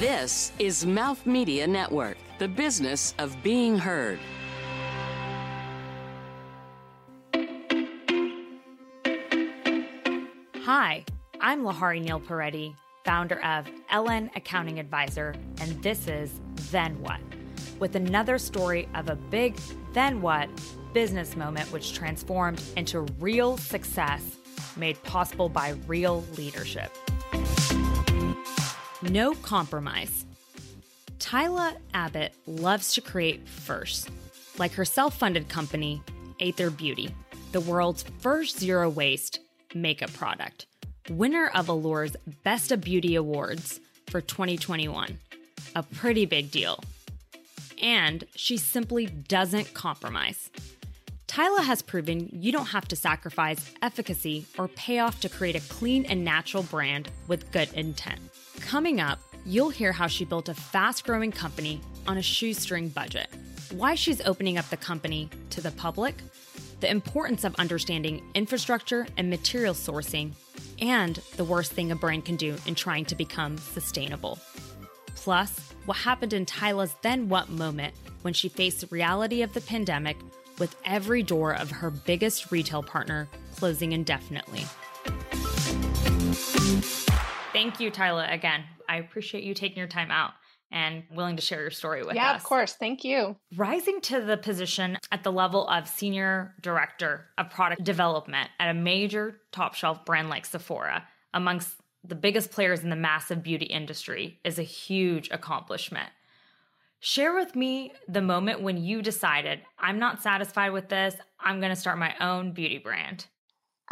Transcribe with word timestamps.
This 0.00 0.50
is 0.58 0.86
Mouth 0.86 1.26
Media 1.26 1.66
Network, 1.66 2.16
the 2.38 2.48
business 2.48 3.12
of 3.18 3.36
being 3.42 3.76
heard. 3.76 4.18
Hi, 10.64 11.04
I'm 11.42 11.64
Lahari 11.64 12.02
Neil 12.02 12.18
Peretti, 12.18 12.74
founder 13.04 13.44
of 13.44 13.66
LN 13.92 14.34
Accounting 14.34 14.80
Advisor, 14.80 15.34
and 15.60 15.82
this 15.82 16.08
is 16.08 16.40
Then 16.70 16.98
What, 17.02 17.20
with 17.78 17.94
another 17.94 18.38
story 18.38 18.88
of 18.94 19.10
a 19.10 19.16
big 19.16 19.54
then 19.92 20.22
what 20.22 20.48
business 20.94 21.36
moment 21.36 21.70
which 21.72 21.92
transformed 21.92 22.62
into 22.74 23.02
real 23.18 23.58
success 23.58 24.38
made 24.78 25.02
possible 25.02 25.50
by 25.50 25.74
real 25.86 26.24
leadership. 26.38 26.90
No 29.02 29.34
compromise. 29.34 30.26
Tiila 31.18 31.76
Abbott 31.94 32.34
loves 32.46 32.92
to 32.94 33.00
create 33.00 33.48
first, 33.48 34.10
like 34.58 34.72
her 34.72 34.84
self 34.84 35.16
funded 35.16 35.48
company, 35.48 36.02
Aether 36.38 36.70
Beauty, 36.70 37.14
the 37.52 37.60
world's 37.60 38.04
first 38.18 38.58
zero 38.58 38.90
waste 38.90 39.40
makeup 39.74 40.12
product, 40.12 40.66
winner 41.08 41.48
of 41.54 41.68
Allure's 41.70 42.14
Best 42.44 42.72
of 42.72 42.82
Beauty 42.82 43.14
Awards 43.14 43.80
for 44.08 44.20
2021. 44.20 45.18
A 45.76 45.82
pretty 45.82 46.26
big 46.26 46.50
deal. 46.50 46.78
And 47.80 48.24
she 48.34 48.58
simply 48.58 49.06
doesn't 49.06 49.72
compromise. 49.72 50.50
Tiila 51.26 51.64
has 51.64 51.80
proven 51.80 52.28
you 52.32 52.52
don't 52.52 52.66
have 52.66 52.88
to 52.88 52.96
sacrifice 52.96 53.72
efficacy 53.80 54.44
or 54.58 54.68
payoff 54.68 55.20
to 55.20 55.28
create 55.30 55.56
a 55.56 55.72
clean 55.72 56.04
and 56.04 56.22
natural 56.22 56.64
brand 56.64 57.08
with 57.28 57.50
good 57.52 57.72
intent. 57.72 58.20
Coming 58.60 59.00
up, 59.00 59.18
you'll 59.44 59.70
hear 59.70 59.92
how 59.92 60.06
she 60.06 60.24
built 60.24 60.48
a 60.48 60.54
fast 60.54 61.04
growing 61.04 61.32
company 61.32 61.80
on 62.06 62.18
a 62.18 62.22
shoestring 62.22 62.88
budget, 62.88 63.28
why 63.72 63.94
she's 63.94 64.20
opening 64.22 64.58
up 64.58 64.68
the 64.70 64.76
company 64.76 65.28
to 65.50 65.60
the 65.60 65.72
public, 65.72 66.14
the 66.80 66.90
importance 66.90 67.44
of 67.44 67.54
understanding 67.56 68.22
infrastructure 68.34 69.06
and 69.16 69.28
material 69.28 69.74
sourcing, 69.74 70.32
and 70.80 71.16
the 71.36 71.44
worst 71.44 71.72
thing 71.72 71.90
a 71.90 71.96
brand 71.96 72.24
can 72.24 72.36
do 72.36 72.56
in 72.66 72.74
trying 72.74 73.04
to 73.06 73.14
become 73.14 73.58
sustainable. 73.58 74.38
Plus, 75.16 75.58
what 75.86 75.98
happened 75.98 76.32
in 76.32 76.46
Tiila's 76.46 76.94
then 77.02 77.28
what 77.28 77.48
moment 77.48 77.94
when 78.22 78.34
she 78.34 78.48
faced 78.48 78.80
the 78.80 78.86
reality 78.86 79.42
of 79.42 79.52
the 79.52 79.60
pandemic 79.60 80.16
with 80.58 80.76
every 80.84 81.22
door 81.22 81.52
of 81.52 81.70
her 81.70 81.90
biggest 81.90 82.52
retail 82.52 82.82
partner 82.82 83.28
closing 83.56 83.92
indefinitely. 83.92 84.64
Thank 87.60 87.78
you, 87.78 87.90
Tiila, 87.90 88.32
again. 88.32 88.64
I 88.88 88.96
appreciate 88.96 89.44
you 89.44 89.52
taking 89.52 89.76
your 89.76 89.86
time 89.86 90.10
out 90.10 90.30
and 90.72 91.02
willing 91.12 91.36
to 91.36 91.42
share 91.42 91.60
your 91.60 91.70
story 91.70 92.02
with 92.02 92.14
yeah, 92.14 92.30
us. 92.30 92.32
Yeah, 92.32 92.36
of 92.36 92.42
course. 92.42 92.72
Thank 92.72 93.04
you. 93.04 93.36
Rising 93.54 94.00
to 94.00 94.22
the 94.22 94.38
position 94.38 94.96
at 95.12 95.24
the 95.24 95.30
level 95.30 95.68
of 95.68 95.86
senior 95.86 96.54
director 96.62 97.26
of 97.36 97.50
product 97.50 97.84
development 97.84 98.48
at 98.58 98.70
a 98.70 98.74
major 98.74 99.42
top 99.52 99.74
shelf 99.74 100.06
brand 100.06 100.30
like 100.30 100.46
Sephora, 100.46 101.06
amongst 101.34 101.76
the 102.02 102.14
biggest 102.14 102.50
players 102.50 102.80
in 102.80 102.88
the 102.88 102.96
massive 102.96 103.42
beauty 103.42 103.66
industry, 103.66 104.40
is 104.42 104.58
a 104.58 104.62
huge 104.62 105.28
accomplishment. 105.30 106.08
Share 107.00 107.34
with 107.34 107.54
me 107.54 107.92
the 108.08 108.22
moment 108.22 108.62
when 108.62 108.82
you 108.82 109.02
decided, 109.02 109.60
I'm 109.78 109.98
not 109.98 110.22
satisfied 110.22 110.70
with 110.70 110.88
this, 110.88 111.14
I'm 111.38 111.60
going 111.60 111.74
to 111.74 111.76
start 111.76 111.98
my 111.98 112.14
own 112.22 112.52
beauty 112.52 112.78
brand. 112.78 113.26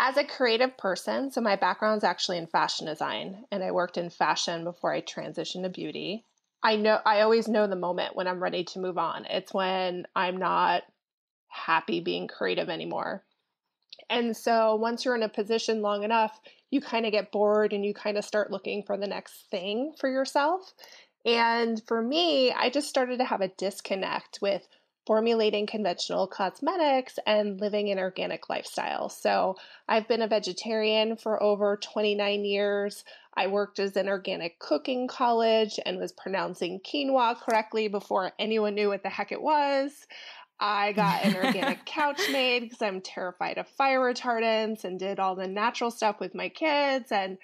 As 0.01 0.17
a 0.17 0.25
creative 0.25 0.77
person, 0.77 1.31
so 1.31 1.41
my 1.41 1.57
background 1.57 1.99
is 1.99 2.05
actually 2.05 2.39
in 2.39 2.47
fashion 2.47 2.87
design, 2.87 3.45
and 3.51 3.65
I 3.65 3.73
worked 3.73 3.97
in 3.97 4.11
fashion 4.11 4.63
before 4.63 4.93
I 4.93 5.01
transitioned 5.01 5.65
to 5.65 5.69
beauty. 5.69 6.25
I 6.63 6.77
know 6.77 7.01
I 7.05 7.23
always 7.23 7.49
know 7.49 7.67
the 7.67 7.77
moment 7.77 8.15
when 8.15 8.29
I'm 8.29 8.43
ready 8.43 8.63
to 8.65 8.79
move 8.79 8.97
on. 8.97 9.25
It's 9.27 9.53
when 9.53 10.07
I'm 10.15 10.37
not 10.37 10.85
happy 11.49 12.01
being 12.01 12.29
creative 12.29 12.69
anymore. 12.69 13.25
And 14.09 14.37
so 14.37 14.77
once 14.77 15.05
you're 15.05 15.17
in 15.17 15.23
a 15.23 15.29
position 15.29 15.83
long 15.83 16.05
enough, 16.05 16.41
you 16.71 16.81
kind 16.81 17.05
of 17.05 17.13
get 17.13 17.33
bored 17.33 17.73
and 17.73 17.85
you 17.85 17.93
kind 17.93 18.17
of 18.17 18.25
start 18.25 18.51
looking 18.51 18.85
for 18.85 18.97
the 18.97 19.07
next 19.07 19.51
thing 19.51 19.95
for 19.99 20.09
yourself. 20.09 20.75
And 21.27 21.83
for 21.87 22.01
me, 22.01 22.53
I 22.53 22.71
just 22.71 22.89
started 22.89 23.19
to 23.19 23.25
have 23.25 23.41
a 23.41 23.49
disconnect 23.49 24.39
with 24.41 24.67
formulating 25.09 25.67
conventional 25.67 26.27
cosmetics 26.27 27.19
and 27.27 27.59
living 27.63 27.89
an 27.89 27.99
organic 27.99 28.51
lifestyle. 28.51 29.09
So 29.09 29.57
I've 29.89 30.07
been 30.07 30.21
a 30.21 30.29
vegetarian 30.29 31.17
for 31.17 31.43
over 31.43 31.79
29 31.79 32.45
years. 32.45 33.05
I 33.35 33.47
worked 33.47 33.79
as 33.79 33.97
an 33.97 34.07
organic 34.07 34.59
cooking 34.59 35.09
college 35.09 35.81
and 35.87 35.97
was 35.99 36.13
pronouncing 36.13 36.81
quinoa 36.81 37.39
correctly 37.39 37.89
before 37.89 38.33
anyone 38.39 38.75
knew 38.75 38.89
what 38.89 39.03
the 39.03 39.09
heck 39.09 39.33
it 39.33 39.41
was. 39.41 40.07
I 40.61 40.93
got 40.93 41.25
an 41.25 41.37
organic 41.37 41.85
couch 41.87 42.21
made 42.31 42.65
because 42.65 42.83
I'm 42.83 43.01
terrified 43.01 43.57
of 43.57 43.67
fire 43.67 44.01
retardants 44.01 44.85
and 44.85 44.99
did 44.99 45.19
all 45.19 45.35
the 45.35 45.49
natural 45.49 45.91
stuff 45.91 46.21
with 46.21 46.35
my 46.35 46.51
kids. 46.51 47.11
And 47.13 47.39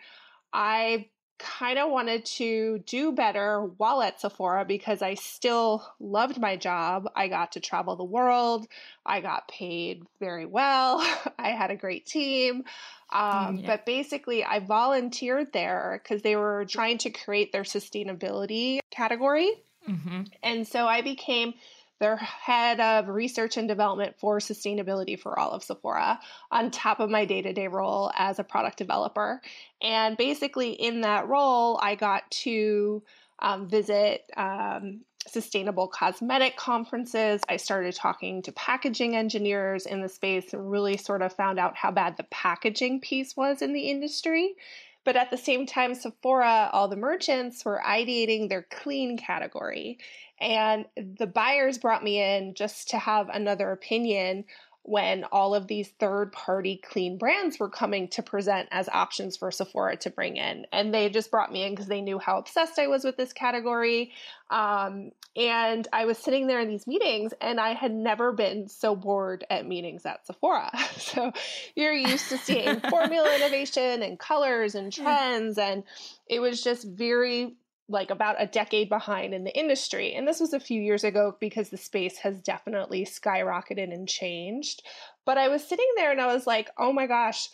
I 0.53 1.09
kind 1.45 1.79
of 1.79 1.91
wanted 1.91 2.25
to 2.25 2.79
do 2.87 3.13
better 3.13 3.61
while 3.77 4.01
at 4.01 4.19
Sephora 4.19 4.65
because 4.65 5.03
I 5.03 5.15
still 5.15 5.87
loved 6.01 6.41
my 6.41 6.57
job. 6.57 7.11
I 7.15 7.29
got 7.29 7.53
to 7.53 7.61
travel 7.61 7.97
the 7.97 8.05
world. 8.05 8.67
I 9.05 9.21
got 9.21 9.47
paid 9.49 10.05
very 10.21 10.47
well. 10.47 11.07
I 11.39 11.51
had 11.51 11.71
a 11.71 11.77
great 11.77 12.07
team. 12.07 12.65
Um, 13.13 13.59
yeah. 13.59 13.67
But 13.67 13.85
basically, 13.85 14.43
I 14.43 14.61
volunteered 14.61 15.53
there 15.53 16.01
because 16.03 16.23
they 16.23 16.35
were 16.35 16.65
trying 16.65 16.99
to 16.99 17.11
create 17.11 17.53
their 17.53 17.63
sustainability 17.63 18.81
category. 18.91 19.53
Mm-hmm. 19.89 20.23
And 20.43 20.67
so 20.67 20.87
I 20.87 21.03
became 21.03 21.53
their 22.01 22.17
head 22.17 22.81
of 22.81 23.09
research 23.09 23.57
and 23.57 23.69
development 23.69 24.17
for 24.19 24.39
sustainability 24.39 25.19
for 25.19 25.39
all 25.39 25.51
of 25.51 25.63
Sephora 25.63 26.21
on 26.51 26.71
top 26.71 27.01
of 27.01 27.11
my 27.11 27.25
day 27.25 27.43
to 27.43 27.53
day 27.53 27.69
role 27.69 28.11
as 28.17 28.39
a 28.39 28.45
product 28.45 28.79
developer. 28.79 29.41
And 29.81 30.17
basically, 30.17 30.73
in 30.73 31.03
that 31.03 31.29
role, 31.29 31.79
I 31.83 31.95
got 31.95 32.31
to 32.43 33.03
um, 33.39 33.69
visit 33.69 34.23
um, 34.37 35.01
sustainable 35.27 35.89
cosmetic 35.89 36.57
conferences. 36.57 37.41
I 37.49 37.57
started 37.57 37.95
talking 37.95 38.43
to 38.43 38.53
packaging 38.53 39.17
engineers 39.17 39.87
in 39.87 40.03
the 40.03 40.09
space 40.09 40.53
and 40.53 40.71
really 40.71 40.97
sort 40.97 41.23
of 41.23 41.33
found 41.33 41.59
out 41.59 41.77
how 41.77 41.91
bad 41.91 42.17
the 42.17 42.25
packaging 42.25 43.01
piece 43.01 43.37
was 43.37 43.63
in 43.63 43.73
the 43.73 43.91
industry. 43.91 44.55
But 45.05 45.17
at 45.17 45.31
the 45.31 45.37
same 45.37 45.67
time, 45.67 45.95
Sephora, 45.95 46.71
all 46.73 46.89
the 46.89 46.97
merchants 46.97 47.65
were 47.65 47.83
ideating 47.87 48.49
their 48.49 48.67
clean 48.71 49.19
category. 49.19 49.99
And 50.41 50.87
the 50.97 51.27
buyers 51.27 51.79
brought 51.79 52.05
me 52.05 52.21
in 52.21 52.55
just 52.55 52.91
to 52.91 52.99
have 52.99 53.29
another 53.29 53.71
opinion 53.73 54.45
when 54.87 55.25
all 55.33 55.55
of 55.55 55.67
these 55.67 55.89
third 55.99 56.31
party 56.31 56.77
clean 56.77 57.17
brands 57.17 57.59
were 57.59 57.71
coming 57.71 58.07
to 58.07 58.23
present 58.23 58.69
as 58.71 58.87
options 58.91 59.35
for 59.35 59.51
Sephora 59.51 59.97
to 59.97 60.11
bring 60.11 60.37
in. 60.37 60.67
And 60.73 60.93
they 60.93 61.09
just 61.09 61.31
brought 61.31 61.51
me 61.51 61.65
in 61.65 61.73
because 61.73 61.87
they 61.87 62.03
knew 62.03 62.19
how 62.19 62.37
obsessed 62.37 62.79
I 62.79 62.87
was 62.87 63.03
with 63.03 63.17
this 63.17 63.33
category. 63.33 64.13
Um, 64.51 65.13
and 65.37 65.89
I 65.91 66.05
was 66.05 66.19
sitting 66.19 66.47
there 66.47 66.61
in 66.61 66.69
these 66.69 66.87
meetings 66.87 67.33
and 67.41 67.59
I 67.59 67.73
had 67.73 67.95
never 67.95 68.31
been 68.33 68.69
so 68.69 68.95
bored 68.95 69.47
at 69.49 69.67
meetings 69.67 70.05
at 70.05 70.27
Sephora. 70.27 70.71
so 70.99 71.33
you're 71.75 71.95
used 71.95 72.29
to 72.29 72.37
seeing 72.37 72.81
formula 72.91 73.35
innovation 73.37 74.03
and 74.03 74.19
colors 74.19 74.75
and 74.75 74.93
trends. 74.93 75.57
And 75.57 75.85
it 76.29 76.41
was 76.41 76.63
just 76.63 76.87
very 76.87 77.57
like 77.89 78.11
about 78.11 78.41
a 78.41 78.47
decade 78.47 78.89
behind 78.89 79.35
in 79.35 79.45
the 79.45 79.57
industry. 79.57 80.15
And 80.15 80.27
this 80.27 80.41
was 80.41 80.55
a 80.55 80.61
few 80.61 80.81
years 80.81 81.05
ago 81.05 81.37
because 81.39 81.69
the 81.69 81.77
space 81.77 82.17
has 82.19 82.41
definitely 82.41 83.05
skyrocketed 83.05 83.93
and 83.93 84.09
changed. 84.09 84.83
But 85.27 85.39
I 85.39 85.49
was 85.49 85.67
sitting 85.67 85.89
there 85.97 86.11
and 86.11 86.21
I 86.21 86.33
was 86.33 86.47
like, 86.47 86.71
oh 86.79 86.93
my 86.93 87.07
gosh, 87.07 87.49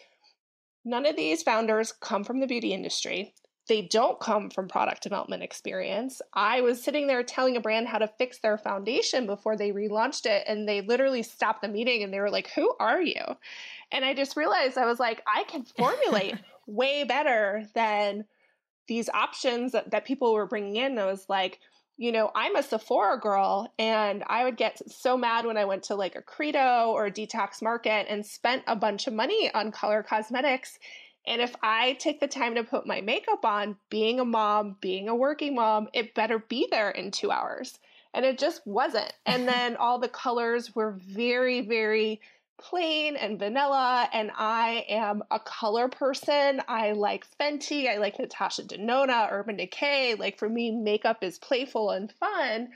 none 0.84 1.06
of 1.06 1.16
these 1.16 1.42
founders 1.42 1.92
come 1.92 2.22
from 2.22 2.40
the 2.40 2.46
beauty 2.46 2.72
industry. 2.72 3.34
They 3.68 3.82
don't 3.82 4.18
come 4.18 4.50
from 4.50 4.68
product 4.68 5.02
development 5.02 5.42
experience. 5.42 6.20
I 6.34 6.60
was 6.60 6.82
sitting 6.82 7.06
there 7.06 7.22
telling 7.22 7.56
a 7.56 7.60
brand 7.60 7.86
how 7.86 7.98
to 7.98 8.10
fix 8.18 8.38
their 8.38 8.58
foundation 8.58 9.26
before 9.26 9.56
they 9.56 9.70
relaunched 9.70 10.26
it, 10.26 10.42
and 10.48 10.68
they 10.68 10.80
literally 10.80 11.22
stopped 11.22 11.62
the 11.62 11.68
meeting 11.68 12.02
and 12.02 12.12
they 12.12 12.18
were 12.18 12.30
like, 12.30 12.50
Who 12.56 12.74
are 12.80 13.00
you? 13.00 13.22
And 13.92 14.04
I 14.04 14.14
just 14.14 14.36
realized 14.36 14.76
I 14.76 14.86
was 14.86 14.98
like, 14.98 15.22
I 15.32 15.44
can 15.44 15.62
formulate 15.76 16.34
way 16.66 17.04
better 17.04 17.64
than 17.74 18.24
these 18.88 19.08
options 19.10 19.72
that, 19.72 19.90
that 19.90 20.04
people 20.04 20.32
were 20.32 20.46
bringing 20.46 20.76
in. 20.76 20.98
I 20.98 21.06
was 21.06 21.26
like, 21.28 21.60
you 21.96 22.12
know, 22.12 22.30
I'm 22.34 22.56
a 22.56 22.62
Sephora 22.62 23.20
girl, 23.20 23.70
and 23.78 24.24
I 24.26 24.44
would 24.44 24.56
get 24.56 24.80
so 24.90 25.18
mad 25.18 25.44
when 25.44 25.58
I 25.58 25.66
went 25.66 25.82
to 25.84 25.94
like 25.94 26.16
a 26.16 26.22
Credo 26.22 26.92
or 26.92 27.06
a 27.06 27.10
detox 27.10 27.60
market 27.60 28.06
and 28.08 28.24
spent 28.24 28.62
a 28.66 28.74
bunch 28.74 29.06
of 29.06 29.12
money 29.12 29.50
on 29.52 29.70
color 29.70 30.02
cosmetics. 30.02 30.78
And 31.26 31.42
if 31.42 31.54
I 31.62 31.92
take 32.00 32.18
the 32.18 32.26
time 32.26 32.54
to 32.54 32.64
put 32.64 32.86
my 32.86 33.02
makeup 33.02 33.44
on, 33.44 33.76
being 33.90 34.18
a 34.18 34.24
mom, 34.24 34.76
being 34.80 35.10
a 35.10 35.14
working 35.14 35.54
mom, 35.54 35.88
it 35.92 36.14
better 36.14 36.38
be 36.38 36.66
there 36.70 36.90
in 36.90 37.10
two 37.10 37.30
hours. 37.30 37.78
And 38.14 38.24
it 38.24 38.38
just 38.38 38.66
wasn't. 38.66 39.12
And 39.26 39.46
then 39.48 39.76
all 39.76 39.98
the 39.98 40.08
colors 40.08 40.74
were 40.74 40.92
very, 40.92 41.60
very 41.60 42.22
plain 42.60 43.16
and 43.16 43.38
vanilla 43.38 44.08
and 44.12 44.30
I 44.36 44.84
am 44.88 45.22
a 45.30 45.40
color 45.40 45.88
person. 45.88 46.62
I 46.68 46.92
like 46.92 47.26
Fenty, 47.38 47.88
I 47.88 47.96
like 47.96 48.18
Natasha 48.18 48.62
Denona, 48.62 49.30
Urban 49.30 49.56
Decay. 49.56 50.14
Like 50.14 50.38
for 50.38 50.48
me 50.48 50.70
makeup 50.70 51.24
is 51.24 51.38
playful 51.38 51.90
and 51.90 52.12
fun. 52.12 52.68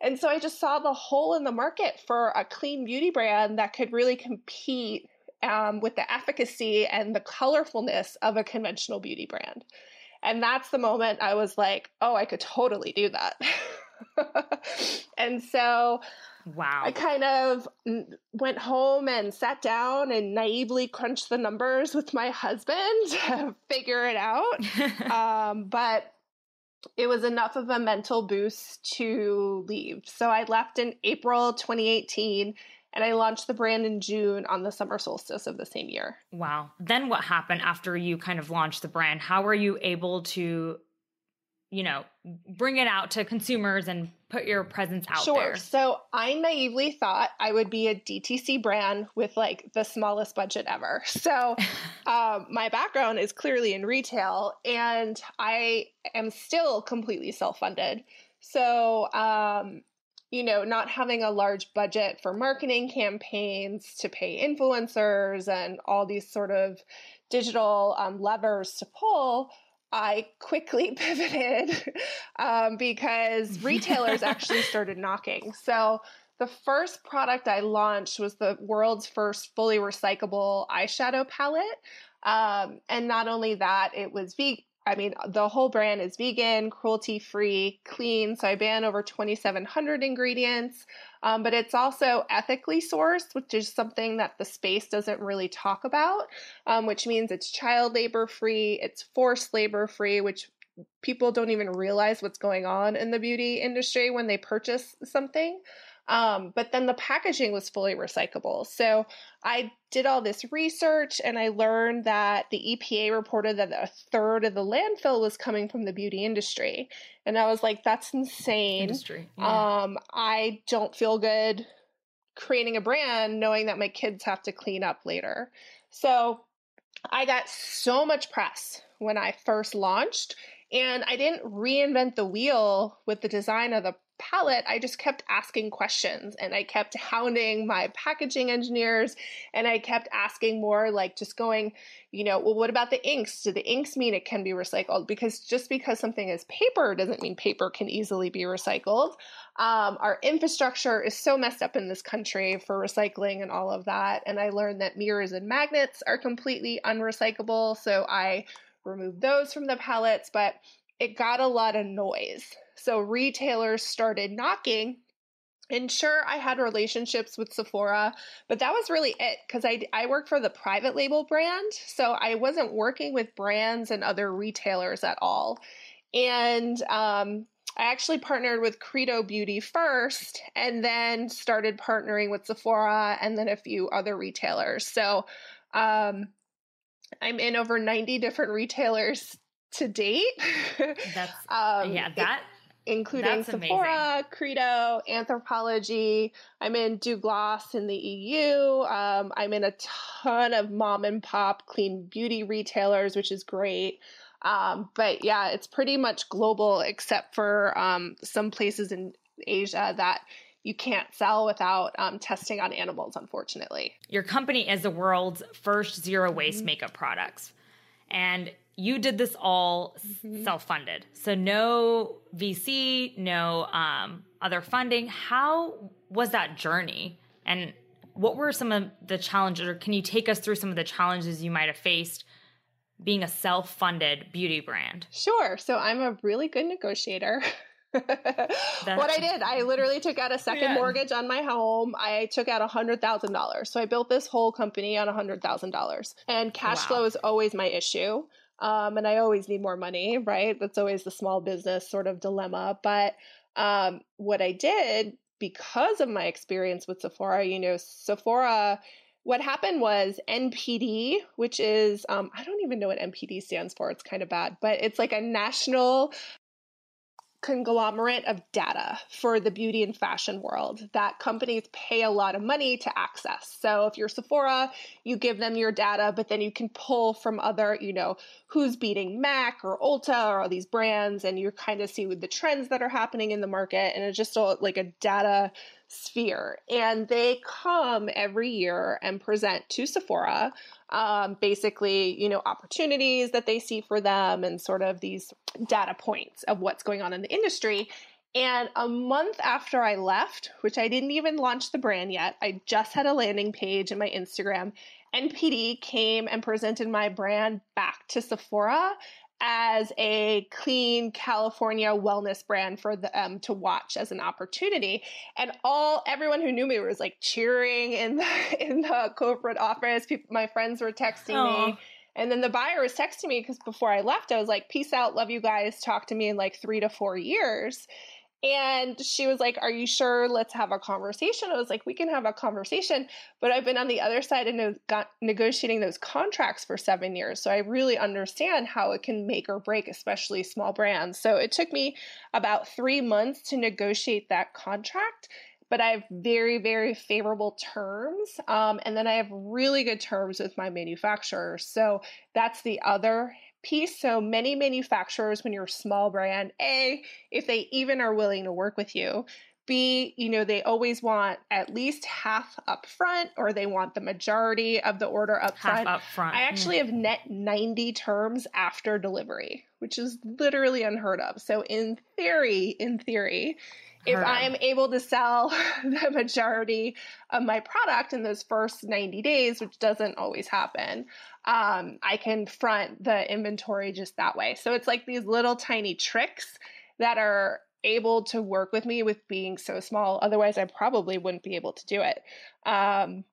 And 0.00 0.18
so 0.18 0.28
I 0.28 0.38
just 0.38 0.60
saw 0.60 0.78
the 0.78 0.92
hole 0.92 1.34
in 1.34 1.44
the 1.44 1.52
market 1.52 2.00
for 2.06 2.28
a 2.28 2.44
clean 2.44 2.84
beauty 2.84 3.10
brand 3.10 3.58
that 3.58 3.72
could 3.72 3.92
really 3.92 4.16
compete 4.16 5.08
um, 5.42 5.80
with 5.80 5.96
the 5.96 6.10
efficacy 6.12 6.86
and 6.86 7.14
the 7.14 7.20
colorfulness 7.20 8.16
of 8.22 8.36
a 8.36 8.44
conventional 8.44 9.00
beauty 9.00 9.26
brand. 9.26 9.64
And 10.22 10.42
that's 10.42 10.70
the 10.70 10.78
moment 10.78 11.20
I 11.20 11.34
was 11.34 11.56
like, 11.56 11.90
oh, 12.00 12.14
I 12.14 12.24
could 12.24 12.40
totally 12.40 12.92
do 12.92 13.10
that. 13.10 13.36
and 15.18 15.42
so 15.42 16.00
Wow. 16.46 16.82
I 16.84 16.92
kind 16.92 17.24
of 17.24 17.68
went 18.32 18.58
home 18.58 19.08
and 19.08 19.32
sat 19.32 19.62
down 19.62 20.12
and 20.12 20.34
naively 20.34 20.86
crunched 20.86 21.28
the 21.28 21.38
numbers 21.38 21.94
with 21.94 22.12
my 22.12 22.30
husband 22.30 22.78
to 23.10 23.54
figure 23.68 24.06
it 24.06 24.16
out. 24.16 25.10
um, 25.10 25.64
but 25.64 26.12
it 26.96 27.06
was 27.06 27.24
enough 27.24 27.56
of 27.56 27.70
a 27.70 27.78
mental 27.78 28.26
boost 28.26 28.94
to 28.96 29.64
leave. 29.68 30.02
So 30.04 30.28
I 30.28 30.44
left 30.44 30.78
in 30.78 30.94
April 31.02 31.54
2018 31.54 32.54
and 32.92 33.04
I 33.04 33.14
launched 33.14 33.46
the 33.46 33.54
brand 33.54 33.86
in 33.86 34.00
June 34.00 34.46
on 34.46 34.62
the 34.62 34.70
summer 34.70 34.98
solstice 34.98 35.46
of 35.46 35.56
the 35.56 35.66
same 35.66 35.88
year. 35.88 36.18
Wow. 36.30 36.70
Then 36.78 37.08
what 37.08 37.24
happened 37.24 37.62
after 37.62 37.96
you 37.96 38.18
kind 38.18 38.38
of 38.38 38.50
launched 38.50 38.82
the 38.82 38.88
brand? 38.88 39.20
How 39.20 39.42
were 39.42 39.54
you 39.54 39.78
able 39.80 40.22
to 40.22 40.78
you 41.74 41.82
know, 41.82 42.04
bring 42.56 42.76
it 42.76 42.86
out 42.86 43.10
to 43.10 43.24
consumers 43.24 43.88
and 43.88 44.08
put 44.34 44.46
your 44.46 44.64
presence 44.64 45.06
out 45.08 45.22
sure. 45.22 45.40
there? 45.40 45.56
So 45.56 45.98
I 46.12 46.34
naively 46.34 46.92
thought 46.92 47.30
I 47.38 47.52
would 47.52 47.70
be 47.70 47.86
a 47.86 47.94
DTC 47.94 48.62
brand 48.62 49.06
with 49.14 49.36
like 49.36 49.70
the 49.74 49.84
smallest 49.84 50.34
budget 50.34 50.66
ever. 50.68 51.02
So 51.06 51.56
um, 52.06 52.46
my 52.50 52.68
background 52.68 53.20
is 53.20 53.32
clearly 53.32 53.74
in 53.74 53.86
retail 53.86 54.54
and 54.64 55.20
I 55.38 55.86
am 56.14 56.30
still 56.30 56.82
completely 56.82 57.30
self 57.30 57.60
funded. 57.60 58.02
So, 58.40 59.10
um, 59.12 59.82
you 60.30 60.42
know, 60.42 60.64
not 60.64 60.90
having 60.90 61.22
a 61.22 61.30
large 61.30 61.72
budget 61.72 62.18
for 62.20 62.32
marketing 62.32 62.90
campaigns 62.90 63.94
to 64.00 64.08
pay 64.08 64.44
influencers 64.44 65.46
and 65.46 65.78
all 65.84 66.06
these 66.06 66.28
sort 66.28 66.50
of 66.50 66.80
digital 67.30 67.94
um, 67.98 68.20
levers 68.20 68.74
to 68.74 68.86
pull 68.86 69.50
I 69.94 70.26
quickly 70.40 70.90
pivoted 70.96 71.94
um, 72.38 72.76
because 72.76 73.58
retailers 73.62 74.22
actually 74.22 74.62
started 74.62 74.98
knocking. 74.98 75.52
So 75.62 76.00
the 76.40 76.48
first 76.48 77.04
product 77.04 77.46
I 77.46 77.60
launched 77.60 78.18
was 78.18 78.34
the 78.34 78.58
world's 78.60 79.06
first 79.06 79.54
fully 79.54 79.78
recyclable 79.78 80.66
eyeshadow 80.66 81.28
palette. 81.28 81.62
Um, 82.24 82.80
and 82.88 83.06
not 83.06 83.28
only 83.28 83.54
that, 83.54 83.92
it 83.96 84.12
was 84.12 84.34
vegan. 84.34 84.64
I 84.86 84.96
mean, 84.96 85.14
the 85.28 85.48
whole 85.48 85.70
brand 85.70 86.02
is 86.02 86.16
vegan, 86.16 86.68
cruelty 86.68 87.18
free, 87.18 87.80
clean. 87.84 88.36
So 88.36 88.48
I 88.48 88.54
ban 88.54 88.84
over 88.84 89.02
2,700 89.02 90.02
ingredients. 90.02 90.86
Um, 91.22 91.42
but 91.42 91.54
it's 91.54 91.72
also 91.72 92.26
ethically 92.28 92.82
sourced, 92.82 93.34
which 93.34 93.54
is 93.54 93.72
something 93.72 94.18
that 94.18 94.36
the 94.38 94.44
space 94.44 94.88
doesn't 94.88 95.20
really 95.20 95.48
talk 95.48 95.84
about, 95.84 96.24
um, 96.66 96.84
which 96.84 97.06
means 97.06 97.30
it's 97.30 97.50
child 97.50 97.94
labor 97.94 98.26
free, 98.26 98.78
it's 98.82 99.06
forced 99.14 99.54
labor 99.54 99.86
free, 99.86 100.20
which 100.20 100.50
people 101.02 101.32
don't 101.32 101.50
even 101.50 101.70
realize 101.70 102.20
what's 102.20 102.38
going 102.38 102.66
on 102.66 102.96
in 102.96 103.10
the 103.10 103.18
beauty 103.18 103.60
industry 103.60 104.10
when 104.10 104.26
they 104.26 104.36
purchase 104.36 104.96
something. 105.02 105.60
Um, 106.06 106.52
but 106.54 106.70
then 106.70 106.86
the 106.86 106.94
packaging 106.94 107.52
was 107.52 107.70
fully 107.70 107.94
recyclable. 107.94 108.66
So 108.66 109.06
I 109.42 109.72
did 109.90 110.04
all 110.04 110.20
this 110.20 110.44
research 110.52 111.20
and 111.24 111.38
I 111.38 111.48
learned 111.48 112.04
that 112.04 112.46
the 112.50 112.78
EPA 112.78 113.12
reported 113.12 113.56
that 113.56 113.72
a 113.72 113.90
third 114.12 114.44
of 114.44 114.54
the 114.54 114.60
landfill 114.60 115.20
was 115.20 115.38
coming 115.38 115.68
from 115.68 115.84
the 115.84 115.94
beauty 115.94 116.24
industry. 116.24 116.90
And 117.24 117.38
I 117.38 117.46
was 117.46 117.62
like, 117.62 117.84
that's 117.84 118.12
insane. 118.12 118.82
Industry. 118.82 119.30
Yeah. 119.38 119.82
Um, 119.82 119.96
I 120.12 120.60
don't 120.68 120.94
feel 120.94 121.18
good 121.18 121.66
creating 122.36 122.76
a 122.76 122.80
brand 122.80 123.38
knowing 123.38 123.66
that 123.66 123.78
my 123.78 123.88
kids 123.88 124.24
have 124.24 124.42
to 124.42 124.52
clean 124.52 124.82
up 124.82 125.00
later. 125.04 125.50
So 125.90 126.40
I 127.10 127.24
got 127.24 127.48
so 127.48 128.04
much 128.04 128.30
press 128.30 128.82
when 128.98 129.16
I 129.16 129.34
first 129.44 129.74
launched. 129.74 130.36
And 130.72 131.04
I 131.04 131.16
didn't 131.16 131.44
reinvent 131.44 132.16
the 132.16 132.24
wheel 132.24 132.98
with 133.06 133.20
the 133.20 133.28
design 133.28 133.72
of 133.72 133.84
the 133.84 133.94
palette, 134.30 134.64
I 134.66 134.78
just 134.78 134.98
kept 134.98 135.22
asking 135.28 135.70
questions 135.70 136.34
and 136.36 136.54
I 136.54 136.62
kept 136.64 136.96
hounding 136.96 137.66
my 137.66 137.90
packaging 137.94 138.50
engineers 138.50 139.16
and 139.52 139.66
I 139.66 139.78
kept 139.78 140.08
asking 140.12 140.60
more, 140.60 140.90
like 140.90 141.16
just 141.16 141.36
going, 141.36 141.72
you 142.10 142.24
know, 142.24 142.38
well, 142.38 142.54
what 142.54 142.70
about 142.70 142.90
the 142.90 143.06
inks? 143.06 143.42
Do 143.42 143.52
the 143.52 143.64
inks 143.64 143.96
mean 143.96 144.14
it 144.14 144.24
can 144.24 144.42
be 144.42 144.50
recycled? 144.50 145.06
Because 145.06 145.40
just 145.40 145.68
because 145.68 145.98
something 145.98 146.28
is 146.28 146.44
paper 146.44 146.94
doesn't 146.94 147.22
mean 147.22 147.36
paper 147.36 147.70
can 147.70 147.88
easily 147.88 148.30
be 148.30 148.42
recycled. 148.42 149.10
Um, 149.56 149.98
our 150.00 150.18
infrastructure 150.22 151.02
is 151.02 151.16
so 151.16 151.36
messed 151.36 151.62
up 151.62 151.76
in 151.76 151.88
this 151.88 152.02
country 152.02 152.62
for 152.66 152.78
recycling 152.78 153.42
and 153.42 153.50
all 153.50 153.70
of 153.70 153.84
that. 153.84 154.22
And 154.26 154.38
I 154.40 154.50
learned 154.50 154.80
that 154.80 154.96
mirrors 154.96 155.32
and 155.32 155.46
magnets 155.46 156.02
are 156.06 156.18
completely 156.18 156.80
unrecyclable. 156.84 157.76
So 157.76 158.06
I 158.08 158.46
removed 158.84 159.20
those 159.20 159.52
from 159.52 159.66
the 159.66 159.76
palettes, 159.76 160.30
but 160.32 160.54
it 160.98 161.16
got 161.16 161.40
a 161.40 161.46
lot 161.46 161.76
of 161.76 161.86
noise. 161.86 162.54
So 162.76 162.98
retailers 162.98 163.82
started 163.82 164.32
knocking. 164.32 164.98
And 165.70 165.90
sure, 165.90 166.22
I 166.26 166.36
had 166.36 166.58
relationships 166.58 167.38
with 167.38 167.52
Sephora, 167.52 168.12
but 168.48 168.58
that 168.58 168.72
was 168.72 168.90
really 168.90 169.14
it 169.18 169.38
because 169.46 169.64
I, 169.64 169.80
I 169.94 170.06
work 170.06 170.28
for 170.28 170.38
the 170.38 170.50
private 170.50 170.94
label 170.94 171.24
brand. 171.24 171.72
So 171.72 172.12
I 172.12 172.34
wasn't 172.34 172.74
working 172.74 173.14
with 173.14 173.34
brands 173.34 173.90
and 173.90 174.04
other 174.04 174.34
retailers 174.34 175.02
at 175.04 175.18
all. 175.22 175.58
And 176.12 176.80
um, 176.82 177.46
I 177.76 177.90
actually 177.90 178.18
partnered 178.18 178.60
with 178.60 178.78
Credo 178.78 179.22
Beauty 179.22 179.58
first 179.58 180.40
and 180.54 180.84
then 180.84 181.28
started 181.28 181.78
partnering 181.78 182.30
with 182.30 182.46
Sephora 182.46 183.18
and 183.20 183.36
then 183.36 183.48
a 183.48 183.56
few 183.56 183.88
other 183.88 184.16
retailers. 184.16 184.86
So 184.86 185.24
um, 185.72 186.28
I'm 187.20 187.40
in 187.40 187.56
over 187.56 187.78
90 187.78 188.18
different 188.18 188.52
retailers 188.52 189.36
to 189.72 189.88
date. 189.88 190.24
That's, 190.78 191.32
um, 191.48 191.92
yeah, 191.92 192.10
that 192.16 192.42
including 192.86 193.42
That's 193.42 193.50
Sephora, 193.50 194.12
amazing. 194.12 194.24
Credo, 194.30 195.00
Anthropologie. 195.08 196.32
I'm 196.60 196.76
in 196.76 196.98
Douglas 196.98 197.74
in 197.74 197.86
the 197.86 197.96
EU. 197.96 198.82
Um, 198.82 199.32
I'm 199.36 199.52
in 199.52 199.64
a 199.64 199.72
ton 200.22 200.52
of 200.52 200.70
mom 200.70 201.04
and 201.04 201.22
pop 201.22 201.66
clean 201.66 202.06
beauty 202.10 202.42
retailers, 202.42 203.16
which 203.16 203.32
is 203.32 203.44
great. 203.44 204.00
Um, 204.42 204.90
but 204.94 205.24
yeah, 205.24 205.48
it's 205.48 205.66
pretty 205.66 205.96
much 205.96 206.28
global 206.28 206.80
except 206.80 207.34
for 207.34 207.76
um, 207.78 208.16
some 208.22 208.50
places 208.50 208.92
in 208.92 209.14
Asia 209.46 209.94
that 209.96 210.20
you 210.62 210.74
can't 210.74 211.06
sell 211.14 211.46
without 211.46 211.94
um, 211.98 212.18
testing 212.18 212.60
on 212.60 212.72
animals, 212.72 213.16
unfortunately. 213.16 213.94
Your 214.08 214.22
company 214.22 214.68
is 214.68 214.82
the 214.82 214.90
world's 214.90 215.42
first 215.62 216.02
zero 216.02 216.30
waste 216.30 216.58
mm-hmm. 216.58 216.66
makeup 216.66 216.92
products. 216.92 217.52
And 218.10 218.50
you 218.76 218.98
did 218.98 219.18
this 219.18 219.36
all 219.40 219.96
mm-hmm. 220.06 220.44
self-funded 220.44 221.06
so 221.12 221.34
no 221.34 222.16
vc 222.36 223.16
no 223.18 223.64
um, 223.66 224.24
other 224.40 224.60
funding 224.60 225.06
how 225.06 225.90
was 226.10 226.30
that 226.30 226.56
journey 226.56 227.18
and 227.46 227.72
what 228.14 228.36
were 228.36 228.52
some 228.52 228.72
of 228.72 228.84
the 229.06 229.18
challenges 229.18 229.66
or 229.66 229.74
can 229.74 229.92
you 229.92 230.02
take 230.02 230.28
us 230.28 230.38
through 230.38 230.54
some 230.54 230.70
of 230.70 230.76
the 230.76 230.84
challenges 230.84 231.42
you 231.42 231.50
might 231.50 231.66
have 231.66 231.76
faced 231.76 232.24
being 233.02 233.22
a 233.22 233.28
self-funded 233.28 234.26
beauty 234.32 234.60
brand 234.60 235.06
sure 235.10 235.56
so 235.56 235.76
i'm 235.76 236.00
a 236.00 236.16
really 236.22 236.48
good 236.48 236.66
negotiator 236.66 237.42
what 237.94 239.10
I 239.10 239.18
did, 239.20 239.40
I 239.40 239.62
literally 239.62 240.00
took 240.00 240.18
out 240.18 240.32
a 240.32 240.38
second 240.38 240.62
yeah. 240.62 240.74
mortgage 240.74 241.12
on 241.12 241.28
my 241.28 241.42
home. 241.42 241.94
I 241.96 242.28
took 242.32 242.48
out 242.48 242.60
a 242.60 242.66
hundred 242.66 243.00
thousand 243.00 243.32
dollars. 243.32 243.70
So 243.70 243.80
I 243.80 243.84
built 243.84 244.08
this 244.08 244.26
whole 244.26 244.50
company 244.50 244.98
on 244.98 245.08
a 245.08 245.12
hundred 245.12 245.40
thousand 245.42 245.70
dollars. 245.70 246.16
And 246.26 246.52
cash 246.52 246.78
wow. 246.78 246.96
flow 246.96 247.04
is 247.04 247.14
always 247.16 247.54
my 247.54 247.66
issue. 247.66 248.24
Um, 248.64 248.96
and 248.96 249.06
I 249.06 249.18
always 249.18 249.46
need 249.46 249.62
more 249.62 249.76
money, 249.76 250.18
right? 250.26 250.58
That's 250.58 250.78
always 250.78 251.04
the 251.04 251.10
small 251.12 251.40
business 251.40 251.88
sort 251.88 252.08
of 252.08 252.18
dilemma. 252.18 252.78
But 252.82 253.14
um, 253.54 254.00
what 254.16 254.42
I 254.42 254.52
did 254.52 255.16
because 255.38 256.00
of 256.00 256.08
my 256.08 256.24
experience 256.24 256.88
with 256.88 257.02
Sephora, 257.02 257.44
you 257.44 257.60
know, 257.60 257.76
Sephora, 257.76 258.80
what 259.24 259.40
happened 259.40 259.80
was 259.80 260.18
NPD, 260.28 261.16
which 261.36 261.60
is, 261.60 262.06
um, 262.08 262.30
I 262.34 262.44
don't 262.44 262.62
even 262.62 262.78
know 262.78 262.88
what 262.88 262.98
NPD 262.98 263.42
stands 263.42 263.74
for. 263.74 263.90
It's 263.90 264.02
kind 264.02 264.22
of 264.22 264.28
bad, 264.28 264.56
but 264.62 264.78
it's 264.82 264.98
like 264.98 265.12
a 265.12 265.20
national 265.20 266.12
conglomerate 267.44 268.24
of 268.24 268.40
data 268.52 268.98
for 269.10 269.38
the 269.38 269.50
beauty 269.50 269.82
and 269.82 269.94
fashion 269.94 270.40
world 270.40 270.88
that 270.94 271.18
companies 271.18 271.64
pay 271.72 272.02
a 272.02 272.10
lot 272.10 272.34
of 272.34 272.42
money 272.42 272.78
to 272.78 272.98
access. 272.98 273.58
So 273.60 273.86
if 273.86 273.98
you're 273.98 274.08
Sephora, 274.08 274.72
you 275.04 275.18
give 275.18 275.36
them 275.36 275.54
your 275.54 275.70
data, 275.70 276.10
but 276.16 276.30
then 276.30 276.40
you 276.40 276.50
can 276.50 276.70
pull 276.70 277.12
from 277.12 277.38
other, 277.38 277.76
you 277.78 277.92
know, 277.92 278.16
who's 278.46 278.76
beating 278.76 279.20
MAC 279.20 279.58
or 279.62 279.78
Ulta 279.78 280.28
or 280.28 280.40
all 280.40 280.48
these 280.48 280.64
brands, 280.64 281.22
and 281.22 281.38
you 281.38 281.50
kind 281.50 281.82
of 281.82 281.90
see 281.90 282.06
the 282.06 282.26
trends 282.26 282.68
that 282.68 282.80
are 282.80 282.88
happening 282.88 283.30
in 283.30 283.42
the 283.42 283.46
market. 283.46 283.94
And 283.94 284.02
it's 284.04 284.16
just 284.16 284.38
a, 284.38 284.56
like 284.62 284.78
a 284.78 284.84
data 285.00 285.52
sphere 285.88 286.58
and 286.70 287.06
they 287.08 287.40
come 287.46 288.08
every 288.14 288.48
year 288.48 288.98
and 289.02 289.20
present 289.20 289.62
to 289.68 289.86
sephora 289.86 290.52
um, 290.94 291.36
basically 291.40 292.20
you 292.20 292.28
know 292.28 292.40
opportunities 292.46 293.32
that 293.32 293.46
they 293.46 293.58
see 293.58 293.80
for 293.80 294.00
them 294.00 294.44
and 294.44 294.60
sort 294.60 294.80
of 294.80 295.00
these 295.00 295.32
data 295.68 295.94
points 295.98 296.42
of 296.44 296.60
what's 296.60 296.82
going 296.82 297.02
on 297.02 297.12
in 297.12 297.20
the 297.20 297.32
industry 297.32 297.88
and 298.34 298.68
a 298.74 298.88
month 298.88 299.38
after 299.40 299.80
I 299.80 299.94
left, 299.94 300.50
which 300.62 300.76
I 300.76 300.88
didn't 300.88 301.12
even 301.12 301.36
launch 301.36 301.70
the 301.70 301.78
brand 301.78 302.12
yet, 302.12 302.34
I 302.42 302.60
just 302.66 302.92
had 302.92 303.06
a 303.06 303.12
landing 303.12 303.52
page 303.52 303.92
in 303.92 303.98
my 303.98 304.10
Instagram. 304.10 304.72
NPD 305.14 305.80
came 305.80 306.26
and 306.28 306.42
presented 306.42 306.88
my 306.88 307.08
brand 307.08 307.60
back 307.76 308.08
to 308.08 308.20
Sephora 308.20 308.94
as 309.40 309.92
a 309.98 310.46
clean 310.50 311.12
California 311.12 311.88
wellness 311.88 312.46
brand 312.46 312.80
for 312.80 312.96
them 312.96 313.10
um, 313.14 313.38
to 313.40 313.52
watch 313.52 313.96
as 313.96 314.12
an 314.12 314.20
opportunity. 314.20 315.02
And 315.36 315.52
all 315.62 316.02
everyone 316.06 316.40
who 316.40 316.52
knew 316.52 316.66
me 316.66 316.78
was 316.80 317.00
like 317.00 317.16
cheering 317.20 317.92
in 317.92 318.16
the 318.16 318.26
in 318.60 318.80
the 318.82 319.12
corporate 319.16 319.58
office. 319.58 320.06
People, 320.06 320.32
my 320.32 320.46
friends 320.46 320.80
were 320.80 320.92
texting 320.92 321.34
Aww. 321.34 321.66
me. 321.66 321.78
And 322.16 322.30
then 322.30 322.40
the 322.40 322.48
buyer 322.48 322.80
was 322.80 322.94
texting 322.94 323.26
me 323.26 323.40
because 323.40 323.58
before 323.64 323.90
I 323.90 324.00
left, 324.00 324.30
I 324.30 324.38
was 324.38 324.48
like, 324.48 324.68
peace 324.68 324.92
out, 324.92 325.16
love 325.16 325.30
you 325.30 325.40
guys, 325.40 325.80
talk 325.80 326.06
to 326.06 326.14
me 326.14 326.28
in 326.28 326.36
like 326.36 326.60
three 326.60 326.78
to 326.78 326.88
four 326.88 327.16
years. 327.16 327.88
And 328.44 329.00
she 329.00 329.26
was 329.26 329.40
like, 329.40 329.58
Are 329.62 329.70
you 329.70 329.86
sure? 329.86 330.28
Let's 330.28 330.52
have 330.52 330.70
a 330.70 330.78
conversation. 330.78 331.48
I 331.50 331.56
was 331.56 331.70
like, 331.70 331.86
We 331.86 331.94
can 331.94 332.10
have 332.10 332.26
a 332.26 332.32
conversation. 332.32 333.08
But 333.40 333.50
I've 333.50 333.64
been 333.64 333.78
on 333.78 333.88
the 333.88 334.02
other 334.02 334.20
side 334.20 334.46
and 334.46 334.78
got 334.86 335.08
negotiating 335.22 335.80
those 335.80 335.96
contracts 335.96 336.62
for 336.62 336.76
seven 336.76 337.16
years. 337.16 337.40
So 337.40 337.50
I 337.50 337.58
really 337.58 337.96
understand 337.96 338.66
how 338.66 338.92
it 338.92 339.02
can 339.02 339.26
make 339.26 339.48
or 339.48 339.60
break, 339.60 339.88
especially 339.88 340.42
small 340.42 340.74
brands. 340.74 341.18
So 341.18 341.36
it 341.36 341.52
took 341.52 341.72
me 341.72 341.96
about 342.34 342.68
three 342.68 343.00
months 343.00 343.40
to 343.48 343.56
negotiate 343.56 344.28
that 344.28 344.52
contract. 344.52 345.30
But 345.70 345.80
I 345.80 345.88
have 345.88 346.04
very, 346.10 346.58
very 346.58 346.92
favorable 346.92 347.56
terms. 347.74 348.38
Um, 348.46 348.78
and 348.84 348.94
then 348.94 349.06
I 349.06 349.14
have 349.14 349.28
really 349.30 349.84
good 349.84 350.00
terms 350.00 350.38
with 350.38 350.56
my 350.58 350.68
manufacturers. 350.68 351.66
So 351.66 352.02
that's 352.34 352.60
the 352.60 352.82
other 352.82 353.34
piece. 353.64 353.98
So 353.98 354.20
many 354.20 354.54
manufacturers, 354.54 355.42
when 355.42 355.52
you're 355.52 355.64
a 355.64 355.68
small 355.68 356.10
brand, 356.10 356.52
A, 356.60 357.02
if 357.30 357.46
they 357.46 357.68
even 357.72 358.00
are 358.00 358.14
willing 358.14 358.44
to 358.44 358.52
work 358.52 358.76
with 358.76 358.94
you, 358.94 359.24
B, 359.66 360.14
you 360.16 360.28
know, 360.28 360.44
they 360.44 360.62
always 360.62 361.02
want 361.02 361.38
at 361.50 361.72
least 361.72 362.04
half 362.04 362.58
up 362.68 362.86
front 362.86 363.30
or 363.36 363.52
they 363.52 363.66
want 363.66 363.94
the 363.94 364.00
majority 364.00 364.80
of 364.82 364.98
the 364.98 365.06
order 365.06 365.42
up 365.42 365.56
half 365.56 365.72
front. 365.72 365.88
Up 365.88 366.02
front. 366.14 366.36
I 366.36 366.42
actually 366.42 366.78
hmm. 366.78 366.86
have 366.86 366.94
net 366.94 367.20
90 367.30 367.92
terms 367.94 368.46
after 368.54 368.98
delivery, 368.98 369.64
which 369.78 369.98
is 369.98 370.18
literally 370.22 370.82
unheard 370.82 371.20
of. 371.20 371.40
So 371.40 371.62
in 371.64 371.98
theory, 372.16 372.76
in 372.78 372.98
theory, 372.98 373.56
if 374.06 374.18
I 374.18 374.42
am 374.42 374.56
able 374.60 374.90
to 374.90 375.00
sell 375.00 375.48
the 375.84 376.10
majority 376.10 376.96
of 377.30 377.42
my 377.42 377.60
product 377.60 378.12
in 378.12 378.22
those 378.22 378.42
first 378.42 378.84
90 378.84 379.22
days, 379.22 379.60
which 379.60 379.78
doesn't 379.78 380.18
always 380.18 380.46
happen, 380.46 381.06
um, 381.44 381.98
I 382.02 382.18
can 382.22 382.46
front 382.46 383.02
the 383.02 383.30
inventory 383.32 383.92
just 383.92 384.16
that 384.16 384.36
way. 384.36 384.56
So 384.60 384.74
it's 384.74 384.86
like 384.86 385.06
these 385.06 385.24
little 385.24 385.56
tiny 385.56 385.94
tricks 385.94 386.58
that 386.98 387.18
are 387.18 387.60
able 387.82 388.24
to 388.24 388.40
work 388.40 388.72
with 388.72 388.86
me 388.86 389.02
with 389.02 389.26
being 389.28 389.58
so 389.58 389.80
small. 389.80 390.18
Otherwise, 390.22 390.58
I 390.58 390.64
probably 390.64 391.18
wouldn't 391.18 391.42
be 391.42 391.56
able 391.56 391.74
to 391.74 391.86
do 391.86 392.00
it. 392.00 392.22
Um, 392.66 393.24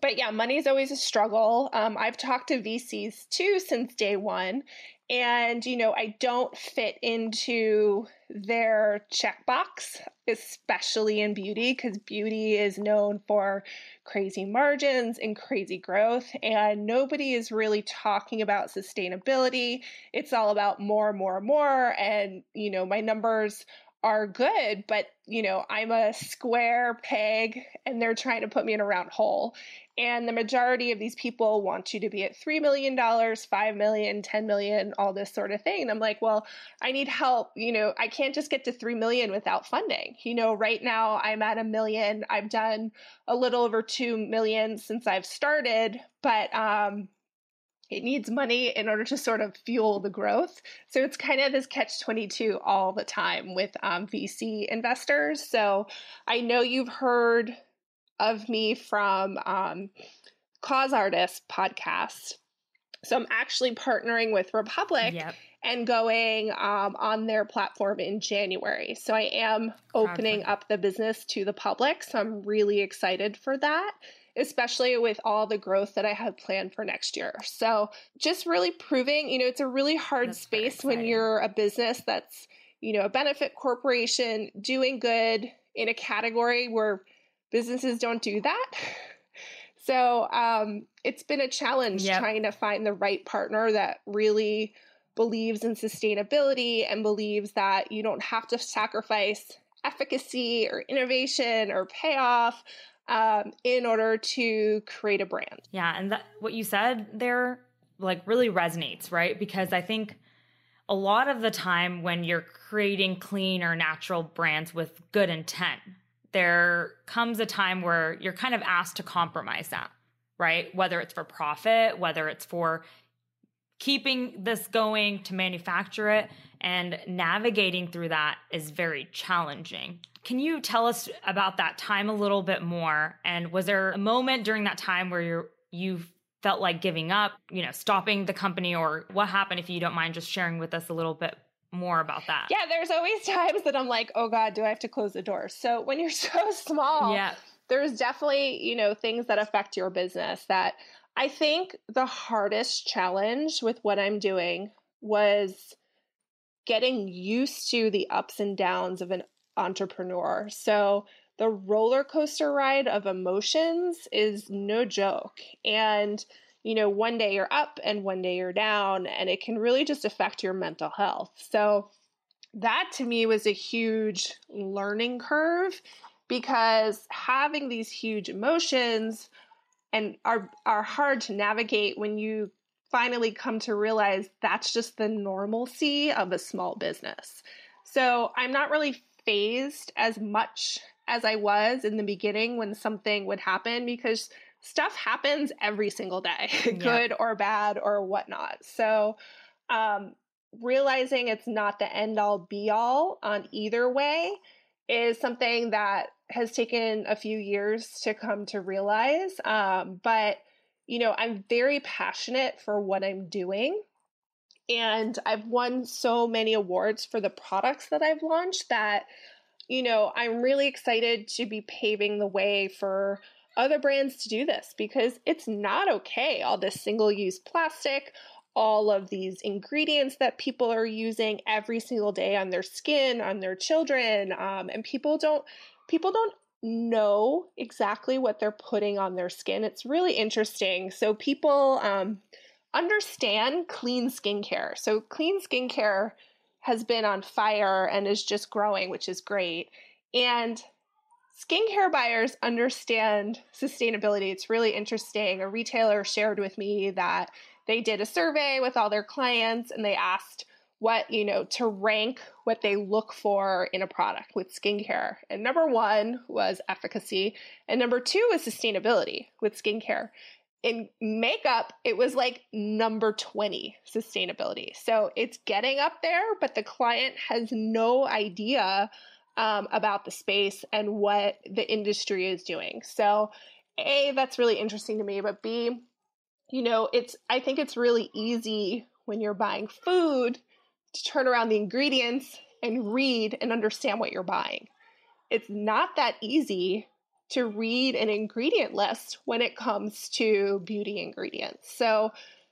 but 0.00 0.16
yeah, 0.18 0.30
money 0.30 0.56
is 0.56 0.66
always 0.66 0.90
a 0.90 0.96
struggle. 0.96 1.70
Um, 1.72 1.96
I've 1.98 2.16
talked 2.16 2.48
to 2.48 2.60
VCs 2.62 3.28
too 3.28 3.58
since 3.58 3.94
day 3.94 4.16
one, 4.16 4.62
and 5.10 5.64
you 5.64 5.76
know 5.76 5.92
i 5.94 6.14
don't 6.20 6.56
fit 6.56 6.98
into 7.00 8.06
their 8.28 9.06
checkbox 9.12 9.96
especially 10.28 11.20
in 11.20 11.32
beauty 11.32 11.72
because 11.72 11.96
beauty 11.98 12.56
is 12.56 12.76
known 12.76 13.18
for 13.26 13.64
crazy 14.04 14.44
margins 14.44 15.18
and 15.18 15.34
crazy 15.34 15.78
growth 15.78 16.26
and 16.42 16.84
nobody 16.84 17.32
is 17.32 17.50
really 17.50 17.82
talking 17.82 18.42
about 18.42 18.68
sustainability 18.68 19.80
it's 20.12 20.34
all 20.34 20.50
about 20.50 20.78
more 20.78 21.12
more 21.12 21.40
more 21.40 21.94
and 21.98 22.42
you 22.52 22.70
know 22.70 22.84
my 22.84 23.00
numbers 23.00 23.64
are 24.02 24.26
good, 24.26 24.84
but 24.86 25.06
you 25.26 25.42
know, 25.42 25.64
I'm 25.68 25.90
a 25.90 26.12
square 26.12 26.98
peg 27.02 27.60
and 27.84 28.00
they're 28.00 28.14
trying 28.14 28.42
to 28.42 28.48
put 28.48 28.64
me 28.64 28.72
in 28.72 28.80
a 28.80 28.84
round 28.84 29.10
hole. 29.10 29.54
And 29.98 30.28
the 30.28 30.32
majority 30.32 30.92
of 30.92 31.00
these 31.00 31.16
people 31.16 31.60
want 31.60 31.92
you 31.92 31.98
to 32.00 32.08
be 32.08 32.22
at 32.22 32.38
$3 32.40 32.62
million, 32.62 32.96
$5 32.96 33.76
million, 33.76 34.22
$10 34.22 34.46
million, 34.46 34.94
all 34.96 35.12
this 35.12 35.34
sort 35.34 35.50
of 35.50 35.60
thing. 35.62 35.82
And 35.82 35.90
I'm 35.90 35.98
like, 35.98 36.22
well, 36.22 36.46
I 36.80 36.92
need 36.92 37.08
help. 37.08 37.50
You 37.56 37.72
know, 37.72 37.92
I 37.98 38.06
can't 38.06 38.34
just 38.34 38.48
get 38.48 38.64
to 38.66 38.72
3 38.72 38.94
million 38.94 39.32
without 39.32 39.66
funding. 39.66 40.14
You 40.22 40.36
know, 40.36 40.54
right 40.54 40.80
now 40.80 41.16
I'm 41.16 41.42
at 41.42 41.58
a 41.58 41.64
million. 41.64 42.24
I've 42.30 42.48
done 42.48 42.92
a 43.26 43.34
little 43.34 43.64
over 43.64 43.82
2 43.82 44.16
million 44.16 44.78
since 44.78 45.08
I've 45.08 45.26
started, 45.26 45.98
but, 46.22 46.54
um, 46.54 47.08
it 47.90 48.04
needs 48.04 48.30
money 48.30 48.68
in 48.68 48.86
order 48.86 49.04
to 49.04 49.16
sort 49.16 49.40
of 49.40 49.56
fuel 49.56 49.98
the 49.98 50.10
growth. 50.10 50.60
So 50.88 51.02
it's 51.02 51.16
kind 51.16 51.40
of 51.40 51.52
this 51.52 51.66
catch 51.66 52.00
22 52.00 52.60
all 52.62 52.92
the 52.92 53.04
time 53.04 53.54
with 53.54 53.74
um, 53.82 54.06
VC 54.06 54.66
investors. 54.68 55.42
So 55.42 55.86
I 56.26 56.40
know 56.40 56.60
you've 56.60 56.88
heard 56.88 57.56
of 58.20 58.48
me 58.48 58.74
from 58.74 59.38
um, 59.44 59.90
Cause 60.62 60.92
Artist 60.92 61.42
podcast. 61.48 62.34
So 63.04 63.16
I'm 63.16 63.26
actually 63.30 63.74
partnering 63.74 64.32
with 64.32 64.52
Republic 64.52 65.14
yep. 65.14 65.34
and 65.62 65.86
going 65.86 66.50
um, 66.50 66.96
on 66.98 67.26
their 67.26 67.44
platform 67.44 68.00
in 68.00 68.20
January. 68.20 68.96
So 69.00 69.14
I 69.14 69.30
am 69.32 69.72
opening 69.94 70.44
up 70.44 70.66
the 70.68 70.78
business 70.78 71.24
to 71.26 71.44
the 71.44 71.52
public. 71.52 72.02
So 72.02 72.18
I'm 72.18 72.42
really 72.42 72.80
excited 72.80 73.36
for 73.36 73.56
that 73.56 73.92
especially 74.38 74.96
with 74.96 75.18
all 75.24 75.46
the 75.46 75.58
growth 75.58 75.94
that 75.94 76.06
I 76.06 76.12
have 76.12 76.36
planned 76.36 76.72
for 76.74 76.84
next 76.84 77.16
year. 77.16 77.34
So 77.42 77.90
just 78.18 78.46
really 78.46 78.70
proving, 78.70 79.28
you 79.28 79.38
know, 79.38 79.46
it's 79.46 79.60
a 79.60 79.66
really 79.66 79.96
hard 79.96 80.28
that's 80.28 80.40
space 80.40 80.84
when 80.84 81.04
you're 81.04 81.40
a 81.40 81.48
business 81.48 82.00
that's, 82.06 82.46
you 82.80 82.92
know, 82.92 83.04
a 83.04 83.08
benefit 83.08 83.54
corporation 83.56 84.50
doing 84.60 85.00
good 85.00 85.50
in 85.74 85.88
a 85.88 85.94
category 85.94 86.68
where 86.68 87.02
businesses 87.50 87.98
don't 87.98 88.22
do 88.22 88.40
that. 88.40 88.70
So 89.88 90.28
um, 90.30 90.82
it's 91.02 91.22
been 91.22 91.40
a 91.40 91.48
challenge 91.48 92.02
yep. 92.02 92.18
trying 92.20 92.42
to 92.42 92.52
find 92.52 92.84
the 92.84 92.92
right 92.92 93.24
partner 93.24 93.72
that 93.72 94.00
really 94.04 94.74
believes 95.16 95.64
in 95.64 95.76
sustainability 95.76 96.84
and 96.86 97.02
believes 97.02 97.52
that 97.52 97.90
you 97.90 98.02
don't 98.02 98.22
have 98.22 98.46
to 98.48 98.58
sacrifice 98.58 99.50
efficacy 99.84 100.68
or 100.70 100.84
innovation 100.90 101.70
or 101.70 101.86
payoff 101.86 102.62
um, 103.08 103.52
in 103.64 103.86
order 103.86 104.18
to 104.18 104.82
create 104.86 105.22
a 105.22 105.26
brand. 105.26 105.60
Yeah, 105.70 105.92
and 105.96 106.12
that, 106.12 106.24
what 106.40 106.52
you 106.52 106.64
said 106.64 107.06
there 107.14 107.60
like 107.98 108.22
really 108.26 108.50
resonates, 108.50 109.10
right? 109.10 109.38
Because 109.38 109.72
I 109.72 109.80
think 109.80 110.16
a 110.88 110.94
lot 110.94 111.28
of 111.28 111.40
the 111.40 111.50
time 111.50 112.02
when 112.02 112.24
you're 112.24 112.44
creating 112.68 113.20
clean 113.20 113.62
or 113.62 113.74
natural 113.74 114.22
brands 114.22 114.74
with 114.74 115.00
good 115.12 115.30
intent, 115.30 115.80
there 116.32 116.92
comes 117.06 117.40
a 117.40 117.46
time 117.46 117.82
where 117.82 118.16
you're 118.20 118.32
kind 118.32 118.54
of 118.54 118.62
asked 118.62 118.96
to 118.96 119.02
compromise 119.02 119.68
that, 119.68 119.90
right? 120.38 120.74
Whether 120.74 121.00
it's 121.00 121.12
for 121.12 121.24
profit, 121.24 121.98
whether 121.98 122.28
it's 122.28 122.44
for 122.44 122.84
keeping 123.78 124.34
this 124.42 124.66
going 124.68 125.22
to 125.22 125.34
manufacture 125.34 126.10
it 126.10 126.30
and 126.60 126.98
navigating 127.06 127.88
through 127.88 128.08
that 128.08 128.38
is 128.50 128.70
very 128.70 129.08
challenging. 129.12 130.00
Can 130.24 130.38
you 130.38 130.60
tell 130.60 130.86
us 130.86 131.08
about 131.26 131.56
that 131.58 131.78
time 131.78 132.08
a 132.08 132.14
little 132.14 132.42
bit 132.42 132.62
more? 132.62 133.18
And 133.24 133.52
was 133.52 133.66
there 133.66 133.92
a 133.92 133.98
moment 133.98 134.44
during 134.44 134.64
that 134.64 134.78
time 134.78 135.10
where 135.10 135.22
you 135.22 135.48
you 135.70 136.00
felt 136.42 136.60
like 136.60 136.80
giving 136.80 137.12
up, 137.12 137.32
you 137.50 137.62
know, 137.62 137.72
stopping 137.72 138.24
the 138.24 138.32
company 138.32 138.74
or 138.74 139.04
what 139.12 139.28
happened 139.28 139.60
if 139.60 139.68
you 139.68 139.80
don't 139.80 139.94
mind 139.94 140.14
just 140.14 140.28
sharing 140.28 140.58
with 140.58 140.72
us 140.72 140.88
a 140.88 140.94
little 140.94 141.14
bit 141.14 141.36
more 141.72 142.00
about 142.00 142.26
that. 142.26 142.48
Yeah, 142.50 142.66
there's 142.68 142.90
always 142.90 143.22
times 143.26 143.62
that 143.64 143.76
I'm 143.76 143.88
like, 143.88 144.10
"Oh 144.14 144.28
god, 144.28 144.54
do 144.54 144.64
I 144.64 144.68
have 144.68 144.78
to 144.80 144.88
close 144.88 145.12
the 145.12 145.22
door?" 145.22 145.48
So 145.48 145.80
when 145.80 146.00
you're 146.00 146.10
so 146.28 146.50
small, 146.50 147.14
yeah. 147.14 147.34
there's 147.68 147.98
definitely, 147.98 148.62
you 148.62 148.76
know, 148.76 148.94
things 148.94 149.26
that 149.26 149.38
affect 149.38 149.76
your 149.76 149.90
business 149.90 150.44
that 150.48 150.74
I 151.16 151.28
think 151.28 151.76
the 151.88 152.06
hardest 152.06 152.86
challenge 152.86 153.62
with 153.62 153.78
what 153.82 153.98
I'm 153.98 154.18
doing 154.18 154.70
was 155.00 155.74
getting 156.66 157.08
used 157.08 157.70
to 157.70 157.90
the 157.90 158.08
ups 158.10 158.40
and 158.40 158.56
downs 158.56 159.00
of 159.00 159.10
an 159.10 159.22
entrepreneur. 159.56 160.48
So 160.50 161.06
the 161.38 161.48
roller 161.48 162.04
coaster 162.04 162.52
ride 162.52 162.86
of 162.86 163.06
emotions 163.06 164.06
is 164.12 164.50
no 164.50 164.84
joke. 164.84 165.40
And, 165.64 166.24
you 166.62 166.74
know, 166.74 166.88
one 166.88 167.18
day 167.18 167.34
you're 167.34 167.52
up 167.52 167.78
and 167.82 168.04
one 168.04 168.22
day 168.22 168.36
you're 168.36 168.52
down, 168.52 169.06
and 169.06 169.28
it 169.28 169.42
can 169.42 169.58
really 169.58 169.84
just 169.84 170.04
affect 170.04 170.42
your 170.42 170.54
mental 170.54 170.90
health. 170.90 171.32
So 171.36 171.90
that 172.54 172.90
to 172.94 173.04
me 173.04 173.26
was 173.26 173.46
a 173.46 173.52
huge 173.52 174.34
learning 174.48 175.18
curve 175.18 175.80
because 176.28 177.06
having 177.10 177.68
these 177.68 177.90
huge 177.90 178.28
emotions 178.28 179.30
and 179.92 180.16
are 180.24 180.50
are 180.66 180.82
hard 180.82 181.20
to 181.22 181.32
navigate 181.32 181.98
when 181.98 182.18
you 182.18 182.50
finally 182.90 183.30
come 183.30 183.58
to 183.58 183.74
realize 183.74 184.28
that's 184.40 184.72
just 184.72 184.96
the 184.96 185.08
normalcy 185.08 186.10
of 186.10 186.32
a 186.32 186.38
small 186.38 186.74
business. 186.76 187.42
So 187.84 188.32
I'm 188.36 188.50
not 188.50 188.70
really 188.70 189.02
phased 189.24 189.92
as 189.96 190.18
much 190.18 190.78
as 191.06 191.24
I 191.24 191.36
was 191.36 191.84
in 191.84 191.96
the 191.96 192.02
beginning 192.02 192.56
when 192.56 192.74
something 192.74 193.26
would 193.26 193.40
happen 193.40 193.86
because 193.86 194.28
stuff 194.60 194.96
happens 194.96 195.52
every 195.60 195.90
single 195.90 196.20
day, 196.20 196.50
good 196.64 197.10
yeah. 197.10 197.16
or 197.18 197.34
bad 197.34 197.78
or 197.82 198.04
whatnot. 198.04 198.58
So, 198.62 199.16
um, 199.70 200.14
realizing 200.60 201.28
it's 201.28 201.46
not 201.46 201.78
the 201.78 201.94
end 201.94 202.18
all 202.18 202.38
be 202.38 202.70
all 202.70 203.18
on 203.22 203.48
either 203.52 203.88
way 203.88 204.32
is 204.88 205.20
something 205.20 205.70
that 205.70 206.08
has 206.30 206.52
taken 206.52 207.04
a 207.06 207.16
few 207.16 207.38
years 207.38 208.00
to 208.02 208.14
come 208.14 208.46
to 208.46 208.60
realize. 208.60 209.32
Um, 209.44 210.00
but, 210.02 210.38
you 210.86 210.98
know, 210.98 211.14
I'm 211.16 211.44
very 211.48 211.80
passionate 211.80 212.60
for 212.64 212.80
what 212.80 213.04
I'm 213.04 213.28
doing. 213.28 213.80
And 214.70 215.18
I've 215.24 215.46
won 215.46 215.84
so 215.84 216.26
many 216.26 216.54
awards 216.54 217.04
for 217.04 217.20
the 217.20 217.30
products 217.30 217.88
that 217.90 218.02
I've 218.02 218.22
launched 218.22 218.68
that, 218.68 219.04
you 219.66 219.82
know, 219.82 220.12
I'm 220.14 220.42
really 220.42 220.66
excited 220.66 221.28
to 221.36 221.46
be 221.46 221.62
paving 221.62 222.18
the 222.18 222.26
way 222.26 222.68
for 222.68 223.20
other 223.58 223.78
brands 223.78 224.16
to 224.22 224.28
do 224.28 224.46
this 224.46 224.74
because 224.78 225.20
it's 225.26 225.46
not 225.46 225.90
okay. 225.92 226.40
All 226.42 226.56
this 226.56 226.80
single 226.80 227.12
use 227.12 227.38
plastic, 227.38 228.14
all 228.54 228.90
of 228.90 229.10
these 229.10 229.40
ingredients 229.42 230.16
that 230.20 230.38
people 230.38 230.70
are 230.70 230.86
using 230.86 231.40
every 231.46 231.80
single 231.80 232.12
day 232.12 232.36
on 232.36 232.50
their 232.50 232.62
skin, 232.62 233.20
on 233.20 233.40
their 233.40 233.54
children, 233.56 234.32
um, 234.32 234.70
and 234.72 234.82
people 234.84 235.18
don't 235.18 235.44
people 235.88 236.12
don't 236.12 236.34
know 236.62 237.46
exactly 237.56 238.18
what 238.18 238.40
they're 238.40 238.50
putting 238.50 238.98
on 238.98 239.14
their 239.14 239.28
skin. 239.28 239.64
It's 239.64 239.84
really 239.84 240.12
interesting. 240.12 240.90
So 240.90 241.14
people 241.14 241.80
um, 241.82 242.18
understand 242.74 243.68
clean 243.68 244.10
skincare. 244.10 244.76
So 244.76 245.00
clean 245.00 245.40
skincare 245.40 246.12
has 246.60 246.84
been 246.84 247.04
on 247.04 247.22
fire 247.22 247.86
and 247.86 248.06
is 248.06 248.24
just 248.24 248.50
growing, 248.50 248.90
which 248.90 249.08
is 249.08 249.20
great. 249.20 249.70
And 250.12 250.62
skincare 251.38 251.90
buyers 251.90 252.36
understand 252.42 253.38
sustainability. 253.52 254.32
It's 254.32 254.50
really 254.50 254.72
interesting. 254.72 255.40
A 255.40 255.48
retailer 255.48 256.04
shared 256.04 256.38
with 256.38 256.58
me 256.58 256.90
that 256.92 257.30
they 257.66 257.80
did 257.80 258.00
a 258.00 258.06
survey 258.06 258.58
with 258.60 258.76
all 258.76 258.90
their 258.90 259.04
clients 259.04 259.70
and 259.70 259.84
they 259.84 259.94
asked 259.94 260.46
what, 260.80 261.10
you 261.10 261.24
know, 261.24 261.44
to 261.44 261.66
rank 261.66 262.20
what 262.44 262.62
they 262.62 262.76
look 262.76 263.12
for 263.12 263.68
in 263.72 263.82
a 263.82 263.86
product 263.86 264.34
with 264.34 264.54
skincare. 264.54 265.16
And 265.28 265.42
number 265.42 265.66
one 265.66 266.20
was 266.28 266.60
efficacy, 266.68 267.34
and 267.66 267.80
number 267.80 267.98
two 268.00 268.26
was 268.30 268.42
sustainability 268.42 269.26
with 269.40 269.60
skincare. 269.60 270.10
In 270.62 270.88
makeup, 271.00 271.72
it 271.84 271.96
was 271.96 272.14
like 272.14 272.42
number 272.52 273.12
20 273.12 273.76
sustainability. 273.92 274.76
So 274.76 275.10
it's 275.16 275.38
getting 275.46 275.78
up 275.78 275.94
there, 276.02 276.22
but 276.40 276.54
the 276.54 276.62
client 276.62 277.14
has 277.28 277.48
no 277.50 278.06
idea 278.06 278.90
um, 279.38 279.68
about 279.72 280.04
the 280.04 280.10
space 280.10 280.64
and 280.72 280.96
what 280.96 281.36
the 281.48 281.66
industry 281.72 282.28
is 282.28 282.42
doing. 282.42 282.82
So, 282.84 283.30
A, 283.78 284.12
that's 284.14 284.38
really 284.38 284.56
interesting 284.58 284.98
to 284.98 285.04
me, 285.04 285.20
but 285.20 285.42
B, 285.42 285.80
you 286.50 286.62
know, 286.62 286.88
it's 286.92 287.16
I 287.30 287.40
think 287.40 287.58
it's 287.58 287.76
really 287.76 288.10
easy 288.14 288.88
when 289.06 289.20
you're 289.20 289.34
buying 289.34 289.68
food 289.68 290.38
to 290.92 291.04
turn 291.04 291.28
around 291.28 291.48
the 291.48 291.56
ingredients 291.56 292.36
and 292.62 292.92
read 292.92 293.38
and 293.40 293.52
understand 293.52 294.00
what 294.00 294.10
you're 294.10 294.24
buying. 294.24 294.66
It's 295.30 295.48
not 295.48 295.90
that 295.96 296.16
easy 296.20 296.88
to 297.30 297.46
read 297.46 297.94
an 297.94 298.08
ingredient 298.08 298.74
list 298.74 299.18
when 299.24 299.40
it 299.40 299.56
comes 299.56 300.08
to 300.08 300.60
beauty 300.64 301.00
ingredients. 301.00 301.70
So 301.76 302.10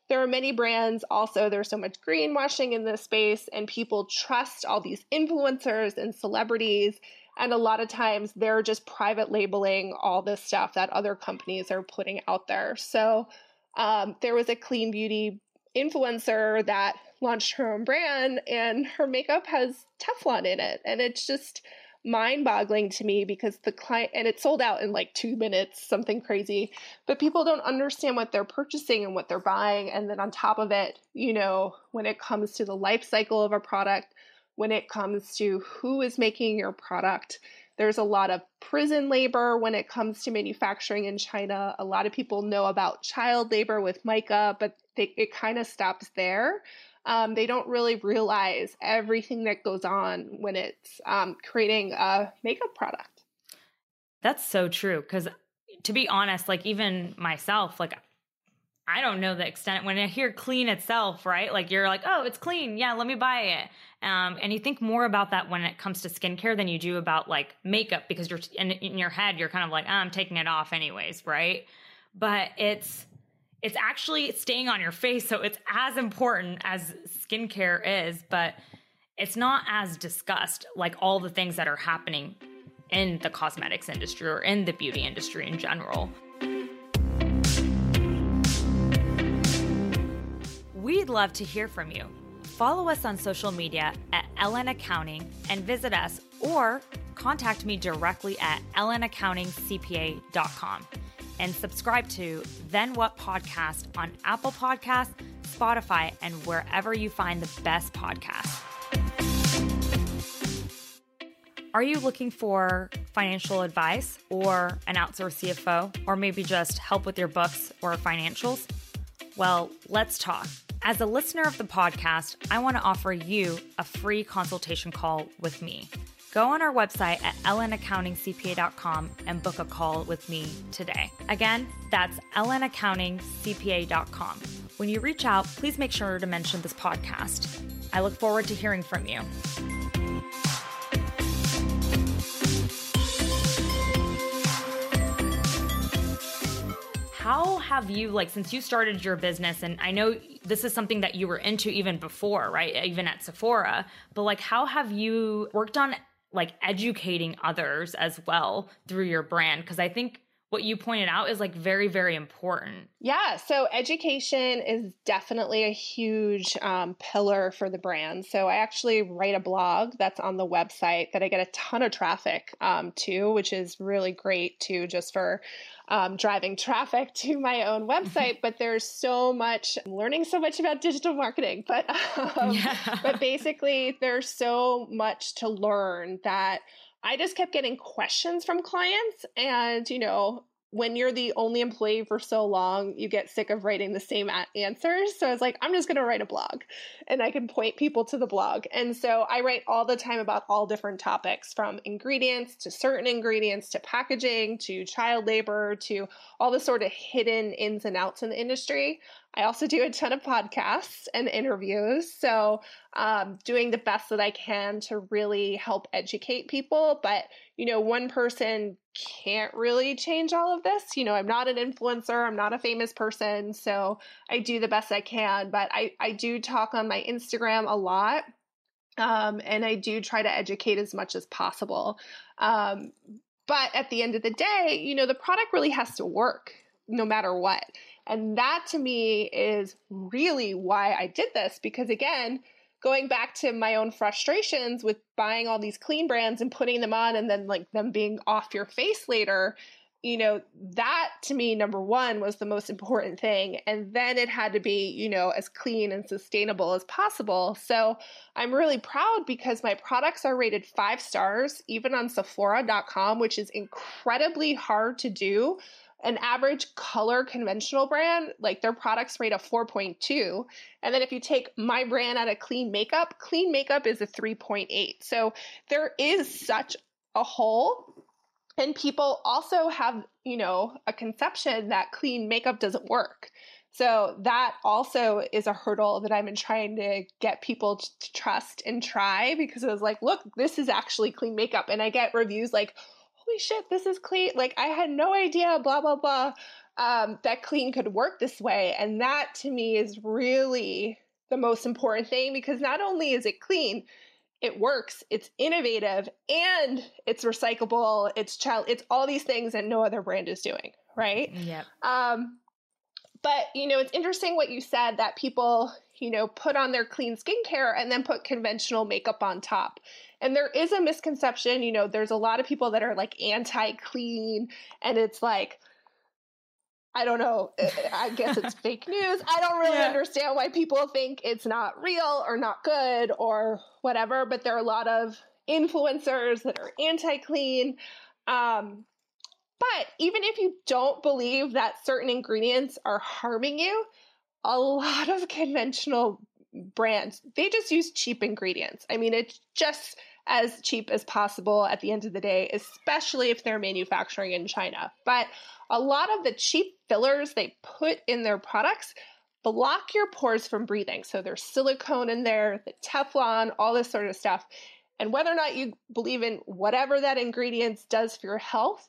there 0.09 0.23
are 0.23 0.27
many 0.27 0.53
brands 0.53 1.05
also 1.11 1.49
there's 1.49 1.69
so 1.69 1.77
much 1.77 2.01
greenwashing 2.01 2.73
in 2.73 2.85
this 2.85 3.03
space 3.03 3.49
and 3.53 3.67
people 3.67 4.05
trust 4.05 4.65
all 4.65 4.81
these 4.81 5.05
influencers 5.13 5.97
and 5.97 6.15
celebrities 6.15 6.99
and 7.37 7.53
a 7.53 7.57
lot 7.57 7.81
of 7.81 7.89
times 7.89 8.33
they're 8.35 8.63
just 8.63 8.87
private 8.87 9.31
labeling 9.31 9.95
all 10.01 10.23
this 10.23 10.43
stuff 10.43 10.75
that 10.75 10.91
other 10.91 11.15
companies 11.15 11.71
are 11.71 11.83
putting 11.83 12.21
out 12.27 12.49
there. 12.49 12.77
So 12.77 13.29
um, 13.77 14.17
there 14.23 14.35
was 14.35 14.49
a 14.49 14.57
clean 14.57 14.91
beauty 14.91 15.41
influencer 15.77 16.65
that 16.67 16.97
launched 17.21 17.57
her 17.57 17.75
own 17.75 17.85
brand 17.85 18.41
and 18.47 18.87
her 18.87 19.07
makeup 19.07 19.47
has 19.47 19.85
Teflon 20.01 20.47
in 20.47 20.61
it. 20.61 20.81
And 20.87 21.01
it's 21.01 21.27
just 21.27 21.63
mind 22.07 22.45
boggling 22.45 22.89
to 22.91 23.05
me 23.05 23.25
because 23.25 23.59
the 23.59 23.73
client, 23.73 24.13
and 24.15 24.27
it 24.29 24.41
sold 24.41 24.63
out 24.63 24.83
in 24.83 24.93
like 24.93 25.13
two 25.15 25.37
minutes, 25.37 25.87
something 25.87 26.21
crazy. 26.21 26.73
But 27.07 27.19
people 27.19 27.45
don't 27.45 27.61
understand 27.61 28.17
what 28.17 28.33
they're 28.33 28.45
purchasing 28.45 29.05
and 29.05 29.15
what 29.15 29.29
they're 29.29 29.39
buying. 29.41 29.91
And 29.91 30.09
then 30.09 30.21
on 30.21 30.31
top 30.31 30.59
of 30.59 30.71
it, 30.71 30.99
you 31.15 31.33
know, 31.33 31.75
when 31.91 32.07
it 32.07 32.19
comes 32.19 32.53
to 32.53 32.65
the 32.65 32.77
life 32.77 33.05
cycle 33.05 33.43
of 33.43 33.53
a 33.53 33.61
product, 33.61 34.15
when 34.55 34.73
it 34.73 34.89
comes 34.89 35.37
to 35.37 35.61
who 35.61 36.01
is 36.01 36.17
making 36.17 36.59
your 36.59 36.73
product, 36.73 37.41
there's 37.77 37.99
a 37.99 38.03
lot 38.03 38.31
of 38.31 38.41
prison 38.61 39.11
labor 39.11 39.59
when 39.59 39.75
it 39.75 39.89
comes 39.89 40.23
to 40.23 40.31
manufacturing 40.31 41.05
in 41.05 41.19
China. 41.19 41.75
A 41.79 41.85
lot 41.85 42.07
of 42.07 42.13
people 42.13 42.41
know 42.41 42.65
about 42.67 43.03
child 43.03 43.51
labor 43.51 43.83
with 43.83 44.03
mica, 44.05 44.57
but 44.59 44.77
they, 44.97 45.13
it 45.19 45.31
kind 45.31 45.59
of 45.59 45.67
stops 45.67 46.11
there 46.17 46.63
um, 47.07 47.35
they 47.35 47.47
don't 47.47 47.69
really 47.69 47.97
realize 47.97 48.77
everything 48.83 49.45
that 49.45 49.63
goes 49.63 49.85
on 49.85 50.39
when 50.41 50.57
it's 50.57 51.01
um, 51.07 51.37
creating 51.43 51.93
a 51.93 52.33
makeup 52.43 52.75
product. 52.75 53.23
That's 54.23 54.45
so 54.45 54.69
true. 54.69 55.01
Because 55.01 55.29
to 55.85 55.93
be 55.93 56.09
honest, 56.09 56.49
like 56.49 56.67
even 56.67 57.15
myself, 57.17 57.79
like 57.79 57.95
I 58.89 59.01
don't 59.01 59.21
know 59.21 59.35
the 59.35 59.47
extent 59.47 59.85
when 59.85 59.99
I 59.99 60.07
hear 60.09 60.33
clean 60.33 60.69
itself, 60.69 61.25
right? 61.25 61.53
Like 61.53 61.71
you're 61.71 61.89
like, 61.89 62.03
oh, 62.07 62.25
it's 62.25 62.39
clean. 62.39 62.77
Yeah, 62.77 62.95
let 62.95 63.07
me 63.07 63.15
buy 63.15 63.41
it. 63.41 63.69
Um, 64.07 64.37
and 64.43 64.53
you 64.53 64.59
think 64.59 64.81
more 64.81 65.05
about 65.05 65.31
that 65.31 65.49
when 65.49 65.63
it 65.63 65.79
comes 65.79 66.03
to 66.03 66.09
skincare 66.09 66.57
than 66.57 66.69
you 66.69 66.79
do 66.79 66.97
about 66.97 67.29
like 67.29 67.55
makeup 67.65 68.05
because 68.09 68.31
you're 68.31 68.41
in, 68.57 68.73
in 68.73 68.99
your 68.99 69.11
head, 69.11 69.39
you're 69.39 69.49
kind 69.49 69.65
of 69.65 69.71
like, 69.71 69.87
oh, 69.87 69.93
I'm 69.93 70.11
taking 70.11 70.37
it 70.37 70.47
off 70.49 70.73
anyways, 70.73 71.25
right? 71.25 71.67
But 72.15 72.51
it's 72.57 73.07
it's 73.63 73.77
actually 73.77 74.33
staying 74.33 74.69
on 74.69 74.81
your 74.81 74.93
face. 74.93 75.29
So 75.29 75.43
it's 75.43 75.59
as 75.73 75.97
important 75.97 76.61
as 76.65 76.95
skincare 77.09 78.09
is, 78.09 78.23
but 78.29 78.55
it's 79.19 79.37
not 79.37 79.63
as 79.69 79.97
discussed 79.97 80.67
like 80.77 80.95
all 81.01 81.21
the 81.21 81.31
things 81.31 81.57
that 81.57 81.67
are 81.67 81.77
happening 81.77 82.35
in 82.91 83.19
the 83.23 83.31
cosmetics 83.31 83.89
industry 83.89 84.29
or 84.29 84.41
in 84.41 84.65
the 84.65 84.73
beauty 84.73 85.01
industry 85.01 85.49
in 85.49 85.59
general. 85.59 86.11
We'd 90.75 91.09
love 91.09 91.33
to 91.35 91.45
hear 91.45 91.67
from 91.67 91.91
you. 91.91 92.05
Follow 92.43 92.89
us 92.89 93.05
on 93.05 93.17
social 93.17 93.51
media 93.51 93.93
at 94.13 94.27
LN 94.37 94.71
Accounting 94.71 95.29
and 95.51 95.63
visit 95.63 95.93
us 95.93 96.21
or 96.41 96.81
contact 97.15 97.65
me 97.65 97.77
directly 97.77 98.39
at 98.39 98.61
lnaccountingcpa.com 98.77 100.87
and 101.39 101.55
subscribe 101.55 102.09
to 102.11 102.43
Then 102.71 102.95
What 102.95 103.17
Podcast 103.17 103.87
on 103.97 104.13
Apple 104.25 104.53
Podcasts, 104.53 105.15
Spotify, 105.43 106.13
and 106.23 106.35
wherever 106.47 106.95
you 106.95 107.11
find 107.11 107.41
the 107.41 107.63
best 107.63 107.93
podcasts. 107.93 108.63
Are 111.75 111.83
you 111.83 112.01
looking 112.01 112.31
for 112.31 112.89
financial 113.13 113.61
advice 113.61 114.19
or 114.31 114.79
an 114.87 114.95
outsourced 114.95 115.55
CFO, 115.55 115.95
or 116.07 116.17
maybe 116.17 116.43
just 116.43 116.79
help 116.79 117.05
with 117.05 117.19
your 117.19 117.29
books 117.29 117.71
or 117.83 117.95
financials? 117.97 118.67
Well, 119.37 119.71
let's 119.89 120.17
talk. 120.17 120.49
As 120.83 121.01
a 121.01 121.07
listener 121.07 121.43
of 121.43 121.59
the 121.59 121.65
podcast, 121.65 122.37
I 122.51 122.61
want 122.61 122.77
to 122.77 122.83
offer 122.83 123.13
you 123.13 123.59
a 123.79 123.85
free 123.85 124.25
consultation 124.25 124.91
call 124.91 125.27
with 125.41 125.61
me. 125.61 125.91
Go 126.37 126.51
on 126.51 126.61
our 126.61 126.71
website 126.71 127.25
at 127.25 127.35
lnaccountingcpa.com 127.45 129.09
and 129.27 129.43
book 129.43 129.59
a 129.59 129.65
call 129.65 130.05
with 130.05 130.29
me 130.29 130.47
today. 130.71 131.11
Again, 131.31 131.67
that's 131.91 132.21
lnaccountingcpa.com. 132.35 134.39
When 134.77 134.91
you 134.91 135.01
reach 135.01 135.25
out, 135.25 135.47
please 135.47 135.79
make 135.79 135.93
sure 135.93 136.19
to 136.19 136.27
mention 136.27 136.61
this 136.61 136.75
podcast. 136.75 137.63
I 137.95 138.01
look 138.01 138.13
forward 138.13 138.47
to 138.49 138.55
hearing 138.55 138.83
from 138.83 139.07
you. 139.07 139.23
how 147.13 147.59
have 147.59 147.91
you 147.91 148.11
like 148.11 148.31
since 148.31 148.53
you 148.53 148.61
started 148.61 149.05
your 149.05 149.17
business 149.17 149.65
and 149.65 149.77
i 149.81 149.91
know 149.91 150.15
this 150.45 150.63
is 150.63 150.73
something 150.73 151.01
that 151.01 151.17
you 151.17 151.27
were 151.27 151.39
into 151.39 151.69
even 151.69 151.99
before 151.99 152.53
right 152.53 152.87
even 152.87 153.09
at 153.09 153.21
sephora 153.21 153.85
but 154.15 154.23
like 154.23 154.39
how 154.39 154.65
have 154.65 154.93
you 154.93 155.49
worked 155.53 155.77
on 155.77 155.93
like 156.33 156.53
educating 156.63 157.37
others 157.43 157.95
as 157.95 158.21
well 158.27 158.69
through 158.89 159.05
your 159.05 159.23
brand 159.23 159.63
because 159.63 159.79
I 159.79 159.89
think 159.89 160.21
what 160.51 160.63
you 160.63 160.77
pointed 160.77 161.09
out 161.09 161.29
is 161.29 161.41
like 161.41 161.55
very 161.55 161.89
very 161.89 162.15
important. 162.15 162.89
Yeah 163.01 163.37
so 163.37 163.67
education 163.73 164.61
is 164.61 164.93
definitely 165.05 165.65
a 165.65 165.73
huge 165.73 166.57
um, 166.63 166.95
pillar 167.01 167.51
for 167.51 167.69
the 167.71 167.79
brand. 167.79 168.25
So 168.27 168.49
i 168.49 168.57
actually 168.57 169.03
write 169.03 169.35
a 169.35 169.41
blog 169.41 169.95
that's 169.99 170.21
on 170.21 170.37
the 170.37 170.47
website 170.47 171.13
that 171.13 171.23
i 171.23 171.29
get 171.29 171.47
a 171.47 171.51
ton 171.53 171.83
of 171.83 171.93
traffic 171.93 172.55
um, 172.61 172.93
to 172.97 173.33
which 173.33 173.53
is 173.53 173.81
really 173.81 174.13
great 174.13 174.61
too 174.61 174.87
just 174.87 175.13
for 175.13 175.41
um, 175.89 176.17
driving 176.17 176.57
traffic 176.57 177.15
to 177.15 177.39
my 177.39 177.65
own 177.65 177.87
website, 177.87 178.39
but 178.43 178.59
there's 178.59 178.85
so 178.85 179.33
much 179.33 179.79
I'm 179.85 179.95
learning 179.95 180.25
so 180.25 180.41
much 180.41 180.59
about 180.59 180.81
digital 180.81 181.15
marketing. 181.15 181.65
But 181.67 181.89
um, 182.41 182.53
yeah. 182.53 182.77
but 183.03 183.21
basically, 183.21 183.97
there's 184.01 184.29
so 184.29 184.89
much 184.91 185.37
to 185.37 185.49
learn 185.49 186.19
that 186.25 186.61
I 187.03 187.17
just 187.17 187.37
kept 187.37 187.53
getting 187.53 187.77
questions 187.77 188.45
from 188.45 188.63
clients. 188.63 189.25
And, 189.37 189.89
you 189.89 190.01
know, 190.01 190.45
when 190.71 190.97
you're 190.97 191.13
the 191.13 191.33
only 191.37 191.61
employee 191.61 192.05
for 192.05 192.19
so 192.19 192.45
long, 192.45 192.95
you 192.97 193.09
get 193.09 193.31
sick 193.31 193.51
of 193.51 193.65
writing 193.65 193.93
the 193.93 194.01
same 194.01 194.31
answers. 194.55 195.19
So 195.19 195.29
I 195.29 195.31
was 195.31 195.41
like, 195.41 195.57
I'm 195.63 195.73
just 195.73 195.89
going 195.89 195.97
to 195.97 196.05
write 196.05 196.21
a 196.21 196.27
blog 196.27 196.63
and 197.07 197.23
I 197.23 197.31
can 197.31 197.47
point 197.49 197.77
people 197.77 198.05
to 198.07 198.19
the 198.19 198.27
blog. 198.27 198.65
And 198.73 198.97
so 198.97 199.27
I 199.31 199.41
write 199.41 199.63
all 199.69 199.85
the 199.85 199.97
time 199.97 200.19
about 200.19 200.45
all 200.49 200.67
different 200.67 200.99
topics 200.99 201.55
from 201.55 201.81
ingredients 201.85 202.57
to 202.57 202.71
certain 202.71 203.07
ingredients 203.07 203.71
to 203.71 203.81
packaging 203.81 204.59
to 204.59 204.85
child 204.85 205.27
labor 205.27 205.77
to 205.77 206.09
all 206.41 206.51
the 206.51 206.61
sort 206.61 206.83
of 206.83 206.91
hidden 206.93 207.53
ins 207.53 207.85
and 207.85 207.97
outs 207.97 208.23
in 208.23 208.31
the 208.31 208.41
industry. 208.41 209.01
I 209.37 209.43
also 209.43 209.67
do 209.67 209.85
a 209.85 209.91
ton 209.91 210.15
of 210.15 210.23
podcasts 210.23 211.07
and 211.13 211.29
interviews. 211.29 212.13
So, 212.13 212.63
um, 212.95 213.39
doing 213.45 213.71
the 213.71 213.79
best 213.79 214.09
that 214.09 214.21
I 214.21 214.31
can 214.31 214.81
to 214.81 215.01
really 215.11 215.57
help 215.57 215.87
educate 215.93 216.49
people. 216.49 216.99
But, 217.03 217.25
you 217.59 217.67
know, 217.67 217.81
one 217.81 218.09
person 218.09 218.79
can't 219.25 219.53
really 219.55 219.95
change 219.95 220.33
all 220.33 220.55
of 220.57 220.63
this. 220.63 220.97
You 220.97 221.05
know, 221.05 221.15
I'm 221.15 221.27
not 221.27 221.49
an 221.49 221.57
influencer, 221.57 222.27
I'm 222.27 222.37
not 222.37 222.53
a 222.53 222.59
famous 222.59 222.93
person. 222.93 223.53
So, 223.53 223.99
I 224.31 224.41
do 224.41 224.61
the 224.61 224.69
best 224.69 224.93
I 224.93 225.01
can. 225.01 225.51
But 225.51 225.71
I, 225.73 225.93
I 226.01 226.13
do 226.13 226.41
talk 226.41 226.75
on 226.75 226.89
my 226.89 227.05
Instagram 227.09 227.71
a 227.71 227.77
lot. 227.77 228.25
Um, 228.99 229.43
and 229.45 229.65
I 229.65 229.75
do 229.75 230.01
try 230.01 230.23
to 230.23 230.31
educate 230.31 230.79
as 230.79 230.95
much 230.95 231.15
as 231.15 231.27
possible. 231.27 231.99
Um, 232.39 232.93
but 233.47 233.71
at 233.75 233.91
the 233.91 234.03
end 234.03 234.15
of 234.15 234.23
the 234.23 234.31
day, 234.31 234.83
you 234.83 234.95
know, 234.95 235.07
the 235.07 235.15
product 235.15 235.53
really 235.53 235.71
has 235.71 235.97
to 235.97 236.07
work 236.07 236.53
no 236.89 237.05
matter 237.05 237.35
what. 237.35 237.65
And 238.07 238.39
that 238.39 238.67
to 238.71 238.79
me 238.79 239.25
is 239.25 239.77
really 239.91 240.55
why 240.55 240.95
I 240.95 241.09
did 241.09 241.29
this 241.35 241.59
because, 241.63 241.91
again, 241.91 242.41
going 242.87 243.09
back 243.09 243.35
to 243.35 243.51
my 243.51 243.75
own 243.75 243.91
frustrations 243.91 244.85
with 244.85 244.99
buying 245.17 245.49
all 245.49 245.59
these 245.59 245.77
clean 245.77 246.07
brands 246.07 246.41
and 246.41 246.53
putting 246.53 246.81
them 246.81 246.95
on 246.95 247.17
and 247.17 247.29
then 247.29 247.49
like 247.49 247.69
them 247.73 247.91
being 247.91 248.17
off 248.29 248.55
your 248.55 248.65
face 248.65 249.09
later, 249.09 249.57
you 250.05 250.17
know, 250.17 250.41
that 250.77 251.11
to 251.21 251.35
me, 251.35 251.57
number 251.57 251.81
one, 251.81 252.21
was 252.21 252.37
the 252.37 252.47
most 252.47 252.71
important 252.71 253.19
thing. 253.19 253.59
And 253.67 253.93
then 253.93 254.19
it 254.19 254.29
had 254.29 254.53
to 254.53 254.61
be, 254.61 254.87
you 254.91 255.09
know, 255.09 255.31
as 255.31 255.49
clean 255.49 255.91
and 255.91 256.09
sustainable 256.09 256.75
as 256.75 256.85
possible. 256.85 257.57
So 257.61 257.97
I'm 258.37 258.55
really 258.55 258.79
proud 258.79 259.25
because 259.27 259.65
my 259.65 259.75
products 259.75 260.25
are 260.25 260.37
rated 260.37 260.65
five 260.65 261.01
stars, 261.01 261.65
even 261.67 261.93
on 261.93 262.09
Sephora.com, 262.09 263.19
which 263.19 263.37
is 263.37 263.51
incredibly 263.51 264.55
hard 264.55 264.97
to 265.01 265.11
do 265.11 265.59
an 266.05 266.19
average 266.21 266.75
color 266.75 267.25
conventional 267.25 267.87
brand, 267.87 268.33
like 268.39 268.61
their 268.61 268.73
products 268.73 269.19
rate 269.19 269.33
a 269.33 269.39
4.2. 269.39 270.45
And 270.83 270.95
then 270.95 271.03
if 271.03 271.11
you 271.13 271.21
take 271.21 271.51
my 271.57 271.85
brand 271.85 272.19
out 272.19 272.29
of 272.29 272.39
clean 272.39 272.71
makeup, 272.71 273.15
clean 273.19 273.51
makeup 273.51 273.87
is 273.87 274.01
a 274.01 274.07
3.8. 274.07 274.69
So 275.01 275.33
there 275.71 275.93
is 275.99 276.47
such 276.47 276.77
a 277.15 277.25
hole. 277.25 277.95
And 278.59 278.75
people 278.75 279.21
also 279.25 279.69
have, 279.69 280.05
you 280.25 280.37
know, 280.37 280.77
a 280.87 280.93
conception 280.93 281.69
that 281.69 281.93
clean 281.93 282.29
makeup 282.29 282.61
doesn't 282.61 282.89
work. 282.89 283.31
So 283.73 284.17
that 284.21 284.55
also 284.65 285.23
is 285.33 285.47
a 285.47 285.53
hurdle 285.53 286.01
that 286.01 286.13
I've 286.13 286.25
been 286.25 286.35
trying 286.35 286.77
to 286.77 287.03
get 287.21 287.43
people 287.43 287.77
to 287.77 288.13
trust 288.15 288.63
and 288.65 288.83
try 288.83 289.35
because 289.37 289.63
it 289.63 289.71
was 289.71 289.83
like, 289.83 290.01
look, 290.01 290.23
this 290.37 290.59
is 290.59 290.71
actually 290.71 291.13
clean 291.13 291.35
makeup. 291.35 291.69
And 291.69 291.83
I 291.83 291.91
get 291.91 292.15
reviews 292.15 292.55
like, 292.55 292.75
holy 293.27 293.39
shit, 293.39 293.69
this 293.71 293.87
is 293.87 293.99
clean. 293.99 294.33
Like, 294.35 294.55
I 294.57 294.67
had 294.67 294.91
no 294.91 295.15
idea, 295.15 295.59
blah, 295.63 295.81
blah, 295.81 295.97
blah, 295.97 296.33
um, 296.77 297.19
that 297.23 297.43
clean 297.43 297.73
could 297.73 297.89
work 297.89 298.19
this 298.19 298.41
way. 298.41 298.75
And 298.79 299.01
that 299.01 299.35
to 299.37 299.51
me 299.51 299.77
is 299.77 299.99
really 300.03 300.99
the 301.31 301.37
most 301.37 301.67
important 301.67 302.09
thing 302.09 302.33
because 302.33 302.61
not 302.61 302.81
only 302.81 303.13
is 303.13 303.27
it 303.27 303.41
clean, 303.41 303.85
it 304.43 304.61
works, 304.61 305.03
it's 305.11 305.31
innovative, 305.39 306.09
and 306.29 306.85
it's 307.07 307.25
recyclable, 307.25 308.11
it's 308.17 308.37
child, 308.37 308.67
it's 308.69 308.85
all 308.91 309.07
these 309.07 309.23
things 309.23 309.53
that 309.53 309.65
no 309.65 309.83
other 309.83 310.03
brand 310.03 310.29
is 310.29 310.43
doing, 310.43 310.73
right? 310.97 311.33
Yeah. 311.33 311.65
Um, 311.83 312.39
but 313.23 313.47
you 313.55 313.67
know, 313.67 313.81
it's 313.81 313.93
interesting 313.93 314.37
what 314.37 314.51
you 314.51 314.61
said 314.61 314.99
that 314.99 315.17
people, 315.17 315.73
you 315.99 316.11
know, 316.11 316.29
put 316.29 316.57
on 316.57 316.73
their 316.73 316.85
clean 316.85 317.17
skincare 317.17 317.73
and 317.77 317.91
then 317.91 318.03
put 318.03 318.25
conventional 318.25 318.85
makeup 318.85 319.23
on 319.23 319.41
top. 319.41 319.81
And 320.21 320.35
there 320.35 320.49
is 320.49 320.73
a 320.73 320.81
misconception, 320.81 321.63
you 321.63 321.73
know, 321.73 321.87
there's 321.87 322.11
a 322.11 322.17
lot 322.17 322.41
of 322.41 322.47
people 322.47 322.71
that 322.73 322.83
are 322.83 322.95
like 322.95 323.21
anti 323.21 323.73
clean, 323.73 324.49
and 324.83 324.99
it's 324.99 325.23
like, 325.23 325.59
I 326.95 327.05
don't 327.05 327.19
know. 327.19 327.53
I 327.93 328.09
guess 328.11 328.39
it's 328.39 328.55
fake 328.63 328.89
news. 328.89 329.21
I 329.29 329.41
don't 329.41 329.59
really 329.59 329.77
yeah. 329.77 329.87
understand 329.87 330.35
why 330.35 330.49
people 330.49 330.89
think 330.89 331.21
it's 331.25 331.45
not 331.45 331.83
real 331.83 332.25
or 332.27 332.39
not 332.39 332.65
good 332.65 333.13
or 333.19 333.61
whatever, 333.83 334.25
but 334.25 334.43
there 334.43 334.55
are 334.55 334.61
a 334.61 334.63
lot 334.63 334.89
of 334.89 335.15
influencers 335.49 336.43
that 336.45 336.59
are 336.59 336.73
anti 336.81 337.19
clean. 337.19 337.77
Um, 338.27 338.87
but 339.59 339.87
even 339.99 340.23
if 340.25 340.39
you 340.39 340.55
don't 340.67 341.03
believe 341.03 341.53
that 341.53 341.85
certain 341.85 342.09
ingredients 342.09 342.79
are 342.85 342.99
harming 342.99 343.59
you, 343.59 343.85
a 344.47 344.59
lot 344.59 345.09
of 345.09 345.29
conventional 345.29 346.21
brands, 346.75 347.21
they 347.35 347.51
just 347.51 347.71
use 347.71 347.91
cheap 347.91 348.23
ingredients. 348.23 348.87
I 348.89 348.97
mean, 348.97 349.13
it's 349.13 349.41
just 349.55 349.99
as 350.29 350.61
cheap 350.63 350.91
as 350.91 351.05
possible 351.05 351.67
at 351.67 351.81
the 351.81 351.91
end 351.91 352.05
of 352.05 352.13
the 352.13 352.21
day, 352.21 352.49
especially 352.53 353.31
if 353.31 353.43
they're 353.43 353.59
manufacturing 353.59 354.33
in 354.33 354.47
China. 354.47 354.93
But 355.05 355.27
a 355.69 355.81
lot 355.81 356.09
of 356.17 356.25
the 356.25 356.33
cheap 356.33 356.75
fillers 356.89 357.35
they 357.35 357.57
put 357.63 357.99
in 358.07 358.23
their 358.23 358.39
products 358.39 358.95
block 359.43 359.95
your 359.95 360.11
pores 360.11 360.47
from 360.47 360.65
breathing. 360.65 361.05
So 361.05 361.23
there's 361.23 361.43
silicone 361.43 362.09
in 362.09 362.23
there, 362.25 362.63
the 362.65 362.73
Teflon, 362.85 363.51
all 363.59 363.75
this 363.75 363.91
sort 363.91 364.07
of 364.07 364.17
stuff. 364.17 364.45
And 364.99 365.13
whether 365.13 365.31
or 365.31 365.37
not 365.37 365.57
you 365.57 365.73
believe 365.93 366.23
in 366.23 366.41
whatever 366.47 367.01
that 367.01 367.19
ingredients 367.19 367.85
does 367.85 368.17
for 368.17 368.29
your 368.29 368.39
health, 368.39 368.89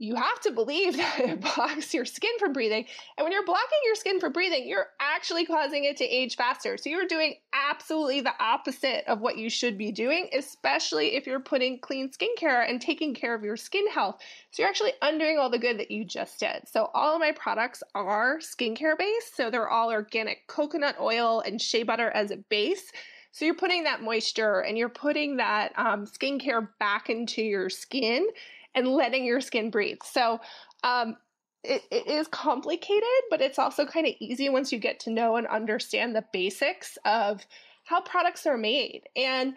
you 0.00 0.14
have 0.14 0.40
to 0.40 0.50
believe 0.50 0.96
that 0.96 1.20
it 1.20 1.40
blocks 1.40 1.94
your 1.94 2.04
skin 2.04 2.32
from 2.40 2.52
breathing. 2.52 2.86
And 3.16 3.24
when 3.24 3.32
you're 3.32 3.44
blocking 3.44 3.78
your 3.84 3.94
skin 3.94 4.18
from 4.18 4.32
breathing, 4.32 4.66
you're 4.66 4.88
actually 4.98 5.44
causing 5.44 5.84
it 5.84 5.98
to 5.98 6.04
age 6.04 6.36
faster. 6.36 6.76
So 6.76 6.90
you're 6.90 7.06
doing 7.06 7.34
absolutely 7.52 8.22
the 8.22 8.32
opposite 8.40 9.04
of 9.06 9.20
what 9.20 9.36
you 9.36 9.50
should 9.50 9.76
be 9.76 9.92
doing, 9.92 10.30
especially 10.36 11.16
if 11.16 11.26
you're 11.26 11.38
putting 11.38 11.78
clean 11.78 12.10
skincare 12.10 12.68
and 12.68 12.80
taking 12.80 13.14
care 13.14 13.34
of 13.34 13.44
your 13.44 13.58
skin 13.58 13.88
health. 13.90 14.20
So 14.50 14.62
you're 14.62 14.70
actually 14.70 14.94
undoing 15.02 15.38
all 15.38 15.50
the 15.50 15.58
good 15.58 15.78
that 15.78 15.90
you 15.90 16.04
just 16.04 16.40
did. 16.40 16.66
So 16.66 16.90
all 16.94 17.14
of 17.14 17.20
my 17.20 17.32
products 17.32 17.82
are 17.94 18.38
skincare 18.38 18.98
based. 18.98 19.36
So 19.36 19.50
they're 19.50 19.68
all 19.68 19.90
organic 19.90 20.46
coconut 20.46 20.96
oil 20.98 21.40
and 21.40 21.60
shea 21.60 21.82
butter 21.82 22.10
as 22.10 22.30
a 22.30 22.38
base. 22.38 22.90
So 23.32 23.44
you're 23.44 23.54
putting 23.54 23.84
that 23.84 24.02
moisture 24.02 24.60
and 24.60 24.76
you're 24.76 24.88
putting 24.88 25.36
that 25.36 25.72
um, 25.76 26.06
skincare 26.06 26.66
back 26.80 27.10
into 27.10 27.42
your 27.42 27.70
skin 27.70 28.26
and 28.74 28.88
letting 28.88 29.24
your 29.24 29.40
skin 29.40 29.70
breathe. 29.70 29.98
So, 30.04 30.40
um, 30.84 31.16
it, 31.62 31.82
it 31.90 32.06
is 32.06 32.26
complicated, 32.28 33.02
but 33.28 33.40
it's 33.40 33.58
also 33.58 33.84
kind 33.84 34.06
of 34.06 34.14
easy 34.18 34.48
once 34.48 34.72
you 34.72 34.78
get 34.78 35.00
to 35.00 35.10
know 35.10 35.36
and 35.36 35.46
understand 35.46 36.16
the 36.16 36.24
basics 36.32 36.96
of 37.04 37.46
how 37.84 38.00
products 38.00 38.46
are 38.46 38.56
made. 38.56 39.02
And 39.14 39.54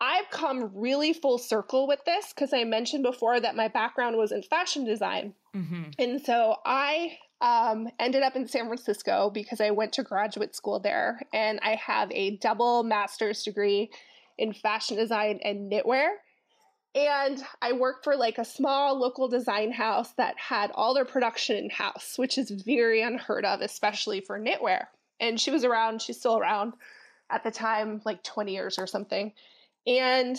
I've 0.00 0.30
come 0.30 0.70
really 0.74 1.12
full 1.12 1.38
circle 1.38 1.86
with 1.86 2.04
this 2.06 2.32
because 2.32 2.52
I 2.52 2.64
mentioned 2.64 3.02
before 3.02 3.40
that 3.40 3.56
my 3.56 3.68
background 3.68 4.16
was 4.16 4.32
in 4.32 4.42
fashion 4.42 4.84
design. 4.84 5.34
Mm-hmm. 5.54 5.82
And 5.98 6.24
so 6.24 6.56
I 6.64 7.18
um, 7.40 7.88
ended 7.98 8.22
up 8.22 8.36
in 8.36 8.46
San 8.46 8.66
Francisco 8.66 9.30
because 9.32 9.60
I 9.60 9.70
went 9.70 9.92
to 9.94 10.02
graduate 10.02 10.54
school 10.54 10.78
there 10.78 11.20
and 11.32 11.58
I 11.62 11.74
have 11.74 12.10
a 12.12 12.36
double 12.36 12.82
master's 12.82 13.42
degree 13.42 13.90
in 14.38 14.54
fashion 14.54 14.96
design 14.96 15.40
and 15.42 15.70
knitwear. 15.70 16.08
And 16.94 17.42
I 17.62 17.72
worked 17.72 18.02
for 18.02 18.16
like 18.16 18.38
a 18.38 18.44
small 18.44 18.98
local 18.98 19.28
design 19.28 19.70
house 19.70 20.12
that 20.14 20.36
had 20.38 20.72
all 20.74 20.94
their 20.94 21.04
production 21.04 21.56
in 21.56 21.70
house, 21.70 22.14
which 22.16 22.36
is 22.36 22.50
very 22.50 23.00
unheard 23.00 23.44
of, 23.44 23.60
especially 23.60 24.20
for 24.20 24.40
knitwear. 24.40 24.86
And 25.20 25.40
she 25.40 25.50
was 25.50 25.64
around, 25.64 26.02
she's 26.02 26.18
still 26.18 26.38
around 26.38 26.72
at 27.30 27.44
the 27.44 27.50
time, 27.52 28.02
like 28.04 28.24
20 28.24 28.52
years 28.52 28.78
or 28.78 28.88
something. 28.88 29.32
And 29.86 30.36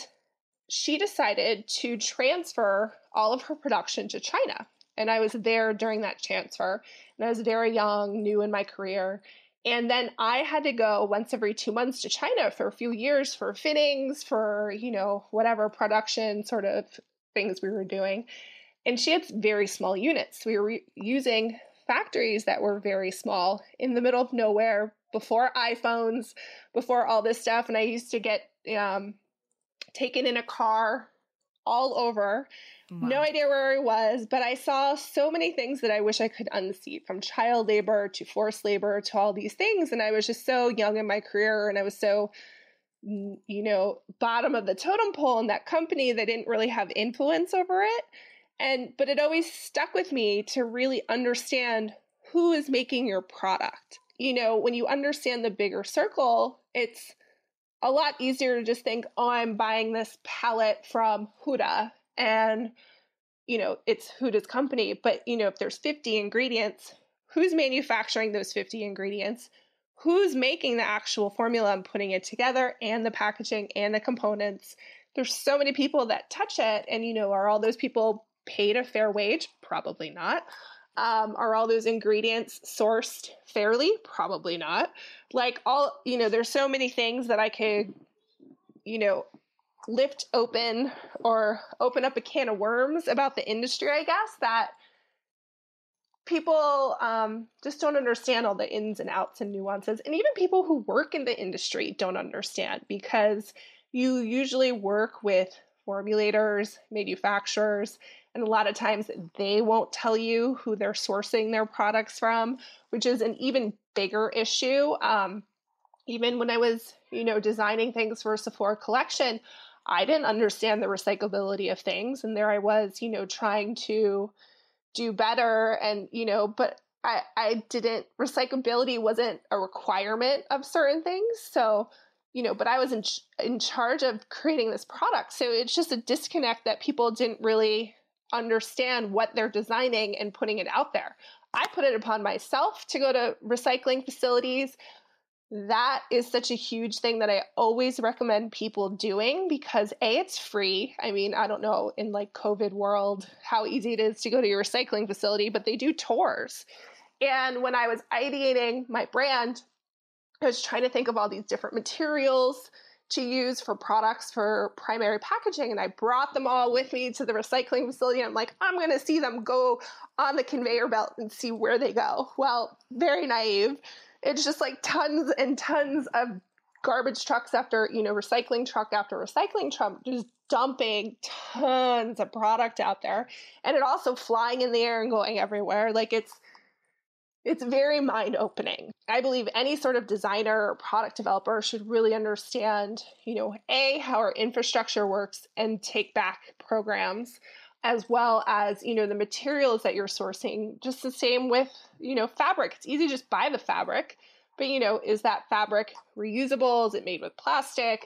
she 0.70 0.98
decided 0.98 1.68
to 1.68 1.98
transfer 1.98 2.94
all 3.14 3.32
of 3.32 3.44
her 3.44 3.56
production 3.56 4.10
to 4.10 4.20
China. 4.20 4.68
And 4.98 5.10
I 5.10 5.20
was 5.20 5.32
there 5.32 5.74
during 5.74 6.02
that 6.02 6.22
transfer. 6.22 6.84
And 7.18 7.26
I 7.26 7.30
was 7.30 7.40
very 7.42 7.74
young, 7.74 8.22
new 8.22 8.42
in 8.42 8.52
my 8.52 8.66
career. 8.66 9.22
And 9.63 9.89
then 9.89 10.12
I 10.17 10.38
had 10.38 10.63
to 10.63 10.71
go 10.71 11.06
once 11.06 11.34
every 11.34 11.54
two 11.54 11.71
months 11.71 12.02
to 12.02 12.10
China 12.10 12.50
for 12.50 12.67
a 12.67 12.71
few 12.71 12.91
years 12.91 13.36
for 13.36 13.54
fittings, 13.54 14.24
for, 14.24 14.74
you 14.76 14.91
know, 14.91 15.26
whatever 15.32 15.69
production 15.69 16.43
sort 16.43 16.65
of 16.65 16.86
things 17.34 17.62
we 17.62 17.69
were 17.69 17.84
doing. 17.84 18.26
And 18.86 19.00
she 19.00 19.12
had 19.12 19.26
very 19.30 19.67
small 19.67 19.95
units. 19.95 20.45
We 20.45 20.58
were 20.58 20.65
re- 20.65 20.86
using 20.95 21.60
factories 21.86 22.45
that 22.45 22.62
were 22.62 22.80
very 22.80 23.12
small 23.12 23.63
in 23.78 23.93
the 23.93 24.02
middle 24.02 24.21
of 24.21 24.34
nowhere 24.34 24.93
before 25.12 25.52
iPhones, 25.56 26.34
before 26.74 27.06
all 27.06 27.21
this 27.21 27.39
stuff. 27.39 27.67
And 27.67 27.78
I 27.78 27.82
used 27.82 28.12
to 28.12 28.19
get 28.19 28.50
um, 28.76 29.15
taken 29.93 30.26
in 30.26 30.38
a 30.38 30.43
car 30.43 31.10
all 31.65 31.95
over 31.97 32.47
Wow. 32.92 33.08
No 33.08 33.22
idea 33.22 33.48
where 33.48 33.72
I 33.72 33.80
was, 33.80 34.28
but 34.30 34.42
I 34.42 34.54
saw 34.54 34.96
so 34.96 35.32
many 35.32 35.54
things 35.54 35.80
that 35.80 35.92
I 35.92 36.02
wish 36.02 36.20
I 36.20 36.28
could 36.28 36.50
unsee 36.54 37.06
from 37.08 37.22
child 37.22 37.70
labor 37.70 38.10
to 38.10 38.26
forced 38.26 38.66
labor 38.66 39.00
to 39.00 39.18
all 39.18 39.32
these 39.32 39.54
things. 39.54 39.94
And 39.94 40.02
I 40.02 40.12
was 40.12 40.28
just 40.28 40.46
so 40.46 40.68
young 40.68 40.98
in 40.98 41.08
my 41.08 41.22
career 41.22 41.70
and 41.70 41.80
I 41.80 41.84
was 41.84 41.98
so 41.98 42.32
you 43.04 43.64
know, 43.64 44.02
bottom 44.20 44.54
of 44.54 44.66
the 44.66 44.76
totem 44.76 45.12
pole 45.14 45.40
in 45.40 45.48
that 45.48 45.66
company 45.66 46.12
that 46.12 46.28
didn't 46.28 46.48
really 46.48 46.68
have 46.68 46.92
influence 46.96 47.54
over 47.54 47.82
it. 47.82 48.04
And 48.60 48.94
but 48.98 49.10
it 49.10 49.20
always 49.20 49.52
stuck 49.52 49.94
with 49.94 50.12
me 50.12 50.44
to 50.50 50.64
really 50.64 51.02
understand 51.10 51.94
who 52.32 52.52
is 52.52 52.70
making 52.70 53.08
your 53.08 53.22
product. 53.22 54.00
You 54.20 54.36
know, 54.36 54.58
when 54.58 54.76
you 54.76 54.86
understand 54.86 55.44
the 55.44 55.50
bigger 55.50 55.84
circle, 55.84 56.60
it's 56.76 57.16
a 57.82 57.90
lot 57.90 58.14
easier 58.20 58.60
to 58.60 58.64
just 58.64 58.84
think, 58.84 59.06
oh, 59.18 59.30
I'm 59.30 59.58
buying 59.58 59.94
this 59.94 60.20
palette 60.24 60.86
from 60.86 61.30
Huda 61.44 61.92
and 62.22 62.72
you 63.48 63.58
know, 63.58 63.78
it's 63.86 64.10
Huda's 64.18 64.46
company. 64.46 64.94
But 64.94 65.24
you 65.28 65.36
know, 65.36 65.48
if 65.48 65.58
there's 65.58 65.78
50 65.78 66.18
ingredients, 66.18 66.94
who's 67.34 67.54
manufacturing 67.54 68.32
those 68.32 68.54
50 68.54 68.84
ingredients? 68.84 69.50
Who's 69.96 70.36
making 70.36 70.78
the 70.78 70.84
actual 70.84 71.30
formula 71.30 71.74
and 71.74 71.86
putting 71.86 72.12
it 72.12 72.24
together 72.24 72.76
and 72.82 73.06
the 73.06 73.12
packaging 73.12 73.70
and 73.76 73.94
the 73.94 74.00
components? 74.00 74.76
There's 75.16 75.34
so 75.34 75.58
many 75.58 75.74
people 75.74 76.06
that 76.08 76.30
touch 76.30 76.60
it, 76.60 76.86
and 76.88 77.06
you 77.06 77.14
know, 77.14 77.32
are 77.32 77.48
all 77.48 77.60
those 77.60 77.76
people 77.76 78.26
paid 78.46 78.78
a 78.78 78.84
fair 78.84 79.12
wage? 79.12 79.50
Probably 79.62 80.10
not. 80.10 80.44
Um, 80.98 81.36
are 81.38 81.56
all 81.56 81.68
those 81.68 81.86
ingredients 81.86 82.60
sourced 82.66 83.30
fairly? 83.46 83.92
Probably 84.04 84.58
not. 84.58 84.92
Like 85.34 85.62
all, 85.66 86.00
you 86.06 86.18
know, 86.18 86.30
there's 86.30 86.50
so 86.50 86.68
many 86.68 86.90
things 86.90 87.28
that 87.28 87.40
I 87.40 87.50
could, 87.50 87.94
you 88.84 89.00
know, 89.00 89.26
lift 89.88 90.26
open 90.34 90.91
or 91.24 91.60
open 91.80 92.06
up 92.06 92.17
a 92.17 92.22
can 92.22 92.50
of 92.50 92.58
worms 92.58 93.08
about 93.08 93.36
the 93.36 93.50
industry, 93.50 93.89
I 93.89 94.04
guess, 94.04 94.38
that 94.41 94.72
people 96.26 96.96
um, 97.02 97.48
just 97.63 97.82
don't 97.82 97.98
understand 97.98 98.46
all 98.46 98.56
the 98.56 98.72
ins 98.72 99.00
and 99.00 99.10
outs 99.10 99.41
and 99.41 99.52
nuances. 99.52 100.02
And 100.06 100.13
even 100.13 100.32
people 100.36 100.63
who 100.63 100.86
work 100.88 101.15
in 101.15 101.26
the 101.26 101.39
industry 101.39 101.96
don't 101.98 102.17
understand 102.17 102.86
because 102.88 103.54
you 103.91 104.17
usually 104.17 104.72
work 104.72 105.24
with 105.24 105.50
formulators, 105.88 106.78
manufacturers, 106.91 107.98
and 108.34 108.44
a 108.44 108.50
lot 108.50 108.67
of 108.67 108.76
times 108.76 109.12
they 109.38 109.62
won't 109.62 109.91
tell 109.91 110.15
you 110.15 110.56
who 110.62 110.76
they're 110.76 110.94
sourcing 110.94 111.52
their 111.52 111.65
products 111.65 112.20
from, 112.20 112.58
which 112.91 113.06
is 113.06 113.22
an 113.22 113.36
even 113.36 113.74
bigger 113.94 114.30
issue. 114.30 114.94
Um, 115.02 115.44
even 116.08 116.39
when 116.39 116.50
I 116.50 116.58
was, 116.58 116.94
you 117.12 117.26
know, 117.26 117.39
designing 117.39 117.91
things 117.91 118.22
for 118.22 118.38
Sephora 118.38 118.78
collection, 118.78 119.39
I 119.92 120.06
didn't 120.06 120.26
understand 120.26 120.82
the 120.82 120.88
recyclability 120.88 121.70
of 121.70 121.80
things. 121.80 122.24
And 122.24 122.36
there 122.36 122.50
I 122.50 122.60
was, 122.60 123.02
you 123.02 123.10
know, 123.10 123.26
trying 123.26 123.76
to 123.88 124.32
do 124.96 125.12
better 125.12 125.78
and, 125.82 126.08
you 126.12 126.26
know, 126.26 126.48
but 126.48 126.80
I, 127.04 127.22
I 127.36 127.64
didn't, 127.70 128.06
recyclability 128.20 129.02
wasn't 129.02 129.42
a 129.52 129.60
requirement 129.60 130.44
of 130.50 130.66
certain 130.66 131.04
things. 131.04 131.40
So, 131.52 131.90
you 132.32 132.42
know, 132.42 132.54
but 132.54 132.68
I 132.68 132.80
was 132.80 132.94
in, 132.94 133.04
in 133.44 133.60
charge 133.60 134.02
of 134.02 134.30
creating 134.30 134.72
this 134.72 134.86
product. 134.86 135.34
So 135.34 135.46
it's 135.52 135.76
just 135.76 135.92
a 135.92 135.98
disconnect 135.98 136.64
that 136.64 136.80
people 136.80 137.12
didn't 137.12 137.40
really 137.42 137.94
understand 138.32 139.12
what 139.12 139.36
they're 139.36 139.50
designing 139.50 140.18
and 140.18 140.34
putting 140.34 140.60
it 140.60 140.68
out 140.74 140.94
there. 140.94 141.18
I 141.54 141.66
put 141.76 141.84
it 141.84 141.96
upon 141.96 142.24
myself 142.24 142.86
to 142.92 143.00
go 143.00 143.12
to 143.12 143.36
recycling 143.46 144.06
facilities. 144.06 144.78
That 145.52 146.04
is 146.10 146.32
such 146.32 146.50
a 146.50 146.56
huge 146.56 147.00
thing 147.00 147.20
that 147.20 147.30
I 147.30 147.44
always 147.58 148.00
recommend 148.00 148.54
people 148.54 148.90
doing 148.90 149.48
because 149.50 149.92
A, 150.02 150.18
it's 150.18 150.40
free. 150.40 150.96
I 151.04 151.12
mean, 151.12 151.34
I 151.34 151.48
don't 151.48 151.62
know 151.62 151.92
in 151.98 152.14
like 152.14 152.32
COVID 152.32 152.72
world 152.72 153.28
how 153.44 153.66
easy 153.66 153.92
it 153.92 154.00
is 154.00 154.22
to 154.22 154.30
go 154.30 154.40
to 154.40 154.48
your 154.48 154.64
recycling 154.64 155.08
facility, 155.08 155.50
but 155.50 155.66
they 155.66 155.76
do 155.76 155.92
tours. 155.92 156.66
And 157.20 157.62
when 157.62 157.76
I 157.76 157.88
was 157.88 158.02
ideating 158.14 158.88
my 158.88 159.06
brand, 159.12 159.62
I 160.42 160.46
was 160.46 160.62
trying 160.62 160.84
to 160.84 160.90
think 160.90 161.10
of 161.10 161.18
all 161.18 161.28
these 161.28 161.46
different 161.46 161.76
materials 161.76 162.72
to 163.10 163.22
use 163.22 163.60
for 163.60 163.76
products 163.76 164.32
for 164.32 164.72
primary 164.78 165.20
packaging. 165.20 165.70
And 165.70 165.82
I 165.82 165.88
brought 165.88 166.34
them 166.34 166.48
all 166.48 166.72
with 166.72 166.94
me 166.94 167.12
to 167.12 167.26
the 167.26 167.34
recycling 167.34 167.88
facility. 167.88 168.24
I'm 168.24 168.34
like, 168.34 168.56
I'm 168.62 168.78
going 168.78 168.92
to 168.92 169.00
see 169.00 169.20
them 169.20 169.44
go 169.44 169.82
on 170.18 170.38
the 170.38 170.46
conveyor 170.46 170.88
belt 170.88 171.14
and 171.18 171.30
see 171.30 171.52
where 171.52 171.78
they 171.78 171.92
go. 171.92 172.30
Well, 172.38 172.78
very 172.90 173.28
naive. 173.28 173.76
It's 174.24 174.44
just 174.44 174.62
like 174.62 174.80
tons 174.82 175.32
and 175.38 175.58
tons 175.58 176.08
of 176.14 176.42
garbage 176.84 177.26
trucks 177.26 177.54
after, 177.54 177.90
you 177.92 178.04
know, 178.04 178.14
recycling 178.14 178.66
truck 178.66 178.94
after 178.94 179.18
recycling 179.18 179.72
truck, 179.72 180.04
just 180.06 180.28
dumping 180.50 181.16
tons 181.22 182.20
of 182.20 182.32
product 182.32 182.80
out 182.80 183.02
there. 183.02 183.28
And 183.64 183.78
it 183.78 183.84
also 183.84 184.16
flying 184.16 184.62
in 184.62 184.72
the 184.72 184.82
air 184.82 185.02
and 185.02 185.12
going 185.12 185.40
everywhere. 185.40 185.92
Like 185.94 186.12
it's, 186.12 186.34
it's 187.44 187.64
very 187.64 188.02
mind 188.02 188.36
opening. 188.36 188.92
I 189.10 189.22
believe 189.22 189.50
any 189.56 189.76
sort 189.76 189.96
of 189.96 190.06
designer 190.08 190.70
or 190.70 190.76
product 190.76 191.18
developer 191.18 191.62
should 191.62 191.90
really 191.90 192.14
understand, 192.14 193.04
you 193.26 193.36
know, 193.36 193.56
A, 193.70 193.98
how 194.00 194.18
our 194.18 194.32
infrastructure 194.34 195.08
works 195.08 195.48
and 195.58 195.82
take 195.82 196.14
back 196.14 196.54
programs, 196.60 197.40
as 197.84 198.10
well 198.10 198.44
as, 198.48 198.84
you 198.84 198.96
know, 198.96 199.08
the 199.08 199.15
materials 199.15 199.84
that 199.84 199.96
you're 199.96 200.08
sourcing. 200.08 200.80
Just 200.82 201.04
the 201.04 201.12
same 201.12 201.50
with, 201.50 201.70
you 202.00 202.15
know, 202.15 202.28
fabric. 202.28 202.74
It's 202.76 202.88
easy 202.88 203.08
to 203.08 203.13
just 203.13 203.30
buy 203.30 203.50
the 203.52 203.58
fabric, 203.58 204.17
but, 204.58 204.67
you 204.67 204.80
know, 204.80 205.00
is 205.04 205.24
that 205.24 205.50
fabric 205.50 205.94
reusable? 206.17 206.88
Is 206.88 206.94
it 206.94 207.06
made 207.06 207.22
with 207.22 207.38
plastic? 207.38 208.06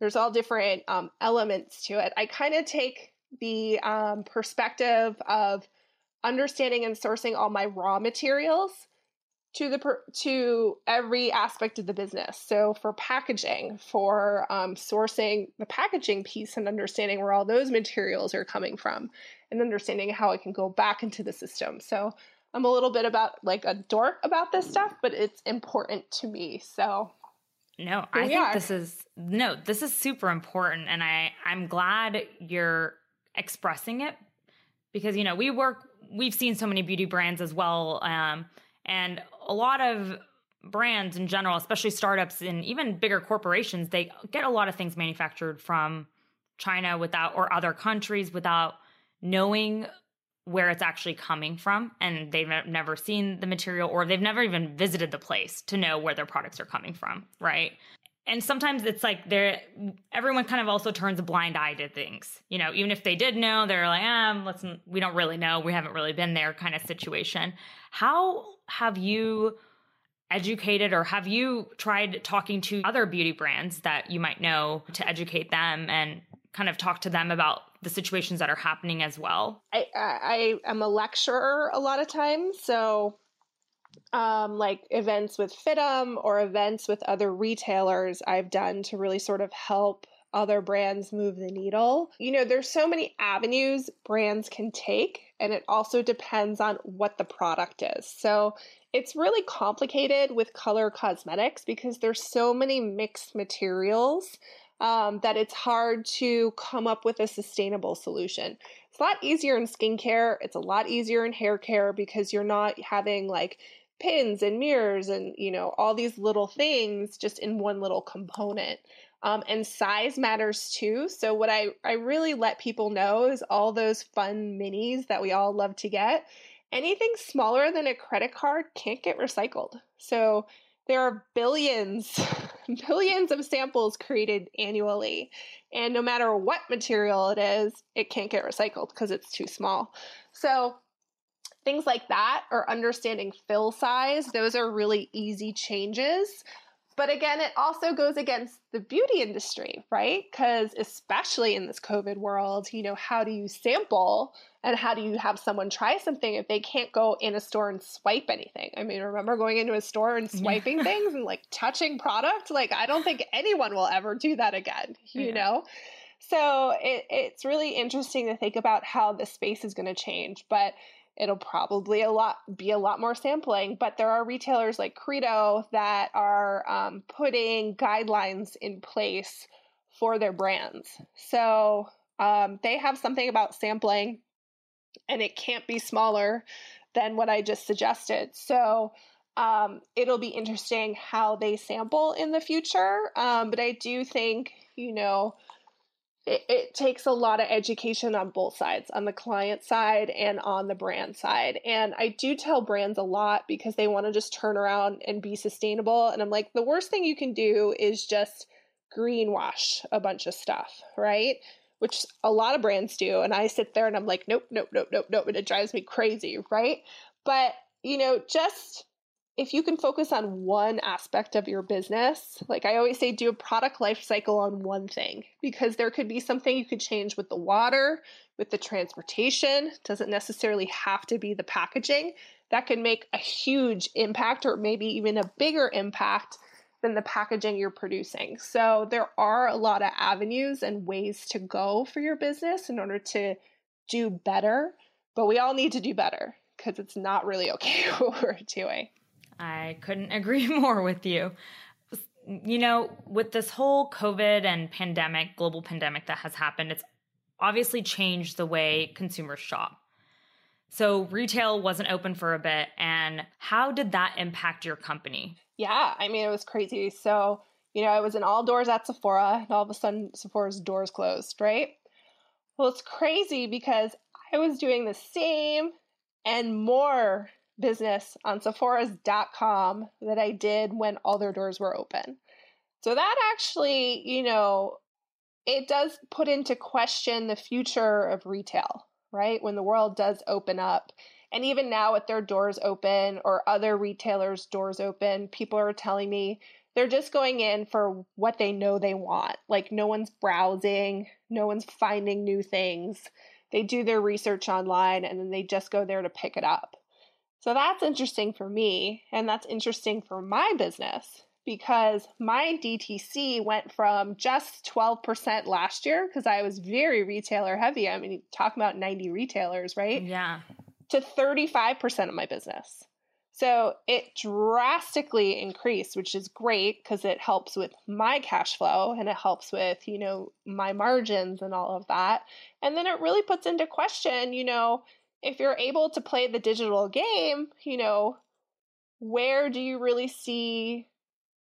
There's 0.00 0.16
all 0.16 0.30
different 0.30 0.82
um, 0.88 1.10
elements 1.20 1.86
to 1.86 2.04
it. 2.04 2.12
I 2.16 2.26
kind 2.26 2.54
of 2.54 2.64
take 2.64 3.12
the 3.40 3.80
um, 3.80 4.24
perspective 4.24 5.16
of, 5.26 5.68
understanding 6.24 6.84
and 6.84 6.94
sourcing 6.94 7.36
all 7.36 7.50
my 7.50 7.66
raw 7.66 7.98
materials 7.98 8.70
to 9.54 9.68
the 9.68 9.98
to 10.20 10.78
every 10.86 11.30
aspect 11.30 11.78
of 11.78 11.86
the 11.86 11.92
business. 11.92 12.38
So 12.38 12.74
for 12.74 12.92
packaging, 12.94 13.78
for 13.78 14.46
um, 14.50 14.74
sourcing 14.74 15.48
the 15.58 15.66
packaging 15.66 16.24
piece 16.24 16.56
and 16.56 16.66
understanding 16.66 17.20
where 17.20 17.32
all 17.32 17.44
those 17.44 17.70
materials 17.70 18.34
are 18.34 18.44
coming 18.44 18.76
from, 18.76 19.10
and 19.50 19.60
understanding 19.60 20.10
how 20.10 20.30
it 20.30 20.42
can 20.42 20.52
go 20.52 20.68
back 20.68 21.02
into 21.02 21.22
the 21.22 21.32
system. 21.32 21.80
So 21.80 22.12
I'm 22.54 22.64
a 22.64 22.70
little 22.70 22.90
bit 22.90 23.04
about 23.04 23.44
like 23.44 23.64
a 23.64 23.74
dork 23.74 24.16
about 24.22 24.52
this 24.52 24.68
stuff, 24.68 24.94
but 25.02 25.12
it's 25.12 25.42
important 25.42 26.10
to 26.12 26.26
me. 26.26 26.62
So 26.64 27.12
no, 27.78 28.06
I 28.12 28.28
think 28.28 28.40
are. 28.40 28.54
this 28.54 28.70
is 28.70 29.02
no, 29.16 29.56
this 29.64 29.82
is 29.82 29.92
super 29.92 30.30
important, 30.30 30.88
and 30.88 31.02
I 31.02 31.32
I'm 31.44 31.66
glad 31.66 32.22
you're 32.38 32.94
expressing 33.34 34.02
it 34.02 34.14
because 34.92 35.16
you 35.16 35.24
know 35.24 35.34
we 35.34 35.50
work 35.50 35.88
we've 36.10 36.34
seen 36.34 36.54
so 36.54 36.66
many 36.66 36.82
beauty 36.82 37.06
brands 37.06 37.40
as 37.40 37.54
well 37.54 37.98
um, 38.02 38.44
and 38.84 39.22
a 39.46 39.54
lot 39.54 39.80
of 39.80 40.18
brands 40.64 41.16
in 41.16 41.26
general 41.26 41.56
especially 41.56 41.90
startups 41.90 42.40
and 42.40 42.64
even 42.64 42.96
bigger 42.96 43.20
corporations 43.20 43.88
they 43.88 44.10
get 44.30 44.44
a 44.44 44.48
lot 44.48 44.68
of 44.68 44.76
things 44.76 44.96
manufactured 44.96 45.60
from 45.60 46.06
china 46.56 46.96
without 46.96 47.34
or 47.34 47.52
other 47.52 47.72
countries 47.72 48.32
without 48.32 48.74
knowing 49.20 49.86
where 50.44 50.70
it's 50.70 50.82
actually 50.82 51.14
coming 51.14 51.56
from. 51.56 51.92
And 52.00 52.32
they've 52.32 52.48
never 52.66 52.96
seen 52.96 53.40
the 53.40 53.46
material 53.46 53.88
or 53.88 54.04
they've 54.04 54.20
never 54.20 54.42
even 54.42 54.76
visited 54.76 55.10
the 55.10 55.18
place 55.18 55.62
to 55.62 55.76
know 55.76 55.98
where 55.98 56.14
their 56.14 56.26
products 56.26 56.60
are 56.60 56.64
coming 56.64 56.94
from 56.94 57.26
right? 57.38 57.72
And 58.24 58.42
sometimes 58.42 58.84
it's 58.84 59.02
like 59.02 59.28
they're 59.28 59.60
everyone 60.12 60.44
kind 60.44 60.60
of 60.60 60.68
also 60.68 60.92
turns 60.92 61.18
a 61.18 61.24
blind 61.24 61.56
eye 61.56 61.74
to 61.74 61.88
things 61.88 62.40
you 62.48 62.58
know 62.58 62.72
even 62.72 62.92
if 62.92 63.02
they 63.02 63.16
did 63.16 63.34
know 63.34 63.66
they're 63.66 63.88
like 63.88 64.04
um 64.04 64.44
listen 64.44 64.80
we 64.86 65.00
don't 65.00 65.16
really 65.16 65.36
know. 65.36 65.58
We 65.58 65.72
haven't 65.72 65.92
really 65.92 66.12
been 66.12 66.32
there 66.32 66.54
kind 66.54 66.74
of 66.74 66.82
situation. 66.82 67.52
How 67.90 68.44
have 68.78 68.98
you 68.98 69.56
educated 70.30 70.92
or 70.92 71.04
have 71.04 71.26
you 71.26 71.66
tried 71.76 72.24
talking 72.24 72.60
to 72.62 72.80
other 72.84 73.04
beauty 73.04 73.32
brands 73.32 73.80
that 73.80 74.10
you 74.10 74.18
might 74.18 74.40
know 74.40 74.82
to 74.94 75.06
educate 75.06 75.50
them 75.50 75.90
and 75.90 76.22
kind 76.52 76.68
of 76.68 76.78
talk 76.78 77.00
to 77.02 77.10
them 77.10 77.30
about 77.30 77.60
the 77.82 77.90
situations 77.90 78.40
that 78.40 78.48
are 78.48 78.56
happening 78.56 79.02
as 79.02 79.18
well? 79.18 79.62
I 79.72 79.86
i 79.94 80.18
I 80.64 80.70
am 80.70 80.82
a 80.82 80.88
lecturer 80.88 81.70
a 81.72 81.80
lot 81.80 82.00
of 82.00 82.08
times 82.08 82.58
so 82.62 83.18
um, 84.14 84.56
like 84.56 84.80
events 84.90 85.38
with 85.38 85.54
FIDM 85.54 86.16
or 86.22 86.40
events 86.40 86.88
with 86.88 87.02
other 87.02 87.32
retailers 87.32 88.22
I've 88.26 88.50
done 88.50 88.82
to 88.84 88.96
really 88.96 89.18
sort 89.18 89.42
of 89.42 89.52
help 89.52 90.06
other 90.34 90.60
brands 90.60 91.12
move 91.12 91.36
the 91.36 91.50
needle. 91.50 92.10
You 92.18 92.32
know, 92.32 92.44
there's 92.44 92.68
so 92.68 92.88
many 92.88 93.14
avenues 93.18 93.90
brands 94.04 94.48
can 94.48 94.70
take, 94.70 95.20
and 95.38 95.52
it 95.52 95.64
also 95.68 96.02
depends 96.02 96.60
on 96.60 96.78
what 96.84 97.18
the 97.18 97.24
product 97.24 97.82
is. 97.82 98.06
So 98.06 98.54
it's 98.92 99.16
really 99.16 99.42
complicated 99.42 100.30
with 100.30 100.52
color 100.52 100.90
cosmetics 100.90 101.64
because 101.64 101.98
there's 101.98 102.22
so 102.22 102.52
many 102.52 102.80
mixed 102.80 103.34
materials 103.34 104.38
um, 104.80 105.20
that 105.22 105.36
it's 105.36 105.54
hard 105.54 106.04
to 106.04 106.50
come 106.52 106.86
up 106.86 107.04
with 107.04 107.20
a 107.20 107.26
sustainable 107.26 107.94
solution. 107.94 108.58
It's 108.90 108.98
a 108.98 109.02
lot 109.02 109.16
easier 109.22 109.56
in 109.56 109.66
skincare. 109.66 110.36
It's 110.40 110.56
a 110.56 110.60
lot 110.60 110.88
easier 110.88 111.24
in 111.24 111.32
hair 111.32 111.56
care 111.56 111.92
because 111.92 112.32
you're 112.32 112.42
not 112.44 112.78
having 112.80 113.28
like 113.28 113.58
pins 114.00 114.42
and 114.42 114.58
mirrors 114.58 115.08
and 115.08 115.32
you 115.38 115.50
know 115.50 115.72
all 115.78 115.94
these 115.94 116.18
little 116.18 116.48
things 116.48 117.16
just 117.16 117.38
in 117.38 117.58
one 117.58 117.80
little 117.80 118.02
component 118.02 118.80
um, 119.22 119.42
and 119.48 119.66
size 119.66 120.18
matters 120.18 120.70
too 120.70 121.08
so 121.08 121.34
what 121.34 121.50
I, 121.50 121.68
I 121.84 121.92
really 121.92 122.34
let 122.34 122.58
people 122.58 122.90
know 122.90 123.24
is 123.30 123.42
all 123.50 123.72
those 123.72 124.02
fun 124.02 124.58
minis 124.58 125.06
that 125.08 125.22
we 125.22 125.32
all 125.32 125.52
love 125.52 125.76
to 125.76 125.88
get 125.88 126.26
anything 126.70 127.12
smaller 127.16 127.70
than 127.72 127.86
a 127.86 127.94
credit 127.94 128.34
card 128.34 128.66
can't 128.74 129.02
get 129.02 129.18
recycled 129.18 129.74
so 129.98 130.46
there 130.88 131.00
are 131.00 131.24
billions 131.34 132.18
billions 132.86 133.30
of 133.30 133.44
samples 133.44 133.96
created 133.96 134.48
annually. 134.58 135.30
And 135.72 135.94
no 135.94 136.02
matter 136.02 136.36
what 136.36 136.60
material 136.70 137.30
it 137.30 137.38
is, 137.38 137.82
it 137.94 138.10
can't 138.10 138.30
get 138.30 138.44
recycled 138.44 138.90
because 138.90 139.10
it's 139.10 139.30
too 139.30 139.46
small. 139.46 139.94
So, 140.32 140.76
things 141.64 141.86
like 141.86 142.08
that 142.08 142.44
or 142.50 142.68
understanding 142.68 143.32
fill 143.46 143.70
size, 143.70 144.26
those 144.26 144.56
are 144.56 144.70
really 144.70 145.08
easy 145.12 145.52
changes 145.52 146.42
but 146.96 147.10
again, 147.10 147.40
it 147.40 147.52
also 147.56 147.92
goes 147.94 148.16
against 148.16 148.58
the 148.72 148.80
beauty 148.80 149.20
industry, 149.20 149.84
right? 149.90 150.24
Because 150.30 150.74
especially 150.78 151.54
in 151.54 151.66
this 151.66 151.80
COVID 151.80 152.16
world, 152.16 152.72
you 152.72 152.82
know, 152.82 152.94
how 152.94 153.24
do 153.24 153.30
you 153.30 153.48
sample 153.48 154.34
and 154.64 154.76
how 154.76 154.94
do 154.94 155.02
you 155.02 155.18
have 155.18 155.38
someone 155.38 155.70
try 155.70 155.98
something 155.98 156.34
if 156.34 156.48
they 156.48 156.60
can't 156.60 156.92
go 156.92 157.16
in 157.20 157.34
a 157.34 157.40
store 157.40 157.70
and 157.70 157.82
swipe 157.82 158.26
anything? 158.28 158.70
I 158.76 158.82
mean, 158.82 159.02
remember 159.02 159.36
going 159.36 159.58
into 159.58 159.74
a 159.74 159.80
store 159.80 160.16
and 160.16 160.30
swiping 160.30 160.78
yeah. 160.78 160.84
things 160.84 161.14
and 161.14 161.24
like 161.24 161.42
touching 161.50 161.98
product? 161.98 162.50
Like, 162.50 162.72
I 162.72 162.86
don't 162.86 163.02
think 163.02 163.24
anyone 163.32 163.74
will 163.74 163.86
ever 163.86 164.14
do 164.14 164.36
that 164.36 164.54
again, 164.54 164.96
you 165.12 165.26
yeah. 165.26 165.34
know? 165.34 165.64
So 166.18 166.72
it, 166.80 167.04
it's 167.10 167.44
really 167.44 167.70
interesting 167.70 168.26
to 168.26 168.36
think 168.36 168.56
about 168.56 168.84
how 168.84 169.12
the 169.12 169.26
space 169.26 169.64
is 169.64 169.74
going 169.74 169.86
to 169.86 169.94
change. 169.94 170.44
But 170.48 170.74
it'll 171.16 171.36
probably 171.36 172.02
a 172.02 172.10
lot 172.10 172.36
be 172.56 172.70
a 172.70 172.78
lot 172.78 172.98
more 172.98 173.14
sampling 173.14 173.76
but 173.78 173.96
there 173.96 174.10
are 174.10 174.24
retailers 174.24 174.78
like 174.78 174.94
credo 174.94 175.66
that 175.72 176.10
are 176.14 176.68
um, 176.68 177.02
putting 177.08 177.74
guidelines 177.76 178.56
in 178.60 178.80
place 178.80 179.46
for 179.98 180.18
their 180.18 180.32
brands. 180.32 180.88
So 181.14 181.88
um, 182.18 182.58
they 182.62 182.78
have 182.78 182.98
something 182.98 183.28
about 183.28 183.54
sampling 183.54 184.20
and 185.08 185.22
it 185.22 185.36
can't 185.36 185.66
be 185.66 185.78
smaller 185.78 186.44
than 186.94 187.16
what 187.16 187.28
i 187.28 187.40
just 187.40 187.66
suggested. 187.66 188.30
So 188.32 188.92
um, 189.36 189.80
it'll 189.96 190.18
be 190.18 190.28
interesting 190.28 190.94
how 190.94 191.36
they 191.36 191.56
sample 191.56 192.12
in 192.12 192.32
the 192.32 192.40
future 192.40 193.10
um, 193.16 193.48
but 193.48 193.58
i 193.58 193.72
do 193.72 194.04
think 194.04 194.52
you 194.76 194.92
know 194.92 195.34
it, 196.26 196.42
it, 196.48 196.74
takes 196.74 197.06
a 197.06 197.12
lot 197.12 197.40
of 197.40 197.46
education 197.50 198.14
on 198.14 198.30
both 198.30 198.56
sides, 198.56 198.90
on 198.94 199.04
the 199.04 199.12
client 199.12 199.64
side 199.64 200.08
and 200.10 200.38
on 200.40 200.68
the 200.68 200.74
brand 200.74 201.16
side. 201.16 201.58
And 201.64 201.94
I 201.98 202.08
do 202.16 202.36
tell 202.36 202.60
brands 202.60 202.98
a 202.98 203.02
lot 203.02 203.42
because 203.48 203.74
they 203.74 203.88
want 203.88 204.06
to 204.06 204.12
just 204.12 204.32
turn 204.32 204.56
around 204.56 205.02
and 205.06 205.20
be 205.20 205.34
sustainable. 205.34 206.08
And 206.08 206.22
I'm 206.22 206.30
like, 206.30 206.52
the 206.52 206.62
worst 206.62 206.90
thing 206.90 207.04
you 207.04 207.16
can 207.16 207.34
do 207.34 207.74
is 207.76 208.06
just 208.06 208.46
greenwash 208.96 209.84
a 209.90 209.98
bunch 209.98 210.26
of 210.26 210.34
stuff, 210.34 210.80
right? 210.96 211.36
Which 211.80 212.06
a 212.22 212.30
lot 212.30 212.54
of 212.54 212.62
brands 212.62 212.96
do. 212.96 213.22
And 213.22 213.34
I 213.34 213.48
sit 213.48 213.74
there 213.74 213.88
and 213.88 213.96
I'm 213.96 214.06
like, 214.06 214.24
nope, 214.28 214.44
nope, 214.50 214.68
nope, 214.72 214.88
nope, 214.92 215.06
nope. 215.10 215.26
And 215.26 215.36
it 215.36 215.46
drives 215.46 215.74
me 215.74 215.80
crazy, 215.80 216.38
right? 216.52 216.78
But, 217.24 217.54
you 217.82 217.98
know, 217.98 218.20
just 218.28 218.84
if 219.36 219.54
you 219.54 219.62
can 219.62 219.76
focus 219.78 220.12
on 220.12 220.42
one 220.42 220.78
aspect 220.80 221.36
of 221.36 221.48
your 221.48 221.62
business, 221.62 222.42
like 222.48 222.66
I 222.66 222.76
always 222.76 222.98
say, 222.98 223.12
do 223.12 223.30
a 223.30 223.34
product 223.34 223.80
life 223.80 224.02
cycle 224.02 224.38
on 224.38 224.62
one 224.62 224.88
thing 224.88 225.24
because 225.40 225.76
there 225.76 225.90
could 225.90 226.08
be 226.08 226.20
something 226.20 226.56
you 226.56 226.66
could 226.66 226.80
change 226.80 227.16
with 227.16 227.30
the 227.30 227.36
water, 227.36 228.02
with 228.38 228.50
the 228.50 228.58
transportation, 228.58 229.70
doesn't 229.84 230.10
necessarily 230.10 230.66
have 230.66 231.06
to 231.06 231.18
be 231.18 231.32
the 231.32 231.44
packaging. 231.44 232.12
That 232.50 232.66
could 232.66 232.78
make 232.78 233.06
a 233.14 233.18
huge 233.18 233.88
impact 233.94 234.44
or 234.44 234.56
maybe 234.56 234.86
even 234.86 235.16
a 235.16 235.30
bigger 235.38 235.70
impact 235.72 236.36
than 236.82 236.94
the 236.94 237.02
packaging 237.02 237.56
you're 237.56 237.70
producing. 237.70 238.38
So 238.38 238.86
there 238.90 239.08
are 239.16 239.48
a 239.48 239.56
lot 239.56 239.80
of 239.80 239.92
avenues 239.96 240.62
and 240.62 240.86
ways 240.86 241.26
to 241.28 241.38
go 241.38 241.86
for 241.86 242.00
your 242.00 242.16
business 242.16 242.68
in 242.68 242.78
order 242.78 242.98
to 242.98 243.36
do 243.88 244.10
better, 244.10 244.72
but 245.14 245.26
we 245.26 245.38
all 245.38 245.54
need 245.54 245.72
to 245.72 245.80
do 245.80 245.94
better 245.94 246.36
because 246.56 246.78
it's 246.78 246.96
not 246.96 247.24
really 247.24 247.50
okay 247.52 247.84
what 247.98 248.22
we're 248.22 248.38
doing. 248.46 248.88
I 249.42 249.76
couldn't 249.80 250.12
agree 250.20 250.46
more 250.46 250.82
with 250.82 251.04
you. 251.04 251.32
You 252.26 252.58
know, 252.58 252.96
with 253.04 253.32
this 253.32 253.50
whole 253.50 253.90
COVID 253.90 254.44
and 254.44 254.70
pandemic, 254.70 255.36
global 255.36 255.60
pandemic 255.60 256.06
that 256.06 256.18
has 256.18 256.34
happened, 256.34 256.70
it's 256.70 256.84
obviously 257.40 257.82
changed 257.82 258.36
the 258.36 258.46
way 258.46 258.92
consumers 258.94 259.40
shop. 259.40 259.78
So 260.68 261.02
retail 261.10 261.60
wasn't 261.60 261.90
open 261.90 262.14
for 262.14 262.32
a 262.32 262.38
bit. 262.38 262.68
And 262.78 263.26
how 263.38 263.72
did 263.72 263.92
that 263.92 264.14
impact 264.16 264.64
your 264.64 264.76
company? 264.76 265.36
Yeah, 265.58 265.94
I 265.98 266.08
mean, 266.08 266.24
it 266.24 266.30
was 266.30 266.44
crazy. 266.44 266.88
So, 266.88 267.42
you 267.74 267.82
know, 267.82 267.88
I 267.88 268.00
was 268.00 268.14
in 268.14 268.22
all 268.22 268.44
doors 268.44 268.68
at 268.68 268.86
Sephora, 268.86 269.40
and 269.42 269.50
all 269.50 269.62
of 269.62 269.70
a 269.70 269.74
sudden 269.74 270.14
Sephora's 270.14 270.60
doors 270.60 270.90
closed, 270.90 271.40
right? 271.40 271.70
Well, 272.56 272.68
it's 272.68 272.82
crazy 272.82 273.48
because 273.48 273.96
I 274.32 274.38
was 274.38 274.58
doing 274.58 274.84
the 274.84 274.94
same 274.94 275.72
and 276.24 276.56
more 276.64 277.28
business 277.62 278.18
on 278.26 278.42
Sephora's.com 278.42 279.88
that 280.02 280.18
I 280.18 280.32
did 280.32 280.72
when 280.74 280.98
all 280.98 281.16
their 281.16 281.32
doors 281.32 281.58
were 281.58 281.74
open. 281.74 282.18
So 282.82 282.94
that 282.94 283.14
actually, 283.32 284.06
you 284.06 284.22
know, 284.22 284.76
it 285.46 285.68
does 285.68 285.98
put 286.10 286.28
into 286.28 286.54
question 286.54 287.26
the 287.26 287.36
future 287.36 288.04
of 288.04 288.26
retail, 288.26 288.86
right? 289.12 289.42
When 289.42 289.54
the 289.54 289.62
world 289.62 289.96
does 289.96 290.22
open 290.26 290.58
up. 290.58 290.92
And 291.32 291.44
even 291.44 291.70
now, 291.70 291.94
with 291.94 292.06
their 292.06 292.20
doors 292.20 292.58
open 292.62 293.20
or 293.24 293.48
other 293.48 293.76
retailers' 293.76 294.46
doors 294.46 294.80
open, 294.80 295.28
people 295.28 295.58
are 295.58 295.72
telling 295.72 296.10
me 296.10 296.40
they're 296.74 296.88
just 296.88 297.12
going 297.12 297.40
in 297.40 297.64
for 297.64 298.04
what 298.16 298.38
they 298.38 298.52
know 298.52 298.78
they 298.78 298.94
want. 298.94 299.36
Like, 299.48 299.72
no 299.72 299.86
one's 299.86 300.10
browsing, 300.10 301.06
no 301.30 301.46
one's 301.46 301.64
finding 301.64 302.24
new 302.24 302.42
things. 302.42 303.02
They 303.50 303.62
do 303.62 303.84
their 303.84 304.00
research 304.00 304.48
online 304.48 305.04
and 305.04 305.18
then 305.18 305.30
they 305.30 305.42
just 305.42 305.70
go 305.70 305.84
there 305.84 306.02
to 306.02 306.10
pick 306.10 306.36
it 306.36 306.44
up. 306.44 306.76
So 307.42 307.54
that's 307.54 307.82
interesting 307.82 308.32
for 308.32 308.48
me, 308.48 309.02
and 309.10 309.28
that's 309.28 309.46
interesting 309.46 310.00
for 310.00 310.22
my 310.22 310.54
business 310.56 311.24
because 311.44 312.06
my 312.20 312.56
DTC 312.62 313.44
went 313.44 313.72
from 313.72 314.14
just 314.14 314.70
12% 314.72 315.46
last 315.46 315.84
year 315.84 316.06
because 316.06 316.24
I 316.24 316.42
was 316.42 316.60
very 316.60 317.02
retailer 317.02 317.56
heavy. 317.56 317.88
I 317.88 317.98
mean, 317.98 318.22
talk 318.30 318.54
about 318.54 318.78
90 318.78 319.10
retailers, 319.10 319.76
right? 319.76 320.00
Yeah. 320.00 320.40
To 320.90 321.00
35% 321.00 322.08
of 322.08 322.14
my 322.14 322.26
business. 322.26 322.84
So 323.32 323.74
it 323.88 324.14
drastically 324.14 325.40
increased, 325.40 325.96
which 325.96 326.14
is 326.14 326.28
great 326.28 326.84
because 326.84 327.04
it 327.04 327.18
helps 327.18 327.56
with 327.56 327.72
my 327.88 328.20
cash 328.20 328.56
flow 328.56 328.94
and 328.96 329.08
it 329.08 329.16
helps 329.16 329.50
with, 329.50 329.88
you 329.88 329.98
know, 329.98 330.30
my 330.46 330.72
margins 330.72 331.42
and 331.42 331.52
all 331.52 331.76
of 331.76 331.86
that. 331.88 332.22
And 332.62 332.76
then 332.76 332.86
it 332.86 333.00
really 333.00 333.22
puts 333.22 333.46
into 333.46 333.66
question, 333.66 334.32
you 334.32 334.44
know, 334.44 334.84
if 335.22 335.38
you're 335.38 335.56
able 335.58 335.90
to 335.90 336.00
play 336.00 336.26
the 336.26 336.38
digital 336.38 336.88
game, 336.88 337.48
you 337.64 337.76
know, 337.76 338.16
where 338.98 339.50
do 339.50 339.60
you 339.60 339.78
really 339.78 340.08
see 340.08 340.86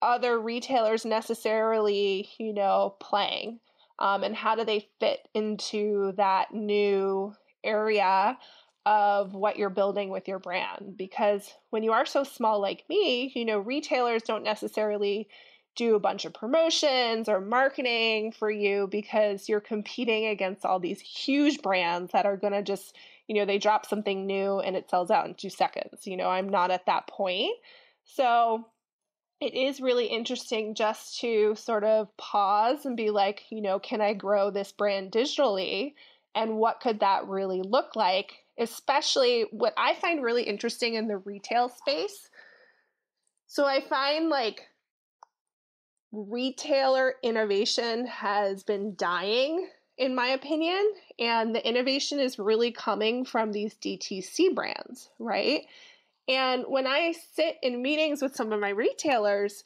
other 0.00 0.38
retailers 0.38 1.04
necessarily, 1.04 2.28
you 2.38 2.52
know, 2.52 2.96
playing? 3.00 3.60
Um, 3.98 4.22
and 4.22 4.34
how 4.34 4.54
do 4.54 4.64
they 4.64 4.88
fit 5.00 5.28
into 5.34 6.12
that 6.16 6.54
new 6.54 7.34
area 7.64 8.38
of 8.86 9.34
what 9.34 9.58
you're 9.58 9.70
building 9.70 10.08
with 10.08 10.28
your 10.28 10.38
brand? 10.38 10.96
Because 10.96 11.52
when 11.70 11.82
you 11.82 11.92
are 11.92 12.06
so 12.06 12.24
small 12.24 12.60
like 12.60 12.84
me, 12.88 13.32
you 13.34 13.44
know, 13.44 13.58
retailers 13.58 14.22
don't 14.22 14.44
necessarily 14.44 15.28
do 15.76 15.94
a 15.94 16.00
bunch 16.00 16.24
of 16.24 16.34
promotions 16.34 17.28
or 17.28 17.40
marketing 17.40 18.32
for 18.32 18.50
you 18.50 18.88
because 18.90 19.48
you're 19.48 19.60
competing 19.60 20.26
against 20.26 20.64
all 20.64 20.80
these 20.80 21.00
huge 21.00 21.62
brands 21.62 22.12
that 22.12 22.26
are 22.26 22.36
going 22.36 22.52
to 22.52 22.62
just 22.62 22.96
you 23.28 23.36
know, 23.36 23.44
they 23.44 23.58
drop 23.58 23.86
something 23.86 24.26
new 24.26 24.58
and 24.58 24.74
it 24.74 24.90
sells 24.90 25.10
out 25.10 25.26
in 25.26 25.34
two 25.34 25.50
seconds. 25.50 26.06
You 26.06 26.16
know, 26.16 26.28
I'm 26.28 26.48
not 26.48 26.70
at 26.70 26.86
that 26.86 27.06
point. 27.06 27.54
So 28.04 28.66
it 29.40 29.54
is 29.54 29.80
really 29.80 30.06
interesting 30.06 30.74
just 30.74 31.20
to 31.20 31.54
sort 31.54 31.84
of 31.84 32.08
pause 32.16 32.86
and 32.86 32.96
be 32.96 33.10
like, 33.10 33.42
you 33.50 33.60
know, 33.60 33.78
can 33.78 34.00
I 34.00 34.14
grow 34.14 34.50
this 34.50 34.72
brand 34.72 35.12
digitally? 35.12 35.92
And 36.34 36.56
what 36.56 36.80
could 36.80 37.00
that 37.00 37.28
really 37.28 37.62
look 37.62 37.94
like? 37.94 38.32
Especially 38.58 39.44
what 39.52 39.74
I 39.76 39.94
find 39.94 40.24
really 40.24 40.42
interesting 40.42 40.94
in 40.94 41.06
the 41.06 41.18
retail 41.18 41.68
space. 41.68 42.30
So 43.46 43.66
I 43.66 43.82
find 43.82 44.30
like 44.30 44.62
retailer 46.12 47.14
innovation 47.22 48.06
has 48.06 48.62
been 48.62 48.94
dying 48.96 49.68
in 49.98 50.14
my 50.14 50.28
opinion. 50.28 50.92
And 51.18 51.54
the 51.54 51.66
innovation 51.66 52.20
is 52.20 52.38
really 52.38 52.70
coming 52.70 53.24
from 53.24 53.52
these 53.52 53.74
DTC 53.74 54.54
brands, 54.54 55.10
right? 55.18 55.62
And 56.28 56.64
when 56.68 56.86
I 56.86 57.14
sit 57.34 57.56
in 57.62 57.82
meetings 57.82 58.22
with 58.22 58.36
some 58.36 58.52
of 58.52 58.60
my 58.60 58.68
retailers, 58.68 59.64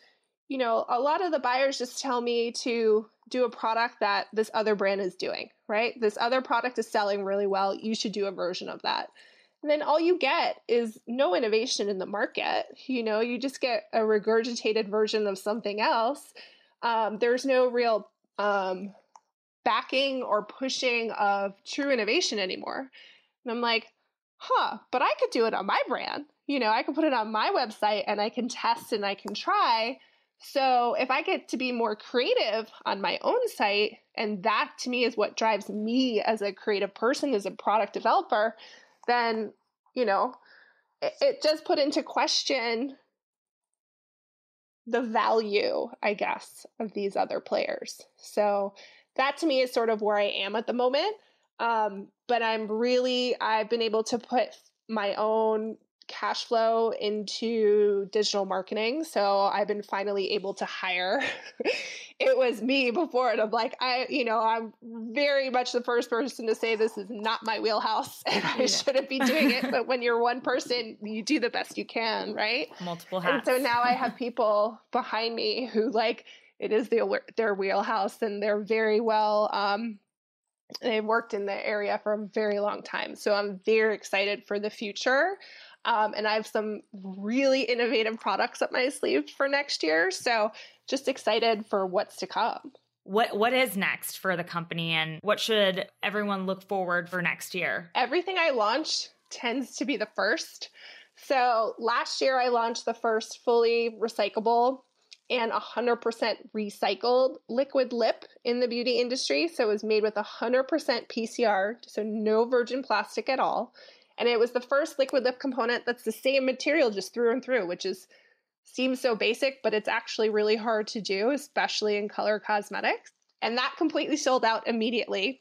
you 0.49 0.59
know, 0.59 0.85
a 0.89 1.01
lot 1.01 1.25
of 1.25 1.33
the 1.33 1.39
buyers 1.39 1.79
just 1.79 2.01
tell 2.01 2.21
me 2.21 2.53
to 2.63 3.07
do 3.29 3.45
a 3.45 3.51
product 3.51 4.01
that 4.01 4.27
this 4.33 4.51
other 4.55 4.75
brand 4.75 5.01
is 5.01 5.15
doing, 5.15 5.49
right? 5.69 5.95
This 6.01 6.19
other 6.21 6.41
product 6.43 6.79
is 6.79 6.91
selling 6.91 7.25
really 7.25 7.47
well. 7.47 7.75
You 7.75 7.95
should 7.95 8.13
do 8.13 8.27
a 8.27 8.33
version 8.33 8.69
of 8.69 8.83
that. 8.83 9.09
And 9.63 9.71
then 9.71 9.83
all 9.83 10.01
you 10.01 10.19
get 10.19 10.57
is 10.69 10.99
no 11.07 11.35
innovation 11.35 11.89
in 11.89 11.99
the 11.99 12.07
market. 12.07 12.67
You 12.87 13.03
know, 13.03 13.21
you 13.21 13.39
just 13.39 13.61
get 13.61 13.85
a 13.93 14.01
regurgitated 14.01 14.89
version 14.89 15.27
of 15.27 15.39
something 15.39 15.81
else. 15.81 16.33
Um, 16.83 17.19
there's 17.19 17.45
no 17.45 17.69
real 17.71 18.09
um, 18.39 18.93
backing 19.65 20.23
or 20.23 20.45
pushing 20.45 21.11
of 21.13 21.55
true 21.65 21.91
innovation 21.91 22.39
anymore. 22.39 22.91
And 23.45 23.53
I'm 23.53 23.61
like, 23.61 23.87
huh, 24.37 24.79
but 24.91 25.03
I 25.03 25.13
could 25.21 25.31
do 25.31 25.47
it 25.47 25.55
on 25.55 25.67
my 25.67 25.81
brand. 25.89 26.25
You 26.47 26.59
know, 26.59 26.71
I 26.71 26.83
can 26.83 26.95
put 26.95 27.05
it 27.05 27.13
on 27.13 27.33
my 27.33 27.51
website 27.55 28.05
and 28.07 28.21
I 28.21 28.29
can 28.29 28.49
test 28.49 28.93
and 28.93 29.05
I 29.05 29.15
can 29.15 29.35
try. 29.35 29.99
So 30.41 30.95
if 30.99 31.11
I 31.11 31.23
get 31.23 31.49
to 31.51 31.57
be 31.57 31.71
more 31.71 31.95
creative 31.95 32.69
on 32.85 33.01
my 33.01 33.19
own 33.23 33.49
site, 33.49 33.99
and 34.17 34.43
that 34.43 34.73
to 34.81 34.91
me 34.91 35.05
is 35.05 35.17
what 35.17 35.37
drives 35.37 35.69
me 35.69 36.21
as 36.21 36.43
a 36.43 36.53
creative 36.53 36.95
person, 36.95 37.33
as 37.33 37.47
a 37.47 37.53
product 37.53 37.93
developer, 37.93 38.57
then, 39.07 39.53
you 39.95 40.05
know, 40.05 40.35
it, 41.01 41.13
it 41.21 41.43
does 41.43 41.61
put 41.61 41.79
into 41.79 42.03
question 42.03 42.97
the 44.87 45.03
value, 45.03 45.89
I 46.03 46.15
guess, 46.15 46.67
of 46.81 46.93
these 46.93 47.15
other 47.15 47.39
players. 47.39 48.01
So 48.17 48.75
that 49.17 49.39
to 49.39 49.47
me 49.47 49.61
is 49.61 49.73
sort 49.73 49.91
of 49.91 50.03
where 50.03 50.19
I 50.19 50.25
am 50.25 50.57
at 50.57 50.67
the 50.67 50.73
moment. 50.73 51.15
Um, 51.59 52.09
but 52.29 52.43
I'm 52.43 52.67
really, 52.67 53.35
I've 53.41 53.69
been 53.69 53.83
able 53.83 54.05
to 54.05 54.19
put 54.19 54.49
my 54.89 55.15
own 55.15 55.77
cash 56.09 56.45
flow 56.45 56.91
into 56.91 58.07
digital 58.13 58.45
marketing. 58.45 59.05
So 59.05 59.41
I've 59.41 59.69
been 59.69 59.83
finally 59.83 60.33
able 60.33 60.55
to 60.55 60.65
hire. 60.65 61.21
it 62.19 62.37
was 62.37 62.61
me 62.61 62.91
before, 62.91 63.31
and 63.31 63.41
I'm 63.41 63.51
like, 63.51 63.75
I, 63.81 64.07
you 64.09 64.25
know, 64.25 64.39
I'm 64.39 64.73
very 65.13 65.51
much 65.51 65.73
the 65.73 65.83
first 65.83 66.11
person 66.11 66.47
to 66.49 66.55
say 66.55 66.77
this 66.77 66.99
is 66.99 67.07
not 67.09 67.41
my 67.45 67.61
wheelhouse 67.61 68.23
and 68.27 68.45
I 68.45 68.59
yeah. 68.61 68.67
shouldn't 68.67 69.09
be 69.09 69.19
doing 69.21 69.51
it. 69.51 69.71
but 69.71 69.87
when 69.87 70.03
you're 70.03 70.21
one 70.21 70.41
person, 70.53 70.97
you 71.03 71.23
do 71.23 71.41
the 71.41 71.51
best 71.51 71.79
you 71.79 71.85
can, 71.85 72.35
right? 72.35 72.69
Multiple 72.83 73.21
hats. 73.21 73.49
And 73.49 73.57
so 73.57 73.63
now 73.63 73.83
I 73.83 73.93
have 73.93 74.17
people 74.17 74.81
behind 74.91 75.35
me 75.35 75.67
who 75.73 75.91
like 75.91 76.25
it 76.63 76.73
is 76.73 76.89
the, 76.89 77.21
their 77.37 77.55
wheelhouse 77.55 78.23
and 78.23 78.43
they're 78.43 78.63
very 78.63 79.01
well 79.01 79.51
um, 79.53 79.99
they've 80.81 81.05
worked 81.05 81.35
in 81.35 81.47
the 81.47 81.67
area 81.67 82.01
for 82.03 82.13
a 82.15 82.27
very 82.27 82.59
long 82.59 82.83
time. 82.83 83.15
So 83.15 83.35
I'm 83.35 83.61
very 83.65 83.95
excited 83.95 84.45
for 84.47 84.59
the 84.59 84.71
future. 84.71 85.37
Um, 85.85 86.15
and 86.17 86.27
I 86.27 86.35
have 86.35 86.47
some 86.47 86.81
really 86.95 87.63
innovative 87.63 88.21
products 88.21 88.63
up 88.63 88.73
my 88.73 88.89
sleeve 88.89 89.29
for 89.37 89.49
next 89.49 89.83
year. 89.83 90.11
So 90.11 90.53
just 90.89 91.09
excited 91.09 91.67
for 91.67 91.87
what's 91.87 92.17
to 92.17 92.27
come. 92.27 92.73
What 93.05 93.37
what 93.37 93.53
is 93.53 93.77
next 93.77 94.19
for 94.19 94.37
the 94.37 94.45
company 94.45 94.93
and 94.93 95.19
what 95.23 95.41
should 95.41 95.89
everyone 96.05 96.47
look 96.47 96.63
forward 96.69 97.11
for 97.11 97.21
next 97.21 97.53
year? 97.53 97.91
Everything 97.97 98.37
I 98.39 98.51
launch 98.51 99.09
tends 99.29 99.75
to 99.77 99.85
be 99.85 99.97
the 99.97 100.09
first. 100.15 100.71
So 101.17 101.75
last 101.79 102.21
year 102.21 102.39
I 102.39 102.49
launched 102.49 102.85
the 102.85 102.95
first 102.95 103.41
fully 103.45 103.97
recyclable 104.01 104.83
and 105.33 105.51
100% 105.51 106.35
recycled 106.55 107.37
liquid 107.49 107.95
lip 107.95 108.27
in 108.45 108.61
the 108.61 108.69
beauty 108.69 109.01
industry. 109.01 109.49
So 109.49 109.65
it 109.65 109.73
was 109.73 109.83
made 109.83 110.03
with 110.03 110.15
100% 110.15 110.67
PCR, 110.69 111.77
so 111.87 112.03
no 112.03 112.45
virgin 112.45 112.83
plastic 112.83 113.31
at 113.31 113.41
all. 113.41 113.73
And 114.19 114.29
it 114.29 114.39
was 114.39 114.53
the 114.53 114.61
first 114.61 114.99
liquid 114.99 115.25
lip 115.25 115.41
component 115.41 115.87
that's 115.87 116.05
the 116.05 116.13
same 116.13 116.45
material 116.45 116.91
just 116.91 117.15
through 117.15 117.33
and 117.33 117.43
through, 117.43 117.67
which 117.67 117.87
is 117.87 118.07
seems 118.65 119.01
so 119.01 119.17
basic, 119.17 119.63
but 119.63 119.75
it's 119.75 119.89
actually 119.89 120.29
really 120.29 120.55
hard 120.55 120.87
to 120.89 121.01
do, 121.01 121.31
especially 121.31 121.97
in 121.97 122.09
color 122.09 122.39
cosmetics. 122.39 123.11
And 123.41 123.57
that 123.57 123.75
completely 123.79 124.19
sold 124.19 124.45
out 124.45 124.69
immediately. 124.69 125.41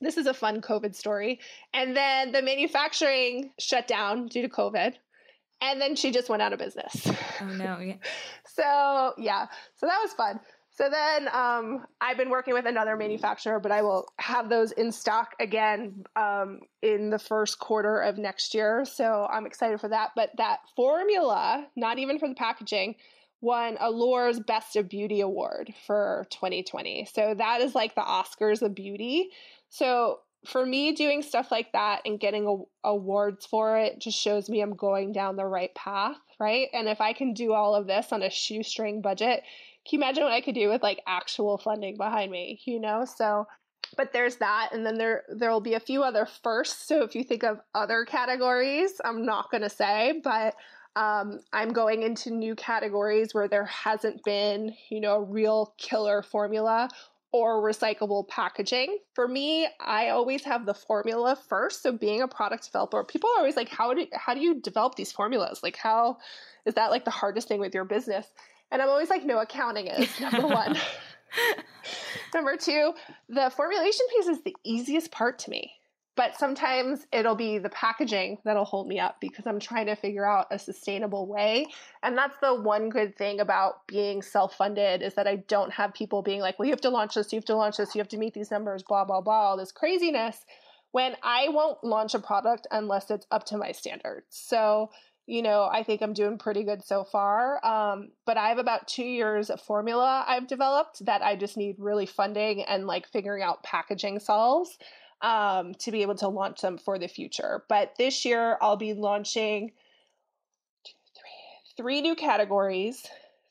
This 0.00 0.18
is 0.18 0.26
a 0.26 0.34
fun 0.34 0.60
COVID 0.60 0.94
story. 0.94 1.40
And 1.72 1.96
then 1.96 2.32
the 2.32 2.42
manufacturing 2.42 3.52
shut 3.58 3.88
down 3.88 4.26
due 4.26 4.42
to 4.42 4.48
COVID 4.48 4.94
and 5.60 5.80
then 5.80 5.96
she 5.96 6.10
just 6.10 6.28
went 6.28 6.42
out 6.42 6.52
of 6.52 6.58
business. 6.58 7.06
Oh 7.40 7.46
no! 7.46 7.78
Yeah. 7.78 7.94
so 8.46 9.14
yeah, 9.18 9.46
so 9.76 9.86
that 9.86 9.98
was 10.02 10.12
fun. 10.12 10.40
So 10.76 10.90
then 10.90 11.28
um, 11.32 11.86
I've 12.02 12.18
been 12.18 12.28
working 12.28 12.52
with 12.52 12.66
another 12.66 12.96
manufacturer, 12.96 13.58
but 13.58 13.72
I 13.72 13.80
will 13.80 14.08
have 14.18 14.50
those 14.50 14.72
in 14.72 14.92
stock 14.92 15.34
again 15.40 16.04
um, 16.16 16.60
in 16.82 17.08
the 17.08 17.18
first 17.18 17.58
quarter 17.58 18.00
of 18.00 18.18
next 18.18 18.52
year. 18.52 18.84
So 18.84 19.26
I'm 19.30 19.46
excited 19.46 19.80
for 19.80 19.88
that. 19.88 20.10
But 20.14 20.32
that 20.36 20.58
formula, 20.76 21.66
not 21.76 21.98
even 21.98 22.18
for 22.18 22.28
the 22.28 22.34
packaging, 22.34 22.96
won 23.40 23.78
Allure's 23.80 24.38
Best 24.38 24.76
of 24.76 24.90
Beauty 24.90 25.22
Award 25.22 25.72
for 25.86 26.26
2020. 26.30 27.08
So 27.10 27.34
that 27.34 27.62
is 27.62 27.74
like 27.74 27.94
the 27.94 28.02
Oscars 28.02 28.60
of 28.60 28.74
beauty. 28.74 29.30
So 29.70 30.20
for 30.44 30.64
me, 30.64 30.92
doing 30.92 31.22
stuff 31.22 31.50
like 31.50 31.72
that 31.72 32.02
and 32.04 32.20
getting 32.20 32.46
a, 32.46 32.88
awards 32.88 33.46
for 33.46 33.78
it 33.78 34.00
just 34.00 34.18
shows 34.18 34.48
me 34.48 34.60
I'm 34.60 34.74
going 34.74 35.12
down 35.12 35.36
the 35.36 35.46
right 35.46 35.74
path, 35.74 36.16
right? 36.38 36.68
And 36.72 36.88
if 36.88 37.00
I 37.00 37.12
can 37.12 37.32
do 37.32 37.52
all 37.52 37.74
of 37.74 37.86
this 37.86 38.12
on 38.12 38.22
a 38.22 38.30
shoestring 38.30 39.00
budget, 39.00 39.42
can 39.88 39.98
you 39.98 40.04
imagine 40.04 40.24
what 40.24 40.32
I 40.32 40.40
could 40.40 40.54
do 40.54 40.68
with 40.68 40.82
like 40.82 41.00
actual 41.06 41.58
funding 41.58 41.96
behind 41.96 42.30
me, 42.30 42.60
you 42.64 42.80
know? 42.80 43.04
So, 43.04 43.46
but 43.96 44.12
there's 44.12 44.36
that, 44.36 44.70
and 44.72 44.84
then 44.84 44.98
there 44.98 45.22
there 45.28 45.50
will 45.50 45.60
be 45.60 45.74
a 45.74 45.80
few 45.80 46.02
other 46.02 46.26
firsts. 46.26 46.86
So 46.88 47.02
if 47.02 47.14
you 47.14 47.22
think 47.22 47.44
of 47.44 47.60
other 47.74 48.04
categories, 48.04 49.00
I'm 49.04 49.24
not 49.24 49.50
going 49.50 49.62
to 49.62 49.70
say, 49.70 50.20
but 50.24 50.54
um, 50.96 51.40
I'm 51.52 51.72
going 51.72 52.02
into 52.02 52.30
new 52.30 52.54
categories 52.54 53.34
where 53.34 53.48
there 53.48 53.66
hasn't 53.66 54.24
been, 54.24 54.74
you 54.90 55.00
know, 55.00 55.16
a 55.16 55.22
real 55.22 55.74
killer 55.78 56.22
formula 56.22 56.88
or 57.36 57.62
recyclable 57.62 58.26
packaging. 58.28 58.98
For 59.14 59.28
me, 59.28 59.68
I 59.80 60.08
always 60.10 60.44
have 60.44 60.66
the 60.66 60.74
formula 60.74 61.36
first. 61.48 61.82
So 61.82 61.92
being 61.92 62.22
a 62.22 62.28
product 62.28 62.64
developer, 62.64 63.02
people 63.04 63.30
are 63.30 63.38
always 63.38 63.56
like, 63.56 63.68
how 63.68 63.94
do 63.94 64.06
how 64.12 64.34
do 64.34 64.40
you 64.40 64.60
develop 64.60 64.94
these 64.94 65.12
formulas? 65.12 65.60
Like 65.62 65.76
how 65.76 66.18
is 66.64 66.74
that 66.74 66.90
like 66.90 67.04
the 67.04 67.10
hardest 67.10 67.48
thing 67.48 67.60
with 67.60 67.74
your 67.74 67.84
business? 67.84 68.26
And 68.70 68.82
I'm 68.82 68.88
always 68.88 69.10
like, 69.10 69.24
no, 69.24 69.38
accounting 69.38 69.86
is 69.86 70.20
number 70.20 70.46
one. 70.46 70.76
number 72.34 72.56
two, 72.56 72.92
the 73.28 73.50
formulation 73.50 74.06
piece 74.10 74.26
is 74.26 74.42
the 74.42 74.56
easiest 74.64 75.10
part 75.10 75.38
to 75.40 75.50
me 75.50 75.72
but 76.16 76.36
sometimes 76.38 77.06
it'll 77.12 77.34
be 77.34 77.58
the 77.58 77.68
packaging 77.68 78.38
that'll 78.44 78.64
hold 78.64 78.88
me 78.88 78.98
up 78.98 79.16
because 79.20 79.46
I'm 79.46 79.60
trying 79.60 79.86
to 79.86 79.94
figure 79.94 80.26
out 80.26 80.46
a 80.50 80.58
sustainable 80.58 81.26
way. 81.26 81.66
And 82.02 82.16
that's 82.16 82.36
the 82.40 82.54
one 82.54 82.88
good 82.88 83.14
thing 83.16 83.38
about 83.38 83.86
being 83.86 84.22
self-funded 84.22 85.02
is 85.02 85.14
that 85.14 85.26
I 85.26 85.36
don't 85.36 85.72
have 85.72 85.92
people 85.92 86.22
being 86.22 86.40
like, 86.40 86.58
"Well, 86.58 86.66
you 86.66 86.72
have 86.72 86.80
to 86.82 86.90
launch 86.90 87.14
this, 87.14 87.32
you 87.32 87.36
have 87.36 87.44
to 87.44 87.54
launch 87.54 87.76
this, 87.76 87.94
you 87.94 88.00
have 88.00 88.08
to 88.08 88.16
meet 88.16 88.32
these 88.32 88.50
numbers, 88.50 88.82
blah 88.82 89.04
blah 89.04 89.20
blah, 89.20 89.50
all 89.50 89.56
this 89.56 89.72
craziness." 89.72 90.44
When 90.92 91.14
I 91.22 91.50
won't 91.50 91.84
launch 91.84 92.14
a 92.14 92.18
product 92.18 92.66
unless 92.70 93.10
it's 93.10 93.26
up 93.30 93.44
to 93.46 93.58
my 93.58 93.72
standards. 93.72 94.28
So, 94.30 94.90
you 95.26 95.42
know, 95.42 95.68
I 95.70 95.82
think 95.82 96.00
I'm 96.00 96.14
doing 96.14 96.38
pretty 96.38 96.64
good 96.64 96.82
so 96.82 97.04
far. 97.04 97.62
Um, 97.66 98.12
but 98.24 98.38
I 98.38 98.48
have 98.48 98.58
about 98.58 98.88
two 98.88 99.04
years 99.04 99.50
of 99.50 99.60
formula 99.60 100.24
I've 100.26 100.46
developed 100.46 101.04
that 101.04 101.20
I 101.20 101.36
just 101.36 101.58
need 101.58 101.76
really 101.78 102.06
funding 102.06 102.62
and 102.62 102.86
like 102.86 103.06
figuring 103.08 103.42
out 103.42 103.62
packaging 103.62 104.20
solves 104.20 104.78
um, 105.22 105.74
to 105.74 105.90
be 105.90 106.02
able 106.02 106.16
to 106.16 106.28
launch 106.28 106.60
them 106.60 106.78
for 106.78 106.98
the 106.98 107.08
future. 107.08 107.64
But 107.68 107.94
this 107.98 108.24
year, 108.24 108.58
I'll 108.60 108.76
be 108.76 108.94
launching 108.94 109.72
two, 110.84 110.92
three, 111.14 111.76
three 111.76 112.00
new 112.02 112.14
categories, 112.14 113.06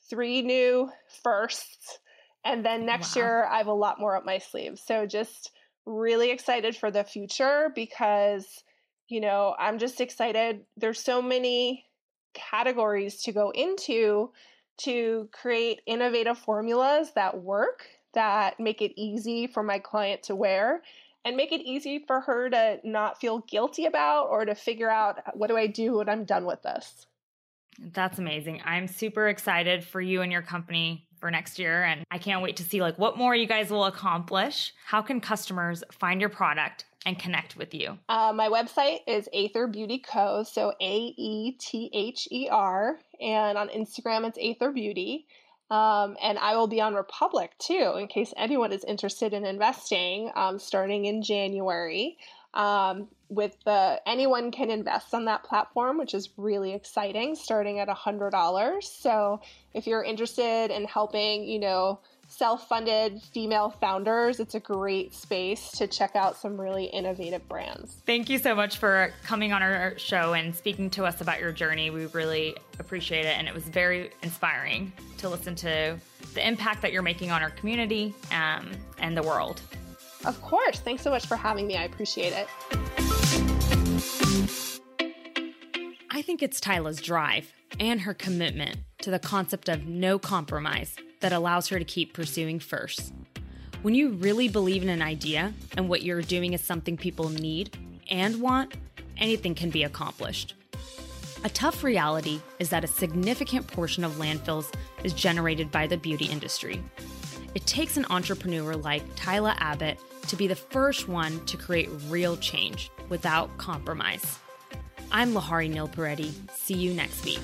three 0.09 0.41
new 0.41 0.89
firsts, 1.24 1.99
and 2.43 2.63
then 2.63 2.86
next 2.86 3.16
wow. 3.16 3.22
year, 3.22 3.45
I 3.45 3.57
have 3.57 3.68
a 3.68 3.74
lot 3.74 3.99
more 3.99 4.16
up 4.16 4.26
my 4.26 4.38
sleeve. 4.38 4.78
So 4.80 5.07
just 5.07 5.51
really 5.86 6.30
excited 6.30 6.76
for 6.76 6.91
the 6.91 7.03
future 7.03 7.72
because, 7.74 8.63
you 9.07 9.20
know, 9.20 9.55
I'm 9.57 9.80
just 9.80 9.99
excited. 9.99 10.61
There's 10.78 10.99
so 10.99 11.22
many 11.22 11.86
categories 12.34 13.24
to 13.24 13.32
go 13.32 13.49
into 13.49 14.32
to 14.78 15.30
create 15.32 15.82
innovative 15.88 16.38
formulas 16.38 17.11
that 17.16 17.41
work 17.41 17.88
that 18.13 18.59
make 18.59 18.82
it 18.82 18.93
easy 18.95 19.47
for 19.47 19.63
my 19.63 19.80
client 19.80 20.24
to 20.24 20.36
wear 20.36 20.82
and 21.26 21.36
make 21.36 21.52
it 21.52 21.62
easy 21.62 22.00
for 22.06 22.22
her 22.22 22.50
to 22.50 22.80
not 22.84 23.20
feel 23.20 23.40
guilty 23.40 23.86
about 23.86 24.28
or 24.28 24.46
to 24.46 24.56
figure 24.56 24.90
out 24.90 25.20
what 25.36 25.48
do 25.48 25.58
I 25.58 25.68
do 25.68 25.98
when 25.98 26.08
I'm 26.08 26.24
done 26.24 26.46
with 26.46 26.62
this. 26.62 27.08
That's 27.80 28.20
amazing. 28.20 28.62
I'm 28.64 28.88
super 28.88 29.28
excited 29.28 29.84
for 29.84 30.00
you 30.00 30.22
and 30.22 30.32
your 30.32 30.44
company 30.44 31.08
for 31.20 31.30
next 31.30 31.60
year 31.60 31.84
and 31.84 32.06
I 32.12 32.20
can't 32.20 32.42
wait 32.42 32.58
to 32.58 32.64
see 32.64 32.82
like 32.82 32.98
what 32.98 33.18
more 33.18 33.36
you 33.36 33.48
guys 33.48 33.70
will 33.70 33.86
accomplish. 33.86 34.74
How 34.86 35.02
can 35.02 35.20
customers 35.20 35.84
find 35.92 36.22
your 36.22 36.30
product 36.30 36.86
and 37.06 37.20
connect 37.20 37.58
with 37.58 37.74
you? 37.74 37.98
Uh, 38.08 38.32
my 38.34 38.48
website 38.48 39.00
is 39.08 39.28
Aether 39.34 39.68
Beauty 39.68 40.00
Co. 40.00 40.44
So 40.44 40.74
A 40.82 41.14
E 41.18 41.52
T 41.60 41.90
H 41.94 42.28
E 42.32 42.48
R. 42.50 43.00
And 43.20 43.58
on 43.58 43.70
Instagram, 43.70 44.26
it's 44.28 44.38
Aether 44.42 44.72
Beauty. 44.72 45.28
Um, 45.72 46.16
and 46.22 46.38
I 46.38 46.55
will 46.55 46.68
be 46.68 46.82
on 46.82 46.93
Republic 46.93 47.51
too, 47.57 47.95
in 47.99 48.07
case 48.07 48.34
anyone 48.38 48.72
is 48.72 48.84
interested 48.84 49.34
in 49.34 49.45
investing, 49.45 50.32
um, 50.36 50.59
starting 50.59 51.05
in 51.05 51.22
January. 51.24 52.18
Um, 52.53 53.09
with 53.28 53.57
the 53.66 53.99
anyone 54.05 54.51
can 54.51 54.70
invest 54.70 55.13
on 55.13 55.26
that 55.26 55.43
platform, 55.43 55.97
which 55.97 56.13
is 56.13 56.30
really 56.38 56.74
exciting, 56.74 57.36
starting 57.36 57.80
at 57.80 57.89
a 57.89 57.93
hundred 57.93 58.30
dollars. 58.30 58.89
So 58.89 59.41
if 59.74 59.88
you're 59.88 60.03
interested 60.03 60.72
in 60.72 60.86
helping, 60.86 61.43
you 61.43 61.59
know, 61.59 61.99
self 62.28 62.68
funded 62.68 63.22
female 63.22 63.70
founders, 63.70 64.40
it's 64.40 64.56
a 64.56 64.60
great 64.60 65.14
space 65.14 65.72
to 65.72 65.88
check 65.88 66.16
out 66.16 66.38
some 66.38 66.60
really 66.60 66.86
innovative 66.86 67.48
brands. 67.48 67.98
Thank 68.06 68.30
you 68.30 68.38
so 68.38 68.56
much 68.56 68.78
for 68.78 69.14
coming 69.24 69.54
on 69.54 69.62
our 69.62 69.98
show 69.98 70.34
and 70.34 70.56
speaking 70.56 70.90
to 70.92 71.06
us 71.06 71.22
about 71.22 71.40
your 71.40 71.52
journey. 71.52 71.90
We 71.90 72.06
really 72.08 72.56
appreciate 72.80 73.26
it. 73.26 73.38
And 73.38 73.48
it 73.48 73.54
was 73.54 73.64
very 73.64 74.12
inspiring 74.24 74.92
to 75.18 75.30
listen 75.30 75.56
to 75.56 75.98
the 76.34 76.48
impact 76.48 76.82
that 76.82 76.92
you're 76.92 77.02
making 77.02 77.32
on 77.32 77.42
our 77.42 77.52
community 77.52 78.14
um, 78.32 78.72
and 79.00 79.16
the 79.16 79.24
world. 79.24 79.62
Of 80.26 80.42
course. 80.42 80.80
Thanks 80.80 81.04
so 81.04 81.10
much 81.10 81.26
for 81.26 81.36
having 81.36 81.68
me. 81.68 81.78
I 81.78 81.84
appreciate 81.84 82.34
it. 82.34 82.48
I 86.10 86.22
think 86.22 86.42
it's 86.42 86.60
Tiila's 86.60 87.02
drive 87.02 87.54
and 87.80 88.02
her 88.02 88.14
commitment 88.14 88.78
to 89.02 89.12
the 89.12 89.20
concept 89.20 89.70
of 89.70 89.86
no 89.86 90.18
compromise 90.18 90.96
that 91.20 91.34
allows 91.34 91.68
her 91.70 91.80
to 91.80 91.86
keep 91.86 92.13
pursuing 92.13 92.59
first. 92.59 93.13
When 93.82 93.93
you 93.95 94.11
really 94.11 94.47
believe 94.47 94.82
in 94.82 94.89
an 94.89 95.01
idea 95.01 95.53
and 95.78 95.88
what 95.88 96.01
you're 96.01 96.22
doing 96.22 96.53
is 96.53 96.61
something 96.61 96.97
people 96.97 97.30
need 97.30 97.78
and 98.09 98.41
want, 98.41 98.74
anything 99.18 99.55
can 99.55 99.70
be 99.70 99.84
accomplished. 99.84 100.55
A 101.43 101.49
tough 101.49 101.84
reality 101.84 102.39
is 102.57 102.70
that 102.70 102.84
a 102.84 102.88
significant 102.88 103.68
portion 103.68 104.03
of 104.03 104.13
landfills 104.13 104.74
is 105.03 105.13
generated 105.13 105.72
by 105.72 105.86
the 105.86 105.97
beauty 105.97 106.26
industry. 106.26 106.82
It 107.53 107.68
takes 107.68 107.97
an 107.97 108.05
entrepreneur 108.09 108.76
like 108.76 109.16
Tiila 109.16 109.55
Abbott 109.59 109.99
to 110.28 110.36
be 110.36 110.47
the 110.47 110.55
first 110.55 111.07
one 111.07 111.45
to 111.45 111.55
create 111.55 111.89
real 112.09 112.36
change 112.38 112.89
without 113.09 113.55
compromise. 113.57 114.39
I'm 115.11 115.34
Lahari 115.34 115.72
Nilpareddy. 115.72 116.34
See 116.51 116.74
you 116.74 116.93
next 116.93 117.24
week. 117.24 117.39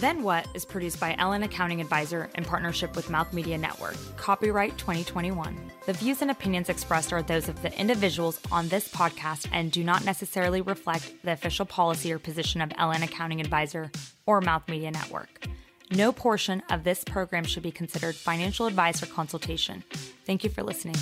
Then 0.00 0.22
What 0.22 0.46
is 0.52 0.66
produced 0.66 1.00
by 1.00 1.14
LN 1.14 1.42
Accounting 1.42 1.80
Advisor 1.80 2.28
in 2.34 2.44
partnership 2.44 2.94
with 2.94 3.08
Mouth 3.08 3.32
Media 3.32 3.56
Network. 3.56 3.96
Copyright 4.18 4.76
2021. 4.76 5.56
The 5.86 5.94
views 5.94 6.20
and 6.20 6.30
opinions 6.30 6.68
expressed 6.68 7.14
are 7.14 7.22
those 7.22 7.48
of 7.48 7.62
the 7.62 7.72
individuals 7.80 8.38
on 8.52 8.68
this 8.68 8.88
podcast 8.88 9.48
and 9.52 9.72
do 9.72 9.82
not 9.82 10.04
necessarily 10.04 10.60
reflect 10.60 11.14
the 11.22 11.32
official 11.32 11.64
policy 11.64 12.12
or 12.12 12.18
position 12.18 12.60
of 12.60 12.68
LN 12.70 13.04
Accounting 13.04 13.40
Advisor 13.40 13.90
or 14.26 14.42
Mouth 14.42 14.68
Media 14.68 14.90
Network. 14.90 15.46
No 15.90 16.12
portion 16.12 16.62
of 16.68 16.84
this 16.84 17.02
program 17.02 17.44
should 17.44 17.62
be 17.62 17.72
considered 17.72 18.16
financial 18.16 18.66
advice 18.66 19.02
or 19.02 19.06
consultation. 19.06 19.82
Thank 20.26 20.44
you 20.44 20.50
for 20.50 20.62
listening. 20.62 20.96